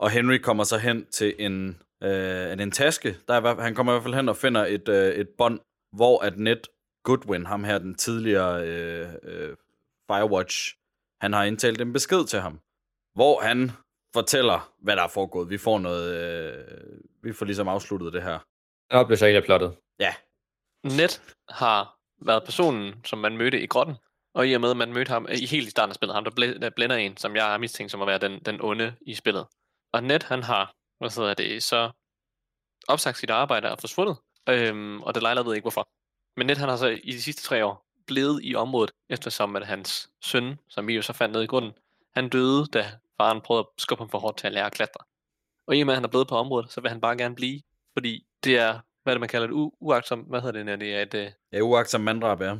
og 0.00 0.10
Henry 0.10 0.38
kommer 0.38 0.64
så 0.64 0.78
hen 0.78 1.06
til 1.06 1.34
en, 1.38 1.82
øh, 2.02 2.52
en, 2.52 2.60
en 2.60 2.70
taske. 2.70 3.16
Der 3.28 3.34
er, 3.34 3.60
han 3.60 3.74
kommer 3.74 3.92
i 3.92 3.94
hvert 3.94 4.02
fald 4.02 4.14
hen 4.14 4.28
og 4.28 4.36
finder 4.36 4.66
et, 4.66 4.88
øh, 4.88 5.14
et 5.14 5.28
bånd, 5.38 5.60
hvor 5.96 6.24
at 6.24 6.38
Ned 6.38 6.62
Goodwin, 7.04 7.46
ham 7.46 7.64
her, 7.64 7.78
den 7.78 7.94
tidligere 7.94 8.68
øh, 8.68 9.08
øh, 9.22 9.56
Firewatch, 10.10 10.74
han 11.20 11.32
har 11.32 11.44
indtalt 11.44 11.80
en 11.80 11.92
besked 11.92 12.24
til 12.26 12.40
ham, 12.40 12.60
hvor 13.14 13.40
han 13.40 13.70
fortæller, 14.14 14.72
hvad 14.78 14.96
der 14.96 15.02
er 15.02 15.08
foregået. 15.08 15.50
Vi 15.50 15.58
får 15.58 15.78
noget, 15.78 16.14
øh, 16.14 16.98
vi 17.22 17.32
får 17.32 17.46
ligesom 17.46 17.68
afsluttet 17.68 18.12
det 18.12 18.22
her. 18.22 18.38
Han 18.90 19.00
opløser 19.00 19.26
hele 19.26 19.42
plottet. 19.42 19.76
Ja, 20.00 20.14
Ned 20.84 21.20
har 21.48 21.97
været 22.20 22.44
personen, 22.44 23.04
som 23.04 23.18
man 23.18 23.36
mødte 23.36 23.60
i 23.60 23.66
grotten, 23.66 23.96
og 24.34 24.48
i 24.48 24.52
og 24.52 24.60
med, 24.60 24.70
at 24.70 24.76
man 24.76 24.92
mødte 24.92 25.08
ham 25.08 25.26
i 25.30 25.46
helt 25.46 25.66
i 25.66 25.70
starten 25.70 25.90
af 25.90 25.94
spillet, 25.94 26.14
ham 26.14 26.24
der, 26.24 26.30
blæ- 26.30 26.58
der 26.58 26.70
blænder 26.70 26.96
en, 26.96 27.16
som 27.16 27.36
jeg 27.36 27.44
har 27.44 27.58
mistænkt 27.58 27.92
som 27.92 28.02
at 28.02 28.06
være 28.06 28.18
den, 28.18 28.40
den 28.40 28.60
onde 28.60 28.94
i 29.00 29.14
spillet. 29.14 29.46
Og 29.92 30.02
Ned, 30.02 30.20
han 30.24 30.42
har, 30.42 30.74
hvad 30.98 31.10
hedder 31.16 31.34
det, 31.34 31.62
så 31.62 31.90
opsagt 32.88 33.18
sit 33.18 33.30
arbejde 33.30 33.70
og 33.70 33.78
forsvundet, 33.78 34.16
øhm, 34.48 35.02
og 35.02 35.14
Delilah 35.14 35.46
ved 35.46 35.54
ikke 35.54 35.64
hvorfor. 35.64 35.88
Men 36.36 36.46
Ned, 36.46 36.56
han 36.56 36.68
har 36.68 36.76
så 36.76 36.86
i 36.86 37.10
de 37.10 37.22
sidste 37.22 37.42
tre 37.42 37.64
år 37.64 37.86
blevet 38.06 38.40
i 38.44 38.54
området, 38.54 38.90
eftersom 39.08 39.56
at 39.56 39.66
hans 39.66 40.10
søn, 40.22 40.58
som 40.68 40.86
vi 40.86 40.94
jo 40.94 41.02
så 41.02 41.12
fandt 41.12 41.34
ned 41.34 41.42
i 41.42 41.46
grunden, 41.46 41.72
han 42.14 42.28
døde, 42.28 42.66
da 42.66 42.90
faren 43.16 43.40
prøvede 43.40 43.66
at 43.76 43.82
skubbe 43.82 44.02
ham 44.02 44.10
for 44.10 44.18
hårdt 44.18 44.38
til 44.38 44.46
at 44.46 44.52
lære 44.52 44.66
at 44.66 44.72
klatre. 44.72 45.04
Og 45.66 45.76
i 45.76 45.80
og 45.80 45.86
med, 45.86 45.94
at 45.94 45.96
han 45.96 46.04
er 46.04 46.08
blevet 46.08 46.28
på 46.28 46.36
området, 46.36 46.72
så 46.72 46.80
vil 46.80 46.90
han 46.90 47.00
bare 47.00 47.16
gerne 47.16 47.34
blive, 47.34 47.60
fordi 47.92 48.26
det 48.44 48.58
er, 48.58 48.80
hvad 49.02 49.12
er 49.12 49.14
det, 49.14 49.20
man 49.20 49.28
kalder 49.28 49.46
et 49.48 49.52
u- 49.52 49.78
uagtsomt, 49.80 50.28
hvad 50.28 50.40
hedder 50.40 50.58
det, 50.58 50.66
når 50.66 50.76
det 50.76 50.94
er 50.94 51.02
et, 51.02 51.14
øh, 51.14 51.30
ja 51.52 51.60
uagtsom 51.60 52.00
manddrab, 52.00 52.40
ja. 52.40 52.54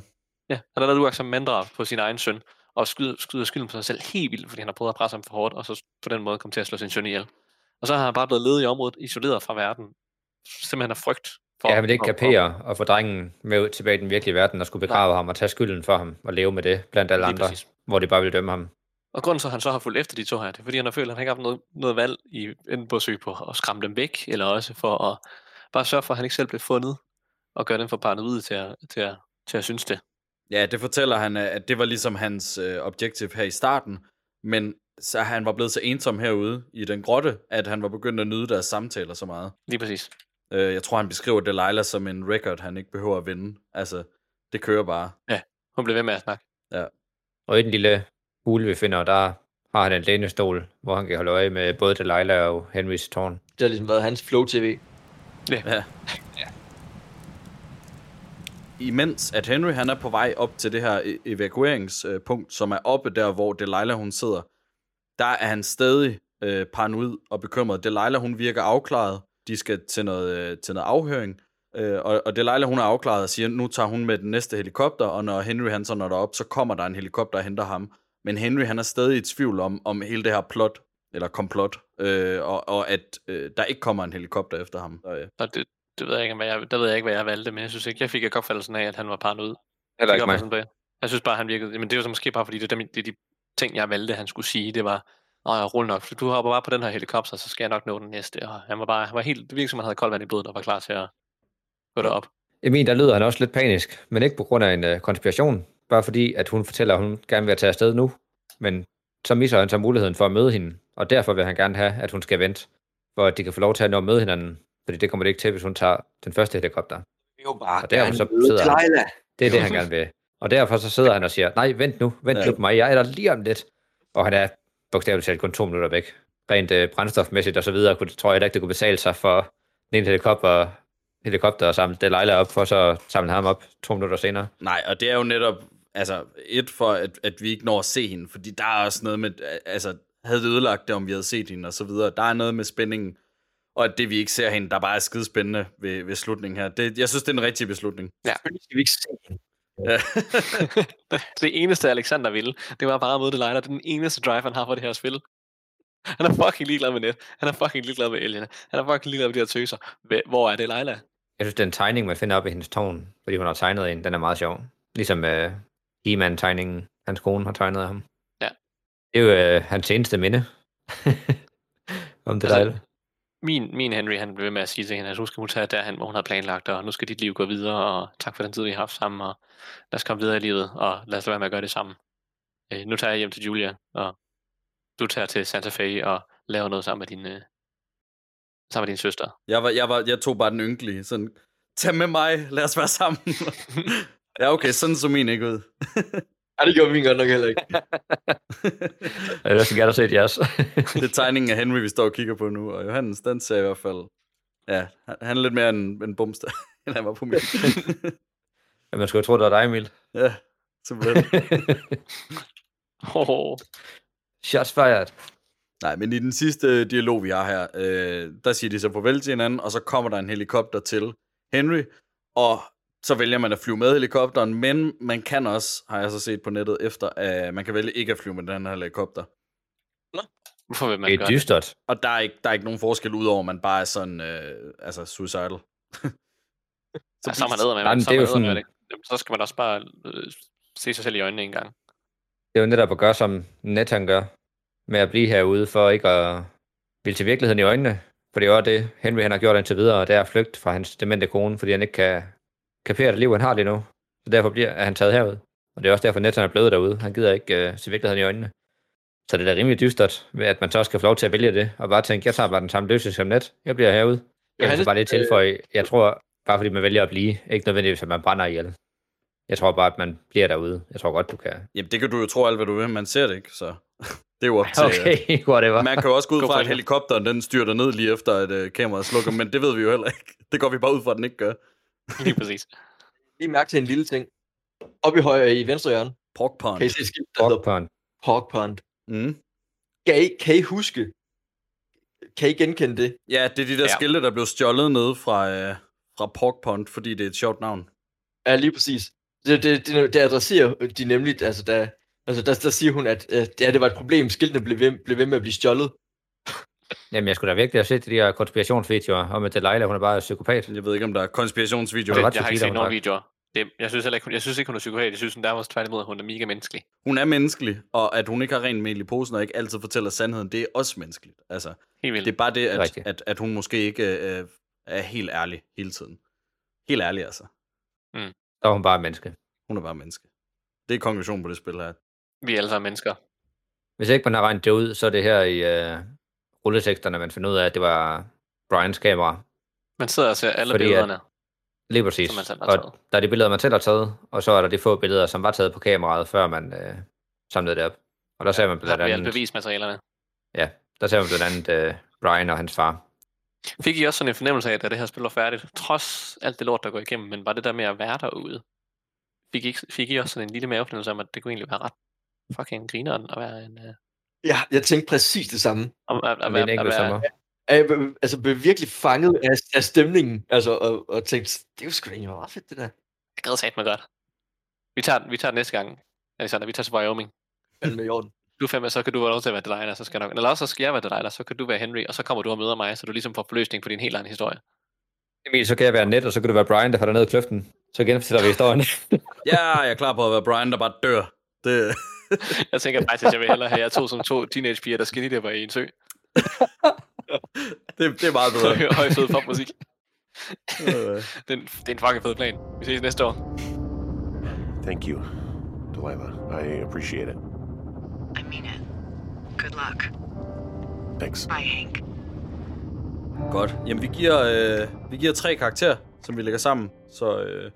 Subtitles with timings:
[0.51, 2.43] Ja, han har lavet uagtsom manddrab på sin egen søn,
[2.76, 5.14] og skyder, skyder skylden på sig selv helt vildt, fordi han har prøvet at presse
[5.14, 7.26] ham for hårdt, og så på den måde kom til at slå sin søn ihjel.
[7.82, 9.84] Og så har han bare blevet ledet i området, isoleret fra verden,
[10.62, 11.28] simpelthen af frygt.
[11.61, 14.34] For, ja, han vil ikke kapere og få drengen med ud tilbage i den virkelige
[14.34, 17.12] verden og skulle begrave ham og tage skylden for ham og leve med det blandt
[17.12, 17.68] alle Lige andre, præcis.
[17.86, 18.68] hvor de bare vil dømme ham.
[19.14, 20.76] Og grunden til, at han så har fulgt efter de to her, det er, fordi
[20.76, 23.03] han har følt, at han ikke har haft noget, noget valg i enten på at
[23.03, 25.18] søge på at skræmme dem væk, eller også for at
[25.72, 26.96] bare sørge for, at han ikke selv blev fundet,
[27.54, 29.16] og gøre dem for paranoide til at, til at,
[29.46, 30.00] til at synes det.
[30.50, 33.98] Ja, det fortæller han, at det var ligesom hans øh, objektiv her i starten,
[34.44, 38.20] men så han var blevet så ensom herude i den grotte, at han var begyndt
[38.20, 39.52] at nyde deres samtaler så meget.
[39.68, 40.10] Lige præcis.
[40.52, 43.58] Øh, jeg tror, han beskriver Delilah som en record, han ikke behøver at vinde.
[43.74, 44.02] Altså,
[44.52, 45.10] det kører bare.
[45.30, 45.40] Ja,
[45.76, 46.44] hun blev ved med at snakke.
[46.72, 46.84] Ja.
[47.48, 48.04] Og i den lille
[48.44, 49.32] hule, vi finder, der
[49.76, 53.32] har han en lænestol, hvor han kan holde øje med både Delilah og Henrys tårn.
[53.32, 54.78] Det har ligesom været hans flow-tv.
[55.51, 55.82] Ja.
[56.38, 56.49] ja.
[58.80, 62.78] Imens at Henry han er på vej op til det her e- evakueringspunkt, som er
[62.84, 64.42] oppe der, hvor Delilah hun sidder,
[65.18, 67.84] der er han stadig øh, paranoid og bekymret.
[67.84, 69.20] Delilah hun virker afklaret.
[69.49, 71.40] De skal til noget, øh, til noget afhøring.
[71.76, 74.57] Øh, og, og Delilah hun er afklaret og siger, nu tager hun med den næste
[74.57, 77.64] helikopter, og når Henry han så når derop, så kommer der en helikopter og henter
[77.64, 77.92] ham.
[78.24, 80.78] Men Henry han er stadig i tvivl om, om hele det her plot,
[81.14, 85.00] eller komplot, øh, og, og at øh, der ikke kommer en helikopter efter ham.
[85.04, 85.28] Så, øh.
[85.40, 85.64] Det,
[85.98, 87.70] det ved jeg ikke, hvad jeg, der ved jeg ikke, hvad jeg valgte, men jeg
[87.70, 89.54] synes ikke, jeg fik ikke opfattelsen af, at han var paranoid.
[90.00, 90.52] Heller ikke mig.
[90.59, 90.64] af-
[91.02, 92.88] Jeg synes bare, han virkede, men det var så måske bare, fordi det er, dem,
[92.94, 93.16] det er de
[93.59, 95.06] ting, jeg valgte, han skulle sige, det var,
[95.44, 97.86] Nå ja, rulle nok, du hopper bare på den her helikopter, så skal jeg nok
[97.86, 98.42] nå den næste.
[98.48, 100.26] Og han var bare, han var helt, det virkede som, han havde koldt vand i
[100.26, 101.09] blodet, og var klar til at
[101.96, 102.26] gå derop.
[102.62, 105.66] Emil, der lyder han også lidt panisk, men ikke på grund af en øh, konspiration,
[105.88, 108.12] bare fordi, at hun fortæller, at hun gerne vil tage afsted nu,
[108.61, 108.84] men
[109.26, 111.92] så misser han så muligheden for at møde hende, og derfor vil han gerne have,
[112.03, 112.66] at hun skal vente,
[113.18, 115.24] for at de kan få lov til at nå at møde hinanden, fordi det kommer
[115.24, 116.96] det ikke til, hvis hun tager den første helikopter.
[116.96, 117.05] Det
[117.38, 119.05] er jo bare Og derfor så sidder han.
[119.38, 120.09] Det er det, han gerne vil.
[120.40, 122.53] Og derfor så sidder han og siger, nej, vent nu, vent Ja.
[122.53, 123.64] på mig, jeg er der lige om lidt.
[124.14, 124.49] Og han er
[124.92, 126.14] bogstaveligt talt kun to minutter væk.
[126.51, 129.16] Rent øh, brændstofmæssigt og så videre, kunne, tror jeg da ikke, det kunne betale sig
[129.16, 129.55] for
[129.90, 130.68] den ene helikopter,
[131.24, 134.46] helikopter og samle Delilah op, for så at samle ham op to minutter senere.
[134.61, 137.84] Nej, og det er jo netop, altså, et for, at, at vi ikke når at
[137.84, 139.30] se hende, fordi der er også noget med,
[139.66, 139.96] altså,
[140.29, 142.12] havde det ødelagt det, om vi havde set hende og så videre.
[142.16, 143.16] Der er noget med spændingen,
[143.76, 146.68] og at det, vi ikke ser hende, der bare er skidespændende ved, ved slutningen her.
[146.68, 148.11] Det, jeg synes, det er en rigtig beslutning.
[148.26, 148.35] Ja.
[148.35, 149.43] Skal vi ikke se hende?
[149.89, 149.99] Ja.
[151.41, 153.57] det eneste, Alexander ville, det var bare at møde Delilah.
[153.57, 155.20] Det er den eneste drive, han har for det her spil.
[156.07, 157.16] Han er fucking ligeglad med net.
[157.39, 158.49] Han er fucking ligeglad med aliene.
[158.70, 159.76] Han er fucking ligeglad med de her tøser.
[160.29, 160.93] Hvor er det, Leila?
[161.39, 164.05] Jeg synes, den tegning, man finder op i hendes tårn, fordi hun har tegnet en,
[164.05, 164.61] den er meget sjov.
[164.97, 165.53] Ligesom uh,
[166.07, 168.03] He-Man-tegningen, hans kone har tegnet af ham.
[169.14, 170.44] Det er jo uh, hans eneste minde.
[172.28, 172.80] Om det Altså, altså,
[173.42, 175.48] Min, min Henry, han blev ved med at sige til hende, at nu skal hun
[175.48, 178.36] tage derhen, hvor hun har planlagt, og nu skal dit liv gå videre, og tak
[178.36, 179.34] for den tid, vi har haft sammen, og
[179.92, 181.70] lad os komme videre i livet, og lad os lade være med at gøre det
[181.70, 181.94] sammen.
[182.72, 184.18] Øh, nu tager jeg hjem til Julia, og
[185.00, 187.42] du tager til Santa Fe og laver noget sammen med din, øh,
[188.72, 189.40] sammen med din søster.
[189.48, 191.04] Jeg, var, jeg, var, jeg tog bare den ynkelige.
[191.04, 191.36] Sådan,
[191.76, 193.34] tag med mig, lad os være sammen.
[194.40, 195.61] ja, okay, sådan så min ikke ud.
[196.61, 197.62] Ja, det gjorde min godt nok heller ikke.
[199.44, 200.34] Jeg vil også gerne have set jeres.
[200.94, 203.59] det er tegningen af Henry, vi står og kigger på nu, og Johannes, den ser
[203.59, 204.09] i hvert fald...
[204.68, 206.48] Ja, han, han er lidt mere en, en bumster,
[206.86, 207.40] end han var på min.
[208.92, 209.90] Ja, man skulle jo tro, det var dig, Emil.
[210.14, 210.34] ja,
[210.86, 211.24] simpelthen.
[213.14, 213.59] Oh.
[214.44, 215.06] Shots fired.
[215.82, 219.20] Nej, men i den sidste dialog, vi har her, øh, der siger de så farvel
[219.20, 221.14] til hinanden, og så kommer der en helikopter til
[221.52, 221.82] Henry,
[222.36, 222.61] og
[223.05, 226.42] så vælger man at flyve med helikopteren, men man kan også, har jeg så set
[226.42, 229.24] på nettet efter, at man kan vælge ikke at flyve med den her helikopter.
[230.66, 231.34] Hvorfor vil man Det er gøre det?
[231.34, 231.74] dystert.
[231.88, 234.20] Og der er ikke, der er ikke nogen forskel, udover at man bare er sådan,
[234.20, 235.51] øh, altså suicidal.
[237.24, 238.64] Så, ja, så er man med, Nej, men så, det er eddermame sådan- det.
[238.90, 240.32] Jamen, så skal man også bare øh,
[240.78, 241.66] se sig selv i øjnene en gang.
[242.51, 244.22] Det er jo netop at gøre, som Nathan gør,
[244.90, 246.42] med at blive herude, for ikke at
[247.05, 248.01] ville til virkeligheden i øjnene.
[248.32, 250.28] For det er jo det, Henry han har gjort indtil videre, og det er at
[250.28, 252.22] flygte fra hans demente kone, fordi han ikke kan
[252.91, 253.76] kapere det liv, han har lige nu.
[254.24, 255.36] Så derfor bliver, er han taget herud.
[255.76, 256.95] Og det er også derfor, Nathan er blevet derude.
[257.01, 258.51] Han gider ikke uh, se virkeligheden i øjnene.
[259.30, 261.26] Så det er da rimelig dystert, ved at man så også skal få lov til
[261.26, 263.53] at vælge det, og bare tænke, jeg tager bare den samme løsning som net.
[263.64, 264.20] Jeg bliver herude.
[264.59, 268.03] Jeg vil bare lige tilføje, jeg tror, bare fordi man vælger at blive, ikke nødvendigvis,
[268.03, 268.74] at man brænder ihjel.
[269.49, 270.82] Jeg tror bare, at man bliver derude.
[270.91, 271.53] Jeg tror godt, du kan.
[271.74, 272.89] Jamen, det kan du jo tro alt, hvad du vil.
[272.89, 273.66] Man ser det ikke, så
[274.39, 274.84] det er jo op til...
[275.01, 275.82] Okay, whatever.
[275.82, 278.51] Man kan jo også gå ud fra, at helikopteren den styrter ned lige efter, at
[278.51, 280.34] uh, kameraet slukker, men det ved vi jo heller ikke.
[280.53, 281.53] Det går vi bare ud fra, at den ikke gør.
[282.24, 282.66] Lige præcis.
[283.40, 284.26] Lige mærke til en lille ting.
[285.02, 286.78] Oppe i højre i venstre hjørne, Pork pond.
[286.78, 287.88] kan I se skilt, der.
[288.24, 288.78] Pork Pond.
[289.09, 289.36] Mm.
[290.06, 291.12] Kan I, kan I huske?
[292.36, 293.16] Kan I genkende det?
[293.28, 293.96] Ja, det er de der Ja.
[293.96, 295.38] skilte, der blev stjålet ned fra,
[295.70, 295.76] uh,
[296.18, 297.90] fra Pork Pond, fordi det er et sjovt navn.
[298.46, 299.12] Ja, lige præcis.
[299.46, 301.88] Det, det, det, det adresserer de nemlig, altså der,
[302.26, 304.92] altså der, der siger hun, at øh, ja, det var et problem, skiltene blev ved,
[305.04, 305.90] blev ved med at blive stjålet.
[307.12, 310.01] Jamen, jeg skulle da virkelig have set de der konspirationsvideoer om, at Delilah, hun er
[310.01, 310.68] bare psykopat.
[310.68, 312.14] Jeg ved ikke, om der er konspirationsvideoer.
[312.14, 313.30] Det er Det, ret jeg har ikke set nogen videoer.
[313.55, 315.11] Det, jeg synes heller ikke, hun, jeg synes ikke, hun er psykopat.
[315.11, 316.82] Jeg synes, hun der var tværtimod, at hun er mega menneskelig.
[317.07, 319.80] Hun er menneskelig, og at hun ikke har rent mel i posen og ikke altid
[319.80, 321.41] fortæller sandheden, det er også menneskeligt.
[321.51, 324.47] Altså, det er bare det, at, at, at hun måske ikke øh,
[324.86, 326.18] er helt ærlig hele tiden.
[326.89, 327.45] Helt ærlig, altså.
[328.62, 329.34] Der var hun bare et menneske.
[329.68, 330.28] Hun er bare menneske.
[330.89, 331.93] Det er konklusionen på det spil her.
[332.47, 333.14] Vi er alle sammen mennesker.
[333.97, 335.57] Hvis ikke man har regnet det ud, så er det her i
[335.95, 336.01] uh,
[336.66, 338.24] rulleteksterne, man finder ud af, at det var
[338.70, 339.42] Brians kamera.
[339.98, 341.18] Man sidder og ser alle Fordi at- billederne.
[341.90, 342.30] Lige præcis.
[342.30, 342.94] Som man selv har og taget.
[343.12, 345.26] der er de billeder, man selv har taget, og så er der de få billeder,
[345.26, 346.98] som var taget på kameraet, før man uh,
[347.52, 347.96] samlede det op.
[348.38, 349.98] Og der ser man Der blandt andet, bevismaterialerne.
[350.54, 353.04] ja, der ser man blandt andet uh, Brian og hans far.
[353.82, 356.59] Fik I også sådan en fornemmelse af, at det her spil var færdigt, trods alt
[356.59, 358.62] det lort, der går igennem, men bare det der med at være derude,
[359.54, 361.80] fik I, fik I også sådan en lille mavefornemmelse om, at det kunne egentlig være
[361.82, 361.92] ret
[362.56, 363.78] fucking grineren at være en...
[363.78, 363.94] Uh,
[364.45, 365.91] Ja, jeg tænkte præcis det samme.
[366.09, 367.20] at enkelt sommer.
[367.20, 367.30] være,
[367.76, 371.84] Jeg blev, altså, blev virkelig fanget af, af stemningen, altså, og, og tænkte, det er
[371.84, 372.82] jo sgu da egentlig meget fedt, det der.
[372.82, 374.03] jeg gad sat mig godt.
[374.97, 375.99] Vi tager, den- vi tager den næste gang.
[376.38, 377.30] Alexander, vi tager til Wyoming.
[377.83, 378.30] Med i orden.
[378.61, 380.29] Du er fem, så kan du være lov til at være Delilah, så skal jeg
[380.29, 382.22] nok, eller også så skal jeg være Delilah, så kan du være Henry, og så
[382.22, 384.58] kommer du og møder mig, så du ligesom får forløsning på din helt egen historie.
[385.46, 387.22] Emil, så kan jeg være net, og så kan du være Brian, der falder ned
[387.22, 387.72] i kløften.
[387.95, 388.80] Så genfortæller vi historien.
[389.53, 391.34] Ja, jeg er klar på at være Brian, der bare dør.
[391.64, 391.95] Det,
[392.72, 395.55] Jeg tænker faktisk, at jeg vil hellere have jer to som to teenagepiger, der skinny
[395.55, 395.80] i en sø.
[397.99, 398.75] det, det er meget bedre.
[398.75, 399.71] Høre høj fed popmusik.
[400.79, 400.95] Det,
[401.49, 402.55] er en, det er en fucking fed plan.
[402.79, 403.59] Vi ses næste år.
[404.83, 405.22] Thank you,
[405.95, 406.33] Delilah.
[406.64, 407.37] I appreciate it.
[408.41, 408.80] I mean it.
[409.59, 410.11] Good luck.
[411.21, 411.46] Thanks.
[411.46, 412.03] Bye, Hank.
[413.50, 413.76] Godt.
[413.87, 416.91] Jamen, vi giver, øh, vi giver tre karakterer, som vi lægger sammen.
[417.13, 417.71] Så øh,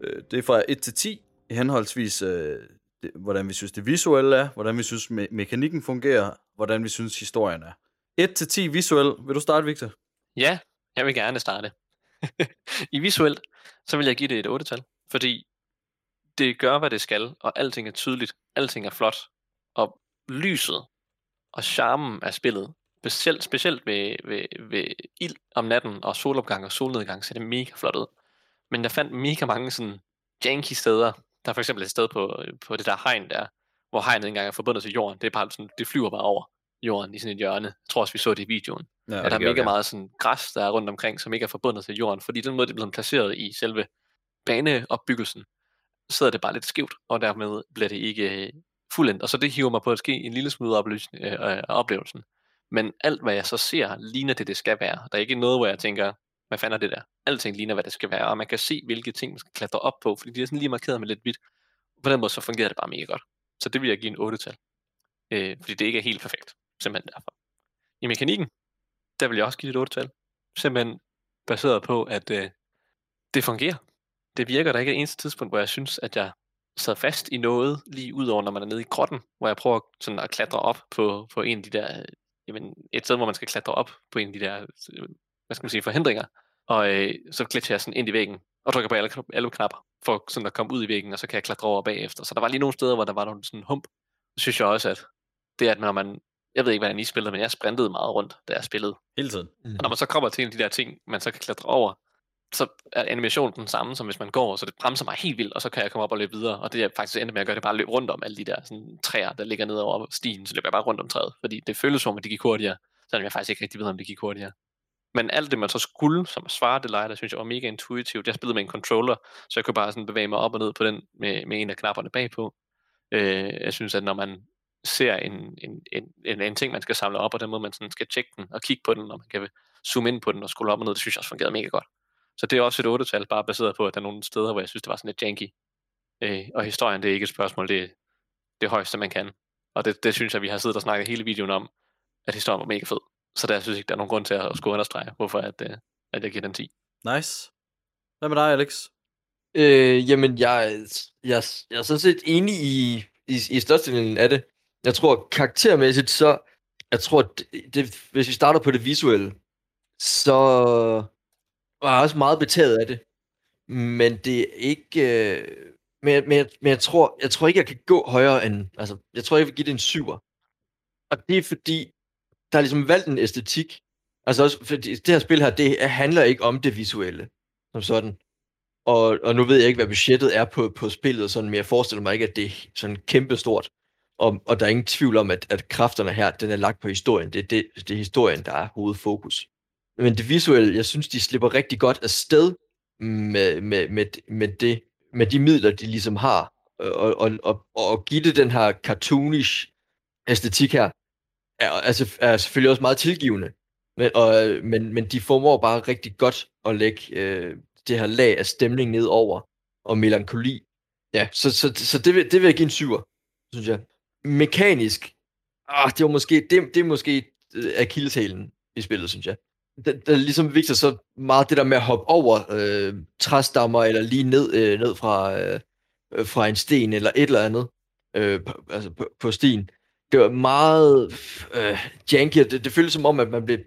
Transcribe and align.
øh, 0.00 0.22
det 0.30 0.38
er 0.38 0.42
fra 0.42 0.62
1 0.68 0.82
til 0.82 0.94
10, 0.94 1.22
i 1.50 1.54
henholdsvis, 1.54 2.22
øh, 2.22 2.56
det, 3.02 3.10
hvordan 3.14 3.48
vi 3.48 3.52
synes, 3.54 3.72
det 3.72 3.86
visuelle 3.86 4.36
er, 4.36 4.48
hvordan 4.48 4.78
vi 4.78 4.82
synes, 4.82 5.06
me- 5.06 5.28
mekanikken 5.30 5.82
fungerer, 5.82 6.32
hvordan 6.54 6.84
vi 6.84 6.88
synes, 6.88 7.18
historien 7.18 7.62
er. 7.62 7.72
1 8.16 8.34
til 8.34 8.48
10 8.48 8.68
visuel. 8.68 9.14
Vil 9.26 9.34
du 9.34 9.40
starte, 9.40 9.64
Victor? 9.66 9.90
Ja, 10.36 10.58
jeg 10.96 11.06
vil 11.06 11.14
gerne 11.14 11.38
starte. 11.38 11.72
I 12.96 12.98
visuelt, 12.98 13.40
så 13.86 13.96
vil 13.96 14.06
jeg 14.06 14.16
give 14.16 14.28
det 14.28 14.38
et 14.38 14.46
8-tal, 14.46 14.82
fordi 15.10 15.46
det 16.38 16.58
gør, 16.58 16.78
hvad 16.78 16.90
det 16.90 17.00
skal, 17.00 17.34
og 17.40 17.58
alting 17.58 17.88
er 17.88 17.92
tydeligt, 17.92 18.32
alting 18.56 18.86
er 18.86 18.90
flot, 18.90 19.16
og 19.74 20.00
lyset 20.28 20.86
og 21.52 21.64
charmen 21.64 22.22
af 22.22 22.34
spillet, 22.34 22.74
specielt, 22.98 23.44
specielt 23.44 23.86
ved, 23.86 24.16
ved, 24.24 24.68
ved 24.70 24.86
ild 25.20 25.36
om 25.54 25.64
natten 25.64 26.04
og 26.04 26.16
solopgang 26.16 26.64
og 26.64 26.72
solnedgang, 26.72 27.24
ser 27.24 27.34
det 27.34 27.42
mega 27.42 27.70
flot 27.76 27.96
ud. 27.96 28.06
Men 28.70 28.82
jeg 28.82 28.90
fandt 28.90 29.12
mega 29.12 29.46
mange 29.46 29.70
sådan 29.70 29.98
janky 30.44 30.72
steder. 30.72 31.12
Der 31.46 31.50
er 31.50 31.54
for 31.54 31.60
eksempel 31.60 31.84
et 31.84 31.90
sted 31.90 32.08
på, 32.08 32.42
på 32.66 32.76
det 32.76 32.86
der 32.86 32.96
hegn 33.04 33.30
der, 33.30 33.46
hvor 33.90 34.00
hegnet 34.00 34.28
engang 34.28 34.46
er 34.46 34.50
forbundet 34.50 34.82
til 34.82 34.92
jorden. 34.92 35.18
Det 35.18 35.26
er 35.26 35.30
bare 35.30 35.50
sådan, 35.50 35.68
det 35.78 35.86
flyver 35.86 36.10
bare 36.10 36.20
over. 36.20 36.50
jorden 36.82 37.14
i 37.14 37.18
sådan 37.18 37.32
et 37.32 37.38
hjørne. 37.38 37.66
Jeg 37.66 37.88
tror 37.90 38.00
også, 38.00 38.12
vi 38.12 38.18
så 38.18 38.34
det 38.34 38.42
i 38.42 38.46
videoen. 38.48 38.86
Ja, 39.10 39.24
at 39.24 39.30
der 39.30 39.38
er 39.38 39.38
mega 39.38 39.64
meget 39.64 39.86
sådan 39.86 40.10
græs, 40.18 40.52
der 40.52 40.64
er 40.64 40.70
rundt 40.70 40.88
omkring, 40.88 41.20
som 41.20 41.34
ikke 41.34 41.44
er 41.44 41.48
forbundet 41.48 41.84
til 41.84 41.94
jorden, 41.94 42.20
fordi 42.20 42.40
den 42.40 42.54
måde, 42.56 42.66
det 42.66 42.72
er 42.72 42.74
blevet 42.74 42.92
placeret 42.92 43.38
i 43.38 43.52
selve 43.52 43.86
baneopbyggelsen, 44.46 45.44
sidder 46.10 46.32
det 46.32 46.40
bare 46.40 46.52
lidt 46.52 46.66
skævt, 46.66 46.94
og 47.08 47.20
dermed 47.20 47.62
bliver 47.74 47.88
det 47.88 47.96
ikke 47.96 48.46
øh, 48.46 48.52
fuldendt. 48.92 49.22
Og 49.22 49.28
så 49.28 49.36
det 49.36 49.52
hiver 49.52 49.70
mig 49.70 49.82
på 49.82 49.92
at 49.92 49.98
ske 49.98 50.12
en 50.12 50.32
lille 50.32 50.50
smule 50.50 50.78
øh, 50.78 51.32
øh, 51.32 51.62
oplevelsen. 51.68 52.22
Men 52.70 52.92
alt, 53.04 53.22
hvad 53.22 53.34
jeg 53.34 53.46
så 53.46 53.56
ser, 53.56 53.96
ligner 53.98 54.34
det, 54.34 54.46
det 54.46 54.56
skal 54.56 54.76
være. 54.80 55.08
Der 55.12 55.18
er 55.18 55.20
ikke 55.20 55.34
noget, 55.34 55.58
hvor 55.58 55.66
jeg 55.66 55.78
tænker, 55.78 56.12
hvad 56.48 56.58
fanden 56.58 56.74
er 56.74 56.78
det 56.78 56.90
der? 56.90 57.02
Alting 57.26 57.56
ligner, 57.56 57.74
hvad 57.74 57.84
det 57.84 57.92
skal 57.92 58.10
være, 58.10 58.28
og 58.28 58.38
man 58.38 58.46
kan 58.46 58.58
se, 58.58 58.82
hvilke 58.84 59.12
ting, 59.12 59.32
man 59.32 59.38
skal 59.38 59.52
klatre 59.54 59.78
op 59.78 60.00
på, 60.02 60.16
fordi 60.16 60.30
de 60.32 60.42
er 60.42 60.46
sådan 60.46 60.58
lige 60.58 60.68
markeret 60.68 61.00
med 61.00 61.08
lidt 61.08 61.22
hvidt. 61.22 61.38
På 62.02 62.10
den 62.10 62.20
måde, 62.20 62.32
så 62.32 62.40
fungerer 62.40 62.68
det 62.68 62.76
bare 62.76 62.90
mega 62.90 63.04
godt. 63.04 63.22
Så 63.62 63.68
det 63.68 63.80
vil 63.82 63.88
jeg 63.88 63.98
give 63.98 64.10
en 64.10 64.34
8-tal. 64.34 64.56
Øh, 65.30 65.56
fordi 65.60 65.74
det 65.74 65.86
ikke 65.86 65.98
er 65.98 66.02
helt 66.02 66.20
perfekt. 66.20 66.54
Simpelthen 66.82 67.08
derfor. 67.14 67.34
I 68.00 68.06
mekanikken, 68.06 68.46
der 69.20 69.28
vil 69.28 69.36
jeg 69.36 69.46
også 69.46 69.58
give 69.58 69.72
det 69.72 69.78
et 69.78 69.82
8-tal. 69.82 70.10
Simpelthen 70.58 71.00
baseret 71.46 71.82
på, 71.82 72.02
at 72.02 72.30
øh, 72.30 72.50
det 73.34 73.44
fungerer. 73.44 73.76
Det 74.36 74.48
virker 74.48 74.72
der 74.72 74.78
ikke 74.78 74.92
et 74.92 74.98
eneste 74.98 75.22
tidspunkt, 75.22 75.50
hvor 75.50 75.58
jeg 75.58 75.68
synes, 75.68 75.98
at 75.98 76.16
jeg 76.16 76.32
sad 76.78 76.96
fast 76.96 77.28
i 77.28 77.36
noget, 77.36 77.82
lige 77.86 78.14
udover 78.14 78.42
når 78.42 78.50
man 78.50 78.62
er 78.62 78.66
nede 78.66 78.80
i 78.80 78.90
grotten, 78.90 79.20
hvor 79.38 79.46
jeg 79.46 79.56
prøver 79.56 79.80
sådan 80.00 80.18
at 80.18 80.30
klatre 80.30 80.58
op 80.58 80.78
på, 80.90 81.28
på 81.34 81.42
en 81.42 81.58
af 81.58 81.64
de 81.64 81.70
der, 81.70 81.98
øh, 82.00 82.04
jamen 82.48 82.74
et 82.92 83.04
sted, 83.04 83.16
hvor 83.16 83.26
man 83.26 83.34
skal 83.34 83.48
klatre 83.48 83.74
op 83.74 83.90
på 84.10 84.18
en 84.18 84.26
af 84.28 84.32
de 84.32 84.40
der, 84.40 84.66
øh, 84.92 85.08
hvad 85.46 85.54
skal 85.54 85.64
man 85.64 85.70
sige, 85.70 85.82
forhindringer. 85.82 86.24
Og 86.68 86.94
øh, 86.94 87.14
så 87.30 87.44
klatrer 87.44 87.74
jeg 87.74 87.80
sådan 87.80 87.94
ind 87.94 88.08
i 88.08 88.12
væggen, 88.12 88.38
og 88.64 88.72
trykker 88.72 88.88
på 88.88 88.94
alle, 88.94 89.10
alle 89.32 89.50
knapper, 89.50 89.84
for 90.04 90.24
sådan 90.28 90.46
at 90.46 90.52
komme 90.54 90.72
ud 90.72 90.84
i 90.84 90.88
væggen, 90.88 91.12
og 91.12 91.18
så 91.18 91.26
kan 91.26 91.34
jeg 91.34 91.42
klatre 91.44 91.68
over 91.68 91.82
bagefter. 91.82 92.24
Så 92.24 92.34
der 92.34 92.40
var 92.40 92.48
lige 92.48 92.58
nogle 92.58 92.72
steder, 92.72 92.94
hvor 92.94 93.04
der 93.04 93.12
var 93.12 93.24
nogle 93.24 93.44
sådan 93.44 93.62
hump. 93.62 93.84
Så 94.36 94.42
synes 94.42 94.60
jeg 94.60 94.68
også, 94.68 94.88
at 94.88 95.04
det 95.58 95.68
at 95.68 95.80
når 95.80 95.92
man, 95.92 96.20
jeg 96.54 96.64
ved 96.64 96.72
ikke, 96.72 96.80
hvordan 96.80 96.98
I 96.98 97.04
spillede, 97.04 97.32
men 97.32 97.40
jeg 97.40 97.50
sprintede 97.50 97.90
meget 97.90 98.14
rundt, 98.14 98.36
da 98.48 98.52
jeg 98.54 98.64
spillede. 98.64 98.96
Hele 99.16 99.30
tiden. 99.30 99.48
Og 99.64 99.82
når 99.82 99.88
man 99.88 99.96
så 99.96 100.06
kommer 100.06 100.28
til 100.28 100.42
en 100.42 100.48
af 100.48 100.52
de 100.52 100.58
der 100.58 100.68
ting, 100.68 100.98
man 101.06 101.20
så 101.20 101.30
kan 101.30 101.40
klatre 101.40 101.68
over, 101.68 101.94
så 102.54 102.66
er 102.92 103.04
animationen 103.04 103.52
den 103.56 103.66
samme, 103.66 103.96
som 103.96 104.06
hvis 104.06 104.18
man 104.18 104.30
går, 104.30 104.56
så 104.56 104.66
det 104.66 104.74
bremser 104.80 105.04
mig 105.04 105.14
helt 105.14 105.38
vildt, 105.38 105.52
og 105.52 105.62
så 105.62 105.70
kan 105.70 105.82
jeg 105.82 105.90
komme 105.90 106.04
op 106.04 106.12
og 106.12 106.18
løbe 106.18 106.32
videre. 106.32 106.58
Og 106.58 106.72
det 106.72 106.78
jeg 106.80 106.90
faktisk 106.96 107.20
endte 107.20 107.32
med 107.32 107.40
at 107.40 107.46
gøre, 107.46 107.54
det 107.54 107.60
er 107.60 107.62
bare 107.62 107.72
at 107.72 107.76
løbe 107.76 107.90
rundt 107.90 108.10
om 108.10 108.22
alle 108.22 108.36
de 108.36 108.44
der 108.44 108.56
sådan, 108.64 108.98
træer, 109.02 109.32
der 109.32 109.44
ligger 109.44 109.64
ned 109.64 109.76
over 109.76 110.06
stien, 110.10 110.46
så 110.46 110.54
løber 110.54 110.68
jeg 110.68 110.72
bare 110.72 110.82
rundt 110.82 111.00
om 111.00 111.08
træet, 111.08 111.32
fordi 111.40 111.60
det 111.66 111.76
føles 111.76 112.02
som, 112.02 112.16
at 112.16 112.24
det 112.24 112.30
gik 112.30 112.40
hurtigere, 112.40 112.76
selvom 113.10 113.24
jeg 113.24 113.32
faktisk 113.32 113.50
ikke 113.50 113.62
rigtig 113.62 113.80
ved, 113.80 113.86
om 113.86 113.98
det 113.98 114.06
gik 114.06 114.18
hurtigere. 114.18 114.52
Men 115.14 115.30
alt 115.30 115.50
det, 115.50 115.58
man 115.58 115.68
så 115.68 115.78
skulle, 115.78 116.26
som 116.26 116.48
svare 116.48 116.78
det 116.82 116.90
leje, 116.90 117.08
der 117.08 117.14
synes 117.14 117.32
jeg 117.32 117.38
var 117.38 117.44
mega 117.44 117.68
intuitivt. 117.68 118.26
Jeg 118.26 118.34
spillede 118.34 118.54
med 118.54 118.62
en 118.62 118.68
controller, 118.68 119.16
så 119.48 119.52
jeg 119.56 119.64
kunne 119.64 119.74
bare 119.74 119.92
sådan 119.92 120.06
bevæge 120.06 120.28
mig 120.28 120.38
op 120.38 120.54
og 120.54 120.58
ned 120.58 120.72
på 120.72 120.84
den 120.84 121.02
med, 121.14 121.46
med 121.46 121.60
en 121.60 121.70
af 121.70 121.76
knapperne 121.76 122.10
bagpå. 122.10 122.54
Øh, 123.12 123.52
jeg 123.60 123.72
synes, 123.72 123.94
at 123.94 124.04
når 124.04 124.14
man 124.14 124.42
ser 124.84 125.16
en, 125.16 125.32
en, 125.32 125.82
en, 125.92 126.12
en, 126.24 126.40
en 126.40 126.54
ting, 126.54 126.72
man 126.72 126.82
skal 126.82 126.94
samle 126.94 127.18
op, 127.18 127.34
og 127.34 127.40
den 127.40 127.50
måde, 127.50 127.62
man 127.62 127.72
sådan 127.72 127.90
skal 127.90 128.06
tjekke 128.06 128.30
den 128.36 128.46
og 128.50 128.62
kigge 128.62 128.82
på 128.84 128.94
den, 128.94 129.10
og 129.10 129.18
man 129.18 129.28
kan 129.30 129.48
zoome 129.86 130.08
ind 130.08 130.20
på 130.20 130.32
den 130.32 130.42
og 130.42 130.48
scrolle 130.48 130.72
op 130.72 130.78
og 130.78 130.84
ned, 130.84 130.94
det 130.94 131.00
synes 131.00 131.16
jeg 131.16 131.20
også 131.20 131.28
fungerede 131.28 131.52
mega 131.52 131.68
godt. 131.68 131.84
Så 132.36 132.46
det 132.46 132.58
er 132.58 132.62
også 132.62 132.82
et 132.82 133.00
8-tal, 133.00 133.26
bare 133.26 133.44
baseret 133.44 133.76
på, 133.76 133.86
at 133.86 133.94
der 133.94 134.00
er 134.00 134.02
nogle 134.02 134.22
steder, 134.22 134.52
hvor 134.52 134.60
jeg 134.60 134.68
synes, 134.68 134.82
det 134.82 134.90
var 134.90 134.96
sådan 134.96 135.08
lidt 135.08 135.22
janky. 135.22 135.48
Øh, 136.22 136.48
og 136.54 136.64
historien, 136.64 137.02
det 137.02 137.08
er 137.08 137.12
ikke 137.12 137.24
et 137.24 137.28
spørgsmål, 137.28 137.68
det 137.68 137.82
er 137.82 137.88
det 138.60 138.68
højeste, 138.70 138.98
man 138.98 139.10
kan. 139.10 139.30
Og 139.74 139.84
det, 139.84 140.04
det 140.04 140.14
synes 140.14 140.34
jeg, 140.34 140.42
vi 140.42 140.48
har 140.48 140.58
siddet 140.58 140.76
og 140.76 140.82
snakket 140.82 141.08
hele 141.08 141.24
videoen 141.24 141.50
om, 141.50 141.68
at 142.26 142.34
historien 142.34 142.60
var 142.60 142.66
mega 142.66 142.84
fed. 142.84 142.98
Så 143.36 143.46
der 143.46 143.60
synes 143.60 143.74
jeg 143.74 143.78
ikke, 143.78 143.88
der 143.88 143.94
er 143.94 143.98
nogen 143.98 144.08
grund 144.08 144.24
til 144.24 144.34
at 144.34 144.56
skulle 144.56 144.72
understrege, 144.72 145.10
hvorfor 145.16 145.38
at, 145.38 145.60
øh, 145.60 145.76
at 146.12 146.22
jeg 146.22 146.30
giver 146.32 146.42
den 146.42 146.54
10. 146.54 146.70
Nice. 147.04 147.50
Hvad 148.18 148.28
med 148.28 148.36
dig, 148.36 148.52
Alex? 148.52 148.88
Øh, 149.56 150.10
jamen, 150.10 150.38
jeg, 150.38 150.86
jeg, 151.24 151.42
jeg 151.70 151.78
er 151.78 151.82
sådan 151.82 152.00
set 152.00 152.18
enig 152.24 152.54
i, 152.54 153.04
i, 153.28 153.36
i 153.50 153.60
størstedelen 153.60 154.18
af 154.18 154.28
det. 154.28 154.44
Jeg 154.84 154.94
tror 154.94 155.28
karaktermæssigt, 155.32 156.10
så 156.10 156.38
jeg 156.92 157.00
tror, 157.00 157.22
det, 157.22 157.74
det, 157.74 158.08
hvis 158.12 158.28
vi 158.28 158.32
starter 158.32 158.60
på 158.60 158.70
det 158.70 158.84
visuelle, 158.84 159.34
så 160.00 160.32
var 161.82 161.94
jeg 161.94 162.02
også 162.02 162.18
meget 162.18 162.38
betaget 162.38 162.78
af 162.78 162.86
det. 162.86 163.00
Men 163.68 164.16
det 164.24 164.40
er 164.40 164.52
ikke... 164.54 165.00
Øh, 165.40 165.72
men, 166.02 166.28
men, 166.28 166.38
jeg- 166.38 166.50
men 166.62 166.70
jeg, 166.70 166.78
tror, 166.80 167.18
jeg 167.22 167.30
tror 167.30 167.48
ikke, 167.48 167.58
jeg 167.58 167.66
kan 167.66 167.80
gå 167.86 168.04
højere 168.06 168.46
end... 168.46 168.68
Altså, 168.78 168.96
jeg 169.14 169.24
tror, 169.24 169.36
jeg 169.36 169.46
vil 169.46 169.54
give 169.54 169.64
det 169.64 169.70
en 169.72 169.78
syver. 169.78 170.18
Og 171.10 171.28
det 171.28 171.38
er 171.38 171.42
fordi, 171.42 171.92
der 172.56 172.60
har 172.60 172.62
ligesom 172.62 172.88
valgt 172.88 173.06
en 173.06 173.18
æstetik. 173.18 173.80
Altså 174.26 174.42
også, 174.42 174.64
fordi 174.64 174.94
det 174.94 175.08
her 175.08 175.18
spil 175.18 175.42
her, 175.42 175.50
det 175.50 175.90
handler 175.90 176.22
ikke 176.22 176.42
om 176.42 176.60
det 176.60 176.76
visuelle, 176.76 177.28
som 177.72 177.82
sådan. 177.82 178.16
Og, 178.86 179.18
og 179.22 179.34
nu 179.36 179.44
ved 179.44 179.56
jeg 179.56 179.66
ikke, 179.66 179.78
hvad 179.78 179.86
budgettet 179.86 180.36
er 180.36 180.44
på, 180.44 180.72
på 180.76 180.88
spillet, 180.88 181.30
sådan, 181.30 181.50
men 181.50 181.56
jeg 181.56 181.66
forestiller 181.66 182.02
mig 182.02 182.12
ikke, 182.12 182.28
at 182.28 182.36
det 182.36 182.44
er 182.44 182.50
sådan 182.76 182.96
kæmpestort. 183.06 183.68
Og, 184.18 184.42
og 184.46 184.60
der 184.60 184.66
er 184.66 184.70
ingen 184.70 184.84
tvivl 184.84 185.16
om, 185.16 185.30
at, 185.30 185.46
at 185.50 185.68
kræfterne 185.68 186.12
her, 186.12 186.30
den 186.30 186.50
er 186.50 186.56
lagt 186.56 186.80
på 186.80 186.88
historien. 186.88 187.30
Det, 187.30 187.38
er 187.38 187.46
det, 187.46 187.66
det 187.76 187.90
er 187.90 187.96
historien, 187.96 188.42
der 188.42 188.52
er 188.52 188.68
hovedfokus. 188.74 189.46
Men 189.98 190.14
det 190.14 190.28
visuelle, 190.28 190.76
jeg 190.76 190.84
synes, 190.84 191.08
de 191.08 191.20
slipper 191.20 191.54
rigtig 191.54 191.80
godt 191.80 191.98
af 192.02 192.10
sted 192.10 192.54
med, 193.00 193.60
med, 193.60 193.88
med, 193.88 194.06
med, 194.28 194.48
det, 194.48 194.82
med 195.12 195.26
de 195.26 195.38
midler, 195.38 195.70
de 195.70 195.86
ligesom 195.86 196.16
har. 196.16 196.52
Og, 196.78 197.20
og, 197.20 197.30
og, 197.42 197.66
og 197.74 198.04
give 198.04 198.22
det 198.22 198.36
den 198.36 198.50
her 198.50 198.72
cartoonish 198.72 199.66
æstetik 200.28 200.72
her, 200.72 200.90
er, 201.58 201.70
altså, 201.70 202.16
er 202.20 202.36
selvfølgelig 202.36 202.70
også 202.70 202.82
meget 202.82 202.96
tilgivende. 202.98 203.52
Men, 203.96 204.10
og, 204.14 204.34
men, 204.62 204.92
men 204.92 205.04
de 205.04 205.20
formår 205.20 205.58
bare 205.58 205.80
rigtig 205.80 206.16
godt 206.16 206.48
at 206.64 206.76
lægge 206.76 207.02
øh, 207.12 207.56
det 207.88 207.98
her 207.98 208.06
lag 208.06 208.38
af 208.38 208.46
stemning 208.46 208.90
ned 208.90 209.04
over, 209.04 209.40
og 209.84 209.98
melankoli. 209.98 210.60
Ja, 211.14 211.28
så, 211.32 211.50
så, 211.50 211.72
så 211.76 211.98
det, 211.98 212.14
vil, 212.14 212.30
det 212.30 212.40
vil 212.40 212.48
jeg 212.48 212.56
give 212.56 212.64
en 212.64 212.70
syver, 212.70 213.02
synes 213.54 213.68
jeg. 213.68 213.80
Mekanisk, 214.24 215.12
ah, 215.68 215.90
det 215.98 216.04
var 216.04 216.10
måske, 216.10 216.46
det, 216.50 216.74
det 216.74 216.80
er 216.80 216.84
måske 216.84 217.32
øh, 217.54 217.72
akilleshælen 217.76 218.52
i 218.76 218.80
spillet, 218.80 219.10
synes 219.10 219.26
jeg. 219.26 219.36
Der, 219.84 219.92
der 219.92 220.16
ligesom 220.16 220.54
vigtigt 220.54 220.78
så 220.78 220.96
meget 221.16 221.50
det 221.50 221.56
der 221.56 221.64
med 221.64 221.76
at 221.76 221.82
hoppe 221.82 222.08
over 222.08 222.40
øh, 222.50 222.94
træstammer, 223.20 223.84
eller 223.84 224.02
lige 224.02 224.24
ned, 224.24 224.54
øh, 224.54 224.80
ned 224.80 224.94
fra, 224.94 225.40
øh, 225.40 225.60
øh, 226.12 226.26
fra 226.26 226.48
en 226.48 226.56
sten, 226.56 226.92
eller 226.92 227.12
et 227.16 227.22
eller 227.22 227.44
andet, 227.44 227.68
øh, 228.16 228.44
på, 228.44 228.64
altså 228.70 228.90
på, 228.90 229.08
på 229.20 229.30
stien. 229.32 229.70
Det 230.12 230.20
var 230.20 230.30
meget 230.30 231.12
øh, 231.54 231.78
janky, 232.12 232.44
og 232.44 232.50
det, 232.50 232.64
det 232.64 232.72
føltes 232.72 232.92
som 232.92 233.06
om, 233.06 233.20
at 233.20 233.30
man 233.30 233.44
blev 233.44 233.58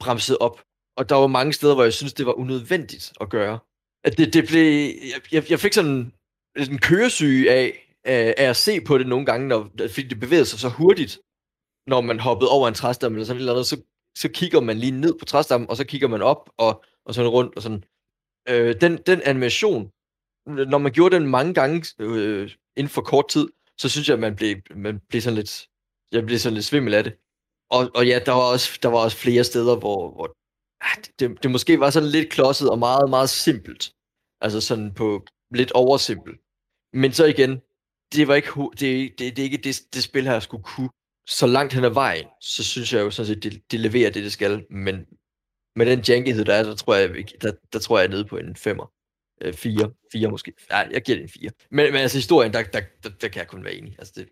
bremset 0.00 0.38
op. 0.38 0.62
Og 0.96 1.08
der 1.08 1.14
var 1.14 1.26
mange 1.26 1.52
steder, 1.52 1.74
hvor 1.74 1.84
jeg 1.84 1.92
synes, 1.92 2.12
det 2.12 2.26
var 2.26 2.32
unødvendigt 2.32 3.12
at 3.20 3.30
gøre. 3.30 3.58
At 4.04 4.18
det, 4.18 4.34
det 4.34 4.46
blev, 4.48 4.92
jeg, 5.12 5.20
jeg, 5.32 5.50
jeg 5.50 5.60
fik 5.60 5.72
sådan 5.72 6.12
en 6.56 6.78
køresyge 6.78 7.50
af, 7.50 7.94
af, 8.04 8.34
at 8.48 8.56
se 8.56 8.80
på 8.80 8.98
det 8.98 9.06
nogle 9.06 9.26
gange, 9.26 9.48
når, 9.48 9.70
fordi 9.78 10.08
det 10.08 10.20
bevægede 10.20 10.46
sig 10.46 10.58
så 10.58 10.68
hurtigt, 10.68 11.18
når 11.86 12.00
man 12.00 12.20
hoppede 12.20 12.50
over 12.50 12.68
en 12.68 12.74
træstamme 12.74 13.16
eller 13.16 13.26
sådan 13.26 13.44
noget, 13.44 13.66
så, 13.66 13.82
så 14.18 14.28
kigger 14.28 14.60
man 14.60 14.78
lige 14.78 15.00
ned 15.00 15.14
på 15.18 15.24
træstammen, 15.24 15.70
og 15.70 15.76
så 15.76 15.84
kigger 15.86 16.08
man 16.08 16.22
op 16.22 16.50
og, 16.56 16.84
og 17.04 17.14
sådan 17.14 17.30
rundt 17.30 17.56
og 17.56 17.62
sådan. 17.62 17.84
Øh, 18.48 18.80
den, 18.80 18.98
den 19.06 19.22
animation, 19.22 19.90
når 20.46 20.78
man 20.78 20.92
gjorde 20.92 21.16
den 21.16 21.26
mange 21.26 21.54
gange 21.54 21.86
øh, 21.98 22.50
inden 22.76 22.90
for 22.90 23.02
kort 23.02 23.28
tid, 23.28 23.48
så 23.78 23.88
synes 23.88 24.08
jeg, 24.08 24.14
at 24.14 24.20
man 24.20 24.36
blev, 24.36 24.56
man 24.76 25.00
blev 25.08 25.22
sådan 25.22 25.34
lidt, 25.34 25.67
jeg 26.12 26.26
blev 26.26 26.38
sådan 26.38 26.54
lidt 26.54 26.64
svimmel 26.64 26.94
af 26.94 27.04
det. 27.04 27.12
Og, 27.70 27.90
og 27.94 28.06
ja, 28.06 28.18
der 28.26 28.32
var 28.32 28.52
også, 28.52 28.78
der 28.82 28.88
var 28.88 28.98
også 28.98 29.16
flere 29.16 29.44
steder, 29.44 29.76
hvor, 29.76 30.10
hvor 30.14 30.26
ah, 30.80 30.96
det, 31.18 31.42
det 31.42 31.50
måske 31.50 31.80
var 31.80 31.90
sådan 31.90 32.08
lidt 32.08 32.30
klodset 32.30 32.70
og 32.70 32.78
meget, 32.78 33.10
meget 33.10 33.30
simpelt. 33.30 33.92
Altså 34.40 34.60
sådan 34.60 34.94
på 34.94 35.26
lidt 35.50 35.72
oversimpelt. 35.72 36.40
Men 36.92 37.12
så 37.12 37.24
igen, 37.24 37.60
det 38.12 38.28
var 38.28 38.34
ikke, 38.34 38.50
det, 38.80 39.18
det, 39.18 39.36
det 39.36 39.38
er 39.38 39.42
ikke 39.50 39.56
det, 39.56 39.76
det 39.94 40.04
spil 40.04 40.26
her 40.26 40.40
skulle 40.40 40.64
kunne. 40.64 40.90
Så 41.28 41.46
langt 41.46 41.72
hen 41.72 41.84
ad 41.84 41.90
vejen, 41.90 42.26
så 42.42 42.64
synes 42.64 42.92
jeg 42.92 43.00
jo 43.00 43.10
sådan 43.10 43.26
set, 43.26 43.42
det, 43.42 43.70
det 43.70 43.80
leverer 43.80 44.10
det, 44.10 44.24
det 44.24 44.32
skal. 44.32 44.66
Men 44.70 45.06
med 45.76 45.86
den 45.86 46.00
jankighed, 46.00 46.44
der 46.44 46.54
er, 46.54 46.62
der 46.62 46.74
tror 46.74 46.94
jeg, 46.94 47.24
der, 47.42 47.52
der 47.72 47.78
tror 47.78 47.98
jeg, 47.98 48.02
jeg 48.02 48.14
er 48.14 48.16
nede 48.16 48.28
på 48.28 48.36
en 48.36 48.56
femmer. 48.56 48.92
Øh, 49.42 49.54
fire. 49.54 49.92
Fire 50.12 50.30
måske. 50.30 50.52
Nej, 50.70 50.88
jeg 50.90 51.02
giver 51.02 51.16
det 51.16 51.22
en 51.22 51.28
fire. 51.28 51.50
Men, 51.70 51.92
men 51.92 52.00
altså 52.02 52.18
historien, 52.18 52.52
der, 52.52 52.62
der, 52.62 52.80
der, 53.02 53.08
der 53.08 53.28
kan 53.28 53.40
jeg 53.40 53.48
kun 53.48 53.64
være 53.64 53.74
enig. 53.74 53.96
Altså 53.98 54.12
det, 54.16 54.28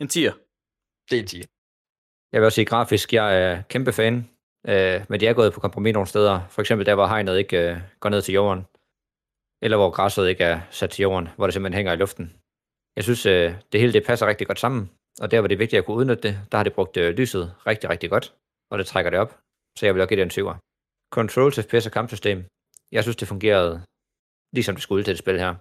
En 0.00 0.08
10'er 0.08 0.45
det 1.10 1.16
er 1.16 1.20
en 1.20 1.26
10. 1.26 1.42
Jeg 2.32 2.40
vil 2.40 2.44
også 2.44 2.54
sige 2.54 2.64
grafisk, 2.64 3.12
jeg 3.12 3.42
er 3.42 3.62
kæmpe 3.62 3.92
fan, 3.92 4.30
øh, 4.68 5.00
men 5.08 5.20
de 5.20 5.26
er 5.26 5.32
gået 5.32 5.52
på 5.52 5.60
kompromis 5.60 5.92
nogle 5.92 6.06
steder. 6.06 6.46
For 6.48 6.60
eksempel 6.62 6.86
der, 6.86 6.94
hvor 6.94 7.06
hegnet 7.06 7.38
ikke 7.38 7.70
øh, 7.70 7.76
går 8.00 8.08
ned 8.08 8.22
til 8.22 8.34
jorden, 8.34 8.66
eller 9.62 9.76
hvor 9.76 9.90
græsset 9.90 10.28
ikke 10.28 10.44
er 10.44 10.60
sat 10.70 10.90
til 10.90 11.02
jorden, 11.02 11.28
hvor 11.36 11.46
det 11.46 11.54
simpelthen 11.54 11.76
hænger 11.76 11.92
i 11.92 11.96
luften. 11.96 12.34
Jeg 12.96 13.04
synes, 13.04 13.26
øh, 13.26 13.54
det 13.72 13.80
hele 13.80 13.92
det 13.92 14.06
passer 14.06 14.26
rigtig 14.26 14.46
godt 14.46 14.60
sammen, 14.60 14.90
og 15.20 15.30
der, 15.30 15.40
hvor 15.40 15.48
det 15.48 15.54
er 15.54 15.64
vigtigt 15.64 15.78
at 15.78 15.84
kunne 15.84 15.96
udnytte 15.96 16.22
det, 16.28 16.40
der 16.50 16.58
har 16.58 16.64
det 16.64 16.72
brugt 16.72 16.96
øh, 16.96 17.14
lyset 17.14 17.54
rigtig, 17.66 17.90
rigtig 17.90 18.10
godt, 18.10 18.34
og 18.70 18.78
det 18.78 18.86
trækker 18.86 19.10
det 19.10 19.20
op, 19.20 19.38
så 19.78 19.86
jeg 19.86 19.94
vil 19.94 20.02
også 20.02 20.08
give 20.08 20.24
det 20.24 20.38
en 20.38 20.46
7'er. 20.46 20.56
Controls, 21.12 21.60
FPS 21.60 21.86
og 21.86 21.92
kampsystem. 21.92 22.44
Jeg 22.92 23.02
synes, 23.02 23.16
det 23.16 23.28
fungerede 23.28 23.82
ligesom 24.52 24.74
det 24.74 24.82
skulle 24.82 25.04
til 25.04 25.14
det 25.14 25.18
spil 25.18 25.38
her. 25.38 25.54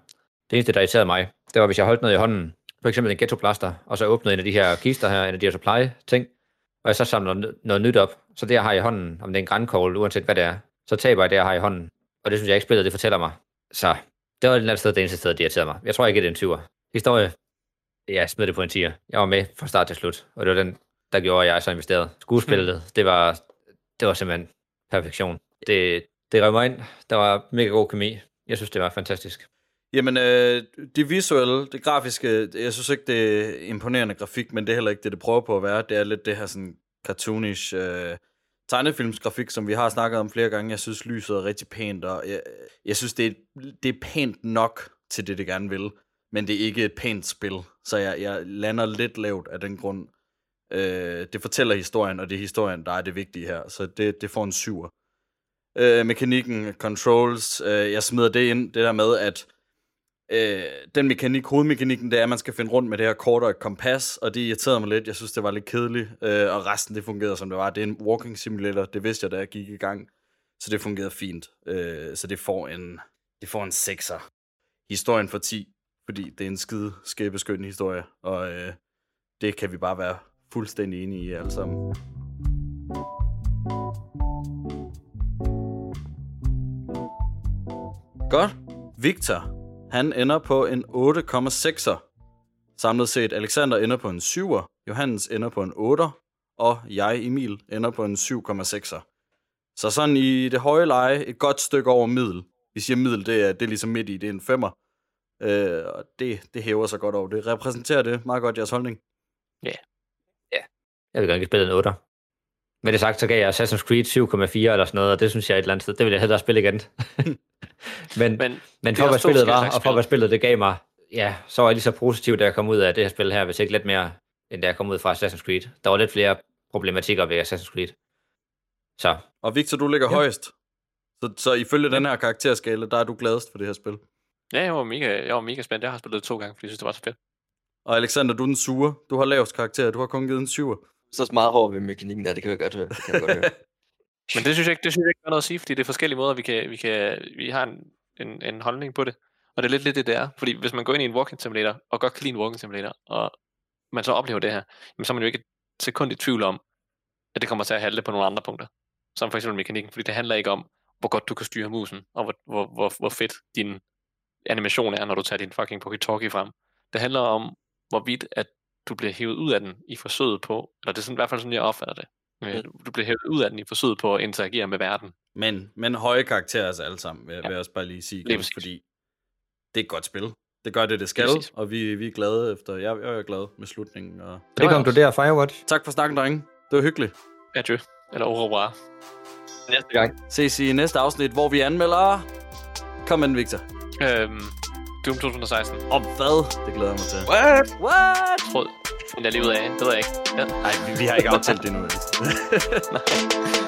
Det 0.50 0.58
eneste, 0.58 0.74
der 0.74 0.80
irriterede 0.80 1.06
mig, 1.06 1.32
det 1.54 1.60
var, 1.62 1.68
hvis 1.68 1.78
jeg 1.78 1.86
holdt 1.86 2.02
noget 2.02 2.16
i 2.16 2.18
hånden, 2.18 2.54
for 2.86 2.90
eksempel 2.90 3.12
en 3.12 3.18
ghetto 3.18 3.36
blaster, 3.36 3.74
og 3.86 3.98
så 3.98 4.06
åbnede 4.06 4.34
en 4.34 4.40
af 4.40 4.44
de 4.44 4.52
her 4.52 4.76
kister 4.76 5.10
her, 5.10 5.24
en 5.24 5.34
af 5.34 5.40
de 5.40 5.46
her 5.46 5.52
supply-ting, 5.52 6.28
og 6.84 6.88
jeg 6.88 6.96
så 6.96 7.06
samler 7.06 7.34
noget, 7.34 7.56
noget 7.64 7.82
nyt 7.82 7.98
op, 7.98 8.22
så 8.36 8.46
det, 8.46 8.54
jeg 8.54 8.64
har 8.64 8.74
i 8.74 8.80
hånden, 8.80 9.22
om 9.22 9.34
det 9.34 9.40
er 9.40 9.42
en 9.42 9.46
grænkogl, 9.46 9.98
uanset 9.98 10.24
hvad 10.24 10.36
det 10.36 10.44
er, 10.44 10.58
så 10.88 10.96
taber 10.96 11.24
jeg 11.24 11.30
det, 11.30 11.36
jeg 11.36 11.46
har 11.46 11.54
i 11.54 11.60
hånden. 11.60 11.92
Og 12.24 12.32
det 12.32 12.40
synes 12.40 12.48
jeg 12.48 12.56
ikke 12.56 12.64
spillet, 12.64 12.86
det 12.86 12.94
fortæller 12.94 13.18
mig. 13.18 13.32
Så 13.72 13.96
det 14.42 14.50
var 14.50 14.56
et 14.56 14.60
eller 14.60 14.72
andet 14.72 14.80
sted, 14.80 14.94
det 14.94 15.02
eneste 15.02 15.18
sted, 15.18 15.32
det 15.32 15.40
irriterede 15.40 15.66
mig. 15.66 15.80
Jeg 15.84 15.96
tror 15.96 16.06
ikke, 16.08 16.22
det 16.22 16.42
er 16.42 16.48
en 16.48 16.54
20'er. 16.54 16.62
Historie, 16.94 17.32
jeg 18.08 18.30
smed 18.30 18.48
det 18.48 18.56
på 18.56 18.62
en 18.62 18.70
10'er. 18.70 18.92
Jeg 19.10 19.20
var 19.20 19.26
med 19.26 19.46
fra 19.60 19.68
start 19.68 19.88
til 19.88 19.96
slut, 19.96 20.28
og 20.36 20.46
det 20.46 20.56
var 20.56 20.64
den 20.64 20.78
der 21.12 21.20
gjorde, 21.20 21.48
at 21.48 21.54
jeg 21.54 21.64
så 21.64 21.72
investerede. 21.72 22.10
Skuespillet, 22.20 22.84
det 22.96 23.06
var, 23.06 23.42
det 24.00 24.08
var 24.08 24.14
simpelthen 24.14 24.50
perfektion. 24.92 25.40
Det, 25.68 26.06
det 26.32 26.44
rev 26.44 26.52
mig 26.52 26.66
ind. 26.66 26.80
Der 27.10 27.16
var 27.16 27.46
mega 27.52 27.70
god 27.70 27.88
kemi. 27.88 28.20
Jeg 28.48 28.58
synes, 28.58 28.70
det 28.70 28.82
var 28.82 28.90
fantastisk. 28.90 29.48
Jamen, 29.94 30.18
øh, 30.18 30.64
det 30.96 31.10
visuelle, 31.10 31.68
det 31.68 31.84
grafiske, 31.84 32.50
jeg 32.54 32.74
synes 32.74 32.90
ikke, 32.90 33.04
det 33.08 33.46
er 33.46 33.70
imponerende 33.70 34.16
grafik, 34.16 34.54
men 34.54 34.68
det 34.68 34.74
er 34.74 34.76
heller 34.76 34.92
ikke 34.92 35.04
det, 35.04 35.12
det 35.12 35.20
prøver 35.20 35.42
på 35.42 35.58
at 35.58 35.64
være. 35.64 35.84
Det 35.90 35.98
er 35.98 36.04
lidt 36.04 36.26
det 36.26 36.38
her 36.38 36.46
sådan 36.46 36.76
cartoonish 37.06 37.76
øh, 37.76 38.18
tegnefilmsgrafik, 38.70 39.50
som 39.50 39.68
vi 39.68 39.74
har 39.74 39.90
snakket 39.90 40.20
om 40.20 40.30
flere 40.30 40.50
gange. 40.50 40.72
Jeg 40.72 40.80
synes, 40.80 41.06
lyset 41.06 41.36
er 41.36 41.44
rigtig 41.44 41.68
pænt, 41.68 42.06
og 42.06 42.24
jeg, 42.28 42.42
jeg 42.86 42.98
synes, 42.98 43.14
det 43.14 43.26
er, 43.26 43.34
det 43.84 43.90
er 43.90 44.00
pænt 44.02 44.44
nok 44.44 44.90
til 45.10 45.28
det, 45.28 45.38
det 45.38 45.48
gerne 45.48 45.70
vil. 45.70 45.92
Men 46.32 46.48
det 46.48 46.56
er 46.56 46.60
ikke 46.60 46.86
et 46.86 46.94
pænt 46.98 47.26
spil, 47.26 47.60
så 47.86 47.98
jeg, 47.98 48.22
jeg 48.22 48.44
lander 48.46 48.86
lidt 48.86 49.18
lavt 49.18 49.48
af 49.48 49.60
den 49.60 49.78
grund. 49.78 50.08
Øh, 50.74 51.28
det 51.34 51.42
fortæller 51.42 51.76
historien, 51.76 52.20
og 52.20 52.30
det 52.30 52.36
er 52.36 52.40
historien, 52.40 52.86
der 52.86 52.92
er 52.92 53.02
det 53.02 53.16
vigtige 53.16 53.48
her, 53.48 53.70
så 53.70 53.86
det, 53.86 54.22
det 54.22 54.32
får 54.32 54.44
en 54.44 54.52
syver. 54.52 54.90
Øh, 55.78 56.06
mekanikken, 56.06 56.74
controls, 56.74 57.62
øh, 57.62 57.92
jeg 57.92 58.04
smider 58.04 58.30
det 58.30 58.50
ind, 58.50 58.74
det 58.74 58.84
der 58.84 58.92
med, 58.92 59.18
at 59.18 59.48
øh, 60.32 60.64
den 60.96 61.08
mekanik, 61.08 61.46
hovedmekanikken, 61.46 62.12
det 62.12 62.20
er, 62.20 62.24
at 62.24 62.30
man 62.30 62.38
skal 62.38 62.54
finde 62.54 62.72
rundt 62.72 62.90
med 62.90 62.98
det 62.98 63.06
her 63.06 63.14
kort 63.14 63.44
og 63.44 63.50
et 63.50 63.60
kompas, 63.60 64.18
og 64.18 64.34
det 64.34 64.42
irriterede 64.42 64.80
mig 64.80 64.90
lidt. 64.90 65.08
Jeg 65.08 65.16
synes, 65.16 65.32
det 65.32 65.44
var 65.44 65.52
lidt 65.52 65.66
kedeligt, 65.66 66.10
øh, 66.22 66.56
og 66.56 66.66
resten, 66.66 66.96
det 66.96 67.04
fungerede, 67.04 67.38
som 67.38 67.50
det 67.50 67.58
var. 67.58 67.70
Det 67.70 67.84
er 67.84 67.88
en 67.88 67.98
walking 68.02 68.38
simulator, 68.38 68.86
det 68.86 69.04
vidste 69.04 69.24
jeg, 69.24 69.32
da 69.32 69.38
jeg 69.38 69.48
gik 69.48 69.70
i 69.70 69.78
gang, 69.78 70.10
så 70.60 70.70
det 70.72 70.82
fungerede 70.82 71.12
fint. 71.12 71.50
Øh, 71.68 72.16
så 72.16 72.28
det 72.28 72.40
får 72.40 72.68
en, 72.68 73.00
det 73.42 73.50
får 73.50 73.64
en 73.64 73.70
6'er. 73.70 74.22
Historien 74.90 75.28
for 75.28 75.38
10, 75.38 75.68
fordi 76.10 76.30
det 76.30 76.42
er 76.42 76.50
en 76.50 76.58
skide 76.58 76.94
skæbeskøn 77.04 77.64
historie, 77.64 78.04
og 78.24 78.52
øh, 78.52 78.74
det 79.42 79.56
kan 79.56 79.72
vi 79.72 79.78
bare 79.78 79.98
være 79.98 80.18
fuldstændig 80.54 81.04
enige 81.04 81.24
i 81.24 81.34
alle 81.34 81.52
sammen. 81.52 81.96
Godt. 88.30 88.56
Victor, 88.98 89.55
han 89.92 90.14
ender 90.14 90.40
på 90.40 90.66
en 90.66 90.86
8,6'er. 90.86 91.98
Samlet 92.78 93.10
set, 93.10 93.34
Alexander 93.34 93.78
ender 93.78 93.98
på 93.98 94.10
en 94.10 94.18
7'er, 94.18 94.84
Johannes 94.88 95.28
ender 95.28 95.50
på 95.50 95.64
en 95.64 95.74
8'er, 95.74 96.10
og 96.58 96.80
jeg, 96.90 97.26
Emil, 97.26 97.64
ender 97.70 97.92
på 97.92 98.06
en 98.06 98.14
7,6'er. 98.14 99.02
Så 99.76 99.90
sådan 99.92 100.18
i 100.18 100.50
det 100.50 100.60
høje 100.60 100.86
leje, 100.86 101.24
et 101.24 101.40
godt 101.40 101.62
stykke 101.62 101.92
over 101.92 102.08
middel. 102.08 102.44
Vi 102.74 102.80
siger 102.80 102.98
middel, 102.98 103.26
det 103.26 103.44
er, 103.44 103.54
det 103.54 103.62
er 103.62 103.68
ligesom 103.68 103.90
midt 103.90 104.10
i, 104.10 104.18
det 104.18 104.30
er 104.30 104.34
en 104.34 104.40
5'er. 104.40 104.72
Øh, 105.42 105.86
og 105.96 106.04
det, 106.20 106.50
det 106.54 106.64
hæver 106.64 106.88
sig 106.88 107.00
godt 107.00 107.16
over. 107.16 107.28
Det 107.28 107.48
repræsenterer 107.48 108.02
det 108.02 108.26
meget 108.26 108.42
godt 108.42 108.58
jeres 108.58 108.70
holdning. 108.70 109.00
Ja. 109.64 109.68
Yeah. 109.68 109.78
Ja. 110.52 110.58
Yeah. 110.58 110.68
Jeg 111.14 111.22
vil 111.22 111.30
gerne 111.30 111.46
spille 111.46 111.66
en 111.66 111.86
8'er. 111.86 112.05
Med 112.86 112.92
det 112.94 113.00
sagt, 113.00 113.20
så 113.20 113.28
gav 113.28 113.40
jeg 113.40 113.50
Assassin's 113.50 113.88
Creed 113.88 114.06
7,4 114.06 114.58
eller 114.58 114.86
sådan 114.86 114.98
noget, 114.98 115.12
og 115.12 115.20
det 115.20 115.30
synes 115.30 115.50
jeg 115.50 115.56
et 115.58 115.62
eller 115.62 115.74
andet 115.74 115.84
sted, 115.84 115.94
det 115.94 116.06
vil 116.06 116.12
jeg 116.12 116.20
hellere 116.20 116.40
spille 116.40 116.62
igen. 116.62 116.82
men, 118.22 118.38
men, 118.38 118.62
men 118.84 118.96
for 118.96 119.08
hvad 119.08 119.20
spillet 119.20 119.48
var, 119.48 119.72
og 119.76 119.84
for 119.84 119.94
hvad 119.94 120.04
spillet 120.04 120.32
det 120.32 120.42
gav 120.42 120.58
mig, 120.58 120.76
ja, 121.12 121.36
så 121.48 121.62
var 121.62 121.70
jeg 121.70 121.76
lige 121.76 121.84
så 121.84 121.92
positiv, 121.92 122.38
da 122.38 122.44
jeg 122.44 122.54
kom 122.56 122.70
ud 122.70 122.78
af 122.78 122.94
det 122.94 123.04
her 123.04 123.10
spil 123.10 123.32
her, 123.32 123.46
hvis 123.46 123.60
ikke 123.60 123.72
lidt 123.72 123.86
mere, 123.86 124.12
end 124.52 124.62
da 124.62 124.68
jeg 124.68 124.78
kom 124.78 124.90
ud 124.90 125.00
fra 125.00 125.14
Assassin's 125.14 125.44
Creed. 125.46 125.62
Der 125.84 125.90
var 125.90 125.98
lidt 125.98 126.12
flere 126.12 126.36
problematikker 126.72 127.26
ved 127.26 127.42
Assassin's 127.42 127.72
Creed. 127.74 127.88
Så. 129.02 129.18
Og 129.44 129.56
Victor, 129.56 129.78
du 129.78 129.88
ligger 129.88 130.08
ja. 130.10 130.16
højst. 130.16 130.44
Så, 131.24 131.34
så 131.38 131.54
ifølge 131.54 131.92
den 131.92 132.06
her 132.06 132.16
karakterskala, 132.16 132.86
der 132.86 132.98
er 132.98 133.04
du 133.04 133.16
gladest 133.20 133.52
for 133.52 133.58
det 133.58 133.68
her 133.68 133.74
spil. 133.74 133.98
Ja, 134.54 134.62
jeg 134.62 134.76
var 134.76 134.84
mega, 134.84 135.26
jeg 135.28 135.36
var 135.36 135.42
mega 135.42 135.62
spændt. 135.62 135.84
Jeg 135.84 135.92
har 135.92 135.98
spillet 135.98 136.22
det 136.22 136.28
to 136.28 136.38
gange, 136.38 136.56
fordi 136.56 136.66
jeg 136.66 136.70
synes, 136.70 136.80
det 136.80 136.86
var 136.86 136.92
så 136.92 137.02
fedt. 137.04 137.18
Og 137.86 137.98
Alexander, 137.98 138.34
du 138.36 138.44
er 138.44 138.48
den 138.48 138.56
sure. 138.56 138.94
Du 139.10 139.18
har 139.18 139.26
lavest 139.26 139.56
karakter. 139.56 139.92
Du 139.92 140.00
har 140.00 140.08
kun 140.08 140.28
givet 140.28 140.40
en 140.40 140.48
syver. 140.48 140.76
Så 141.12 141.30
meget 141.34 141.52
hård 141.52 141.72
ved 141.72 141.80
mekanikken 141.80 142.26
der, 142.26 142.34
det 142.34 142.44
kan 142.44 142.50
jeg 142.50 142.60
godt 142.60 142.76
høre. 142.76 142.90
Det 142.90 143.04
kan 143.06 143.14
jeg 143.14 143.22
godt 143.22 143.34
høre. 143.34 143.52
Men 144.36 144.44
det 144.44 144.54
synes 144.54 144.68
jeg 144.68 144.72
ikke, 144.72 144.84
det 144.84 144.92
synes 144.92 145.04
jeg 145.04 145.10
ikke 145.10 145.22
er 145.26 145.30
noget 145.30 145.42
at 145.42 145.44
sige, 145.44 145.60
fordi 145.60 145.74
det 145.74 145.80
er 145.80 145.86
forskellige 145.86 146.18
måder, 146.18 146.34
vi 146.34 146.42
kan, 146.42 146.70
vi 146.70 146.76
kan, 146.76 147.22
vi 147.38 147.50
har 147.50 147.64
en, 147.64 147.78
en, 148.20 148.42
en 148.42 148.62
holdning 148.62 148.94
på 148.94 149.04
det. 149.04 149.16
Og 149.56 149.64
det 149.64 149.70
er 149.70 149.72
lidt 149.72 149.84
lidt 149.84 149.96
det, 149.96 150.08
det 150.08 150.16
er. 150.16 150.30
Fordi 150.38 150.60
hvis 150.60 150.74
man 150.74 150.84
går 150.84 150.94
ind 150.94 151.04
i 151.04 151.06
en 151.06 151.16
walking 151.16 151.42
simulator, 151.42 151.82
og 151.92 152.00
godt 152.00 152.14
kan 152.14 152.24
lide 152.24 152.34
en 152.34 152.42
walking 152.42 152.60
simulator, 152.60 152.94
og 153.06 153.32
man 153.92 154.04
så 154.04 154.12
oplever 154.12 154.40
det 154.40 154.52
her, 154.52 154.64
jamen 154.98 155.06
så 155.06 155.14
er 155.14 155.16
man 155.16 155.24
jo 155.24 155.28
ikke 155.28 155.40
et 155.40 155.46
sekund 155.80 156.12
i 156.12 156.16
tvivl 156.16 156.44
om, 156.44 156.62
at 157.36 157.42
det 157.42 157.50
kommer 157.50 157.64
til 157.64 157.74
at 157.74 157.82
handle 157.82 158.02
på 158.02 158.12
nogle 158.12 158.26
andre 158.26 158.44
punkter. 158.44 158.68
Som 159.18 159.32
for 159.32 159.38
eksempel 159.38 159.56
mekanikken, 159.56 159.92
fordi 159.92 160.04
det 160.04 160.14
handler 160.14 160.36
ikke 160.36 160.52
om, 160.52 160.70
hvor 161.00 161.10
godt 161.10 161.30
du 161.30 161.34
kan 161.36 161.46
styre 161.46 161.70
musen, 161.70 162.06
og 162.14 162.24
hvor, 162.24 162.34
hvor, 162.46 162.68
hvor, 162.74 162.94
hvor 163.00 163.10
fedt 163.10 163.34
din 163.56 163.80
animation 164.46 164.94
er, 164.94 165.06
når 165.06 165.16
du 165.16 165.22
tager 165.22 165.38
din 165.38 165.52
fucking 165.52 165.82
pokey-talkie 165.86 166.30
frem. 166.30 166.50
Det 166.94 167.02
handler 167.02 167.20
om, 167.20 167.56
hvorvidt 167.90 168.28
at 168.32 168.48
du 168.90 168.96
bliver 168.96 169.14
hævet 169.14 169.36
ud 169.36 169.52
af 169.52 169.60
den 169.60 169.74
i 169.90 169.96
forsøget 169.96 170.42
på, 170.42 170.70
eller 170.84 170.94
det 170.94 170.98
er 170.98 171.04
sådan, 171.04 171.16
i 171.16 171.16
hvert 171.16 171.30
fald 171.30 171.42
sådan, 171.42 171.54
jeg 171.54 171.62
opfatter 171.62 171.94
det. 171.94 172.06
Du 172.86 172.92
bliver 172.92 173.06
hævet 173.06 173.26
ud 173.30 173.42
af 173.44 173.50
den 173.50 173.60
i 173.60 173.64
forsøget 173.68 173.98
på 173.98 174.16
at 174.16 174.22
interagere 174.22 174.68
med 174.68 174.78
verden. 174.78 175.12
Men, 175.36 175.72
men 175.76 175.96
høje 175.96 176.24
karakterer 176.24 176.68
altså 176.68 176.84
alle 176.84 177.00
sammen, 177.00 177.28
vil, 177.28 177.34
ja. 177.34 177.42
vil 177.42 177.50
jeg 177.50 177.60
også 177.60 177.72
bare 177.72 177.86
lige 177.86 178.02
sige, 178.02 178.24
lige 178.28 178.44
fordi 178.54 178.82
det 179.76 179.82
er 179.82 179.84
et 179.84 179.90
godt 179.90 180.06
spil. 180.06 180.32
Det 180.66 180.74
gør 180.74 180.86
det, 180.86 181.00
det 181.00 181.10
skal, 181.10 181.28
Præcis. 181.28 181.52
og 181.54 181.72
vi, 181.72 181.96
vi 181.96 182.08
er 182.08 182.12
glade 182.12 182.54
efter, 182.54 182.76
jeg, 182.76 182.98
jeg 183.04 183.18
er 183.18 183.24
glad 183.24 183.48
med 183.60 183.68
slutningen. 183.68 184.22
Og... 184.22 184.40
Det 184.58 184.70
konkluderer 184.70 185.12
Firewatch. 185.12 185.66
Tak 185.66 185.86
for 185.86 185.92
snakken, 185.92 186.18
drenge. 186.18 186.44
Det 186.72 186.78
var 186.78 186.82
hyggeligt. 186.84 187.14
Adieu. 187.56 187.78
Eller 188.14 188.26
au 188.26 188.46
revoir. 188.46 188.78
Næste 189.70 189.90
gang. 189.90 190.20
Ses 190.30 190.60
i 190.60 190.74
næste 190.74 191.00
afsnit, 191.00 191.32
hvor 191.32 191.50
vi 191.50 191.60
anmelder... 191.60 192.20
Kom 193.08 193.20
med 193.20 193.28
den, 193.28 193.38
Victor. 193.38 193.60
Øhm, 194.02 194.42
Doom 195.06 195.18
2016. 195.18 195.78
Om 195.92 196.02
hvad? 196.02 196.66
Det 196.66 196.74
glæder 196.74 196.92
jeg 196.92 197.00
mig 197.00 197.08
til. 197.10 197.20
What? 197.30 197.68
What? 197.82 198.40
Tråd. 198.52 198.68
Find 199.14 199.26
jeg 199.26 199.32
lige 199.32 199.44
ud 199.44 199.50
af. 199.50 199.70
Det 199.80 199.82
ved 199.82 199.94
jeg 199.94 199.98
ikke. 199.98 200.10
Ja. 200.38 200.46
Nej, 200.46 200.72
vi, 200.88 200.98
vi 201.00 201.06
har 201.06 201.16
ikke 201.16 201.30
aftalt 201.30 201.64
det 201.64 201.74
nu. 201.74 201.80
Nej. 202.96 203.65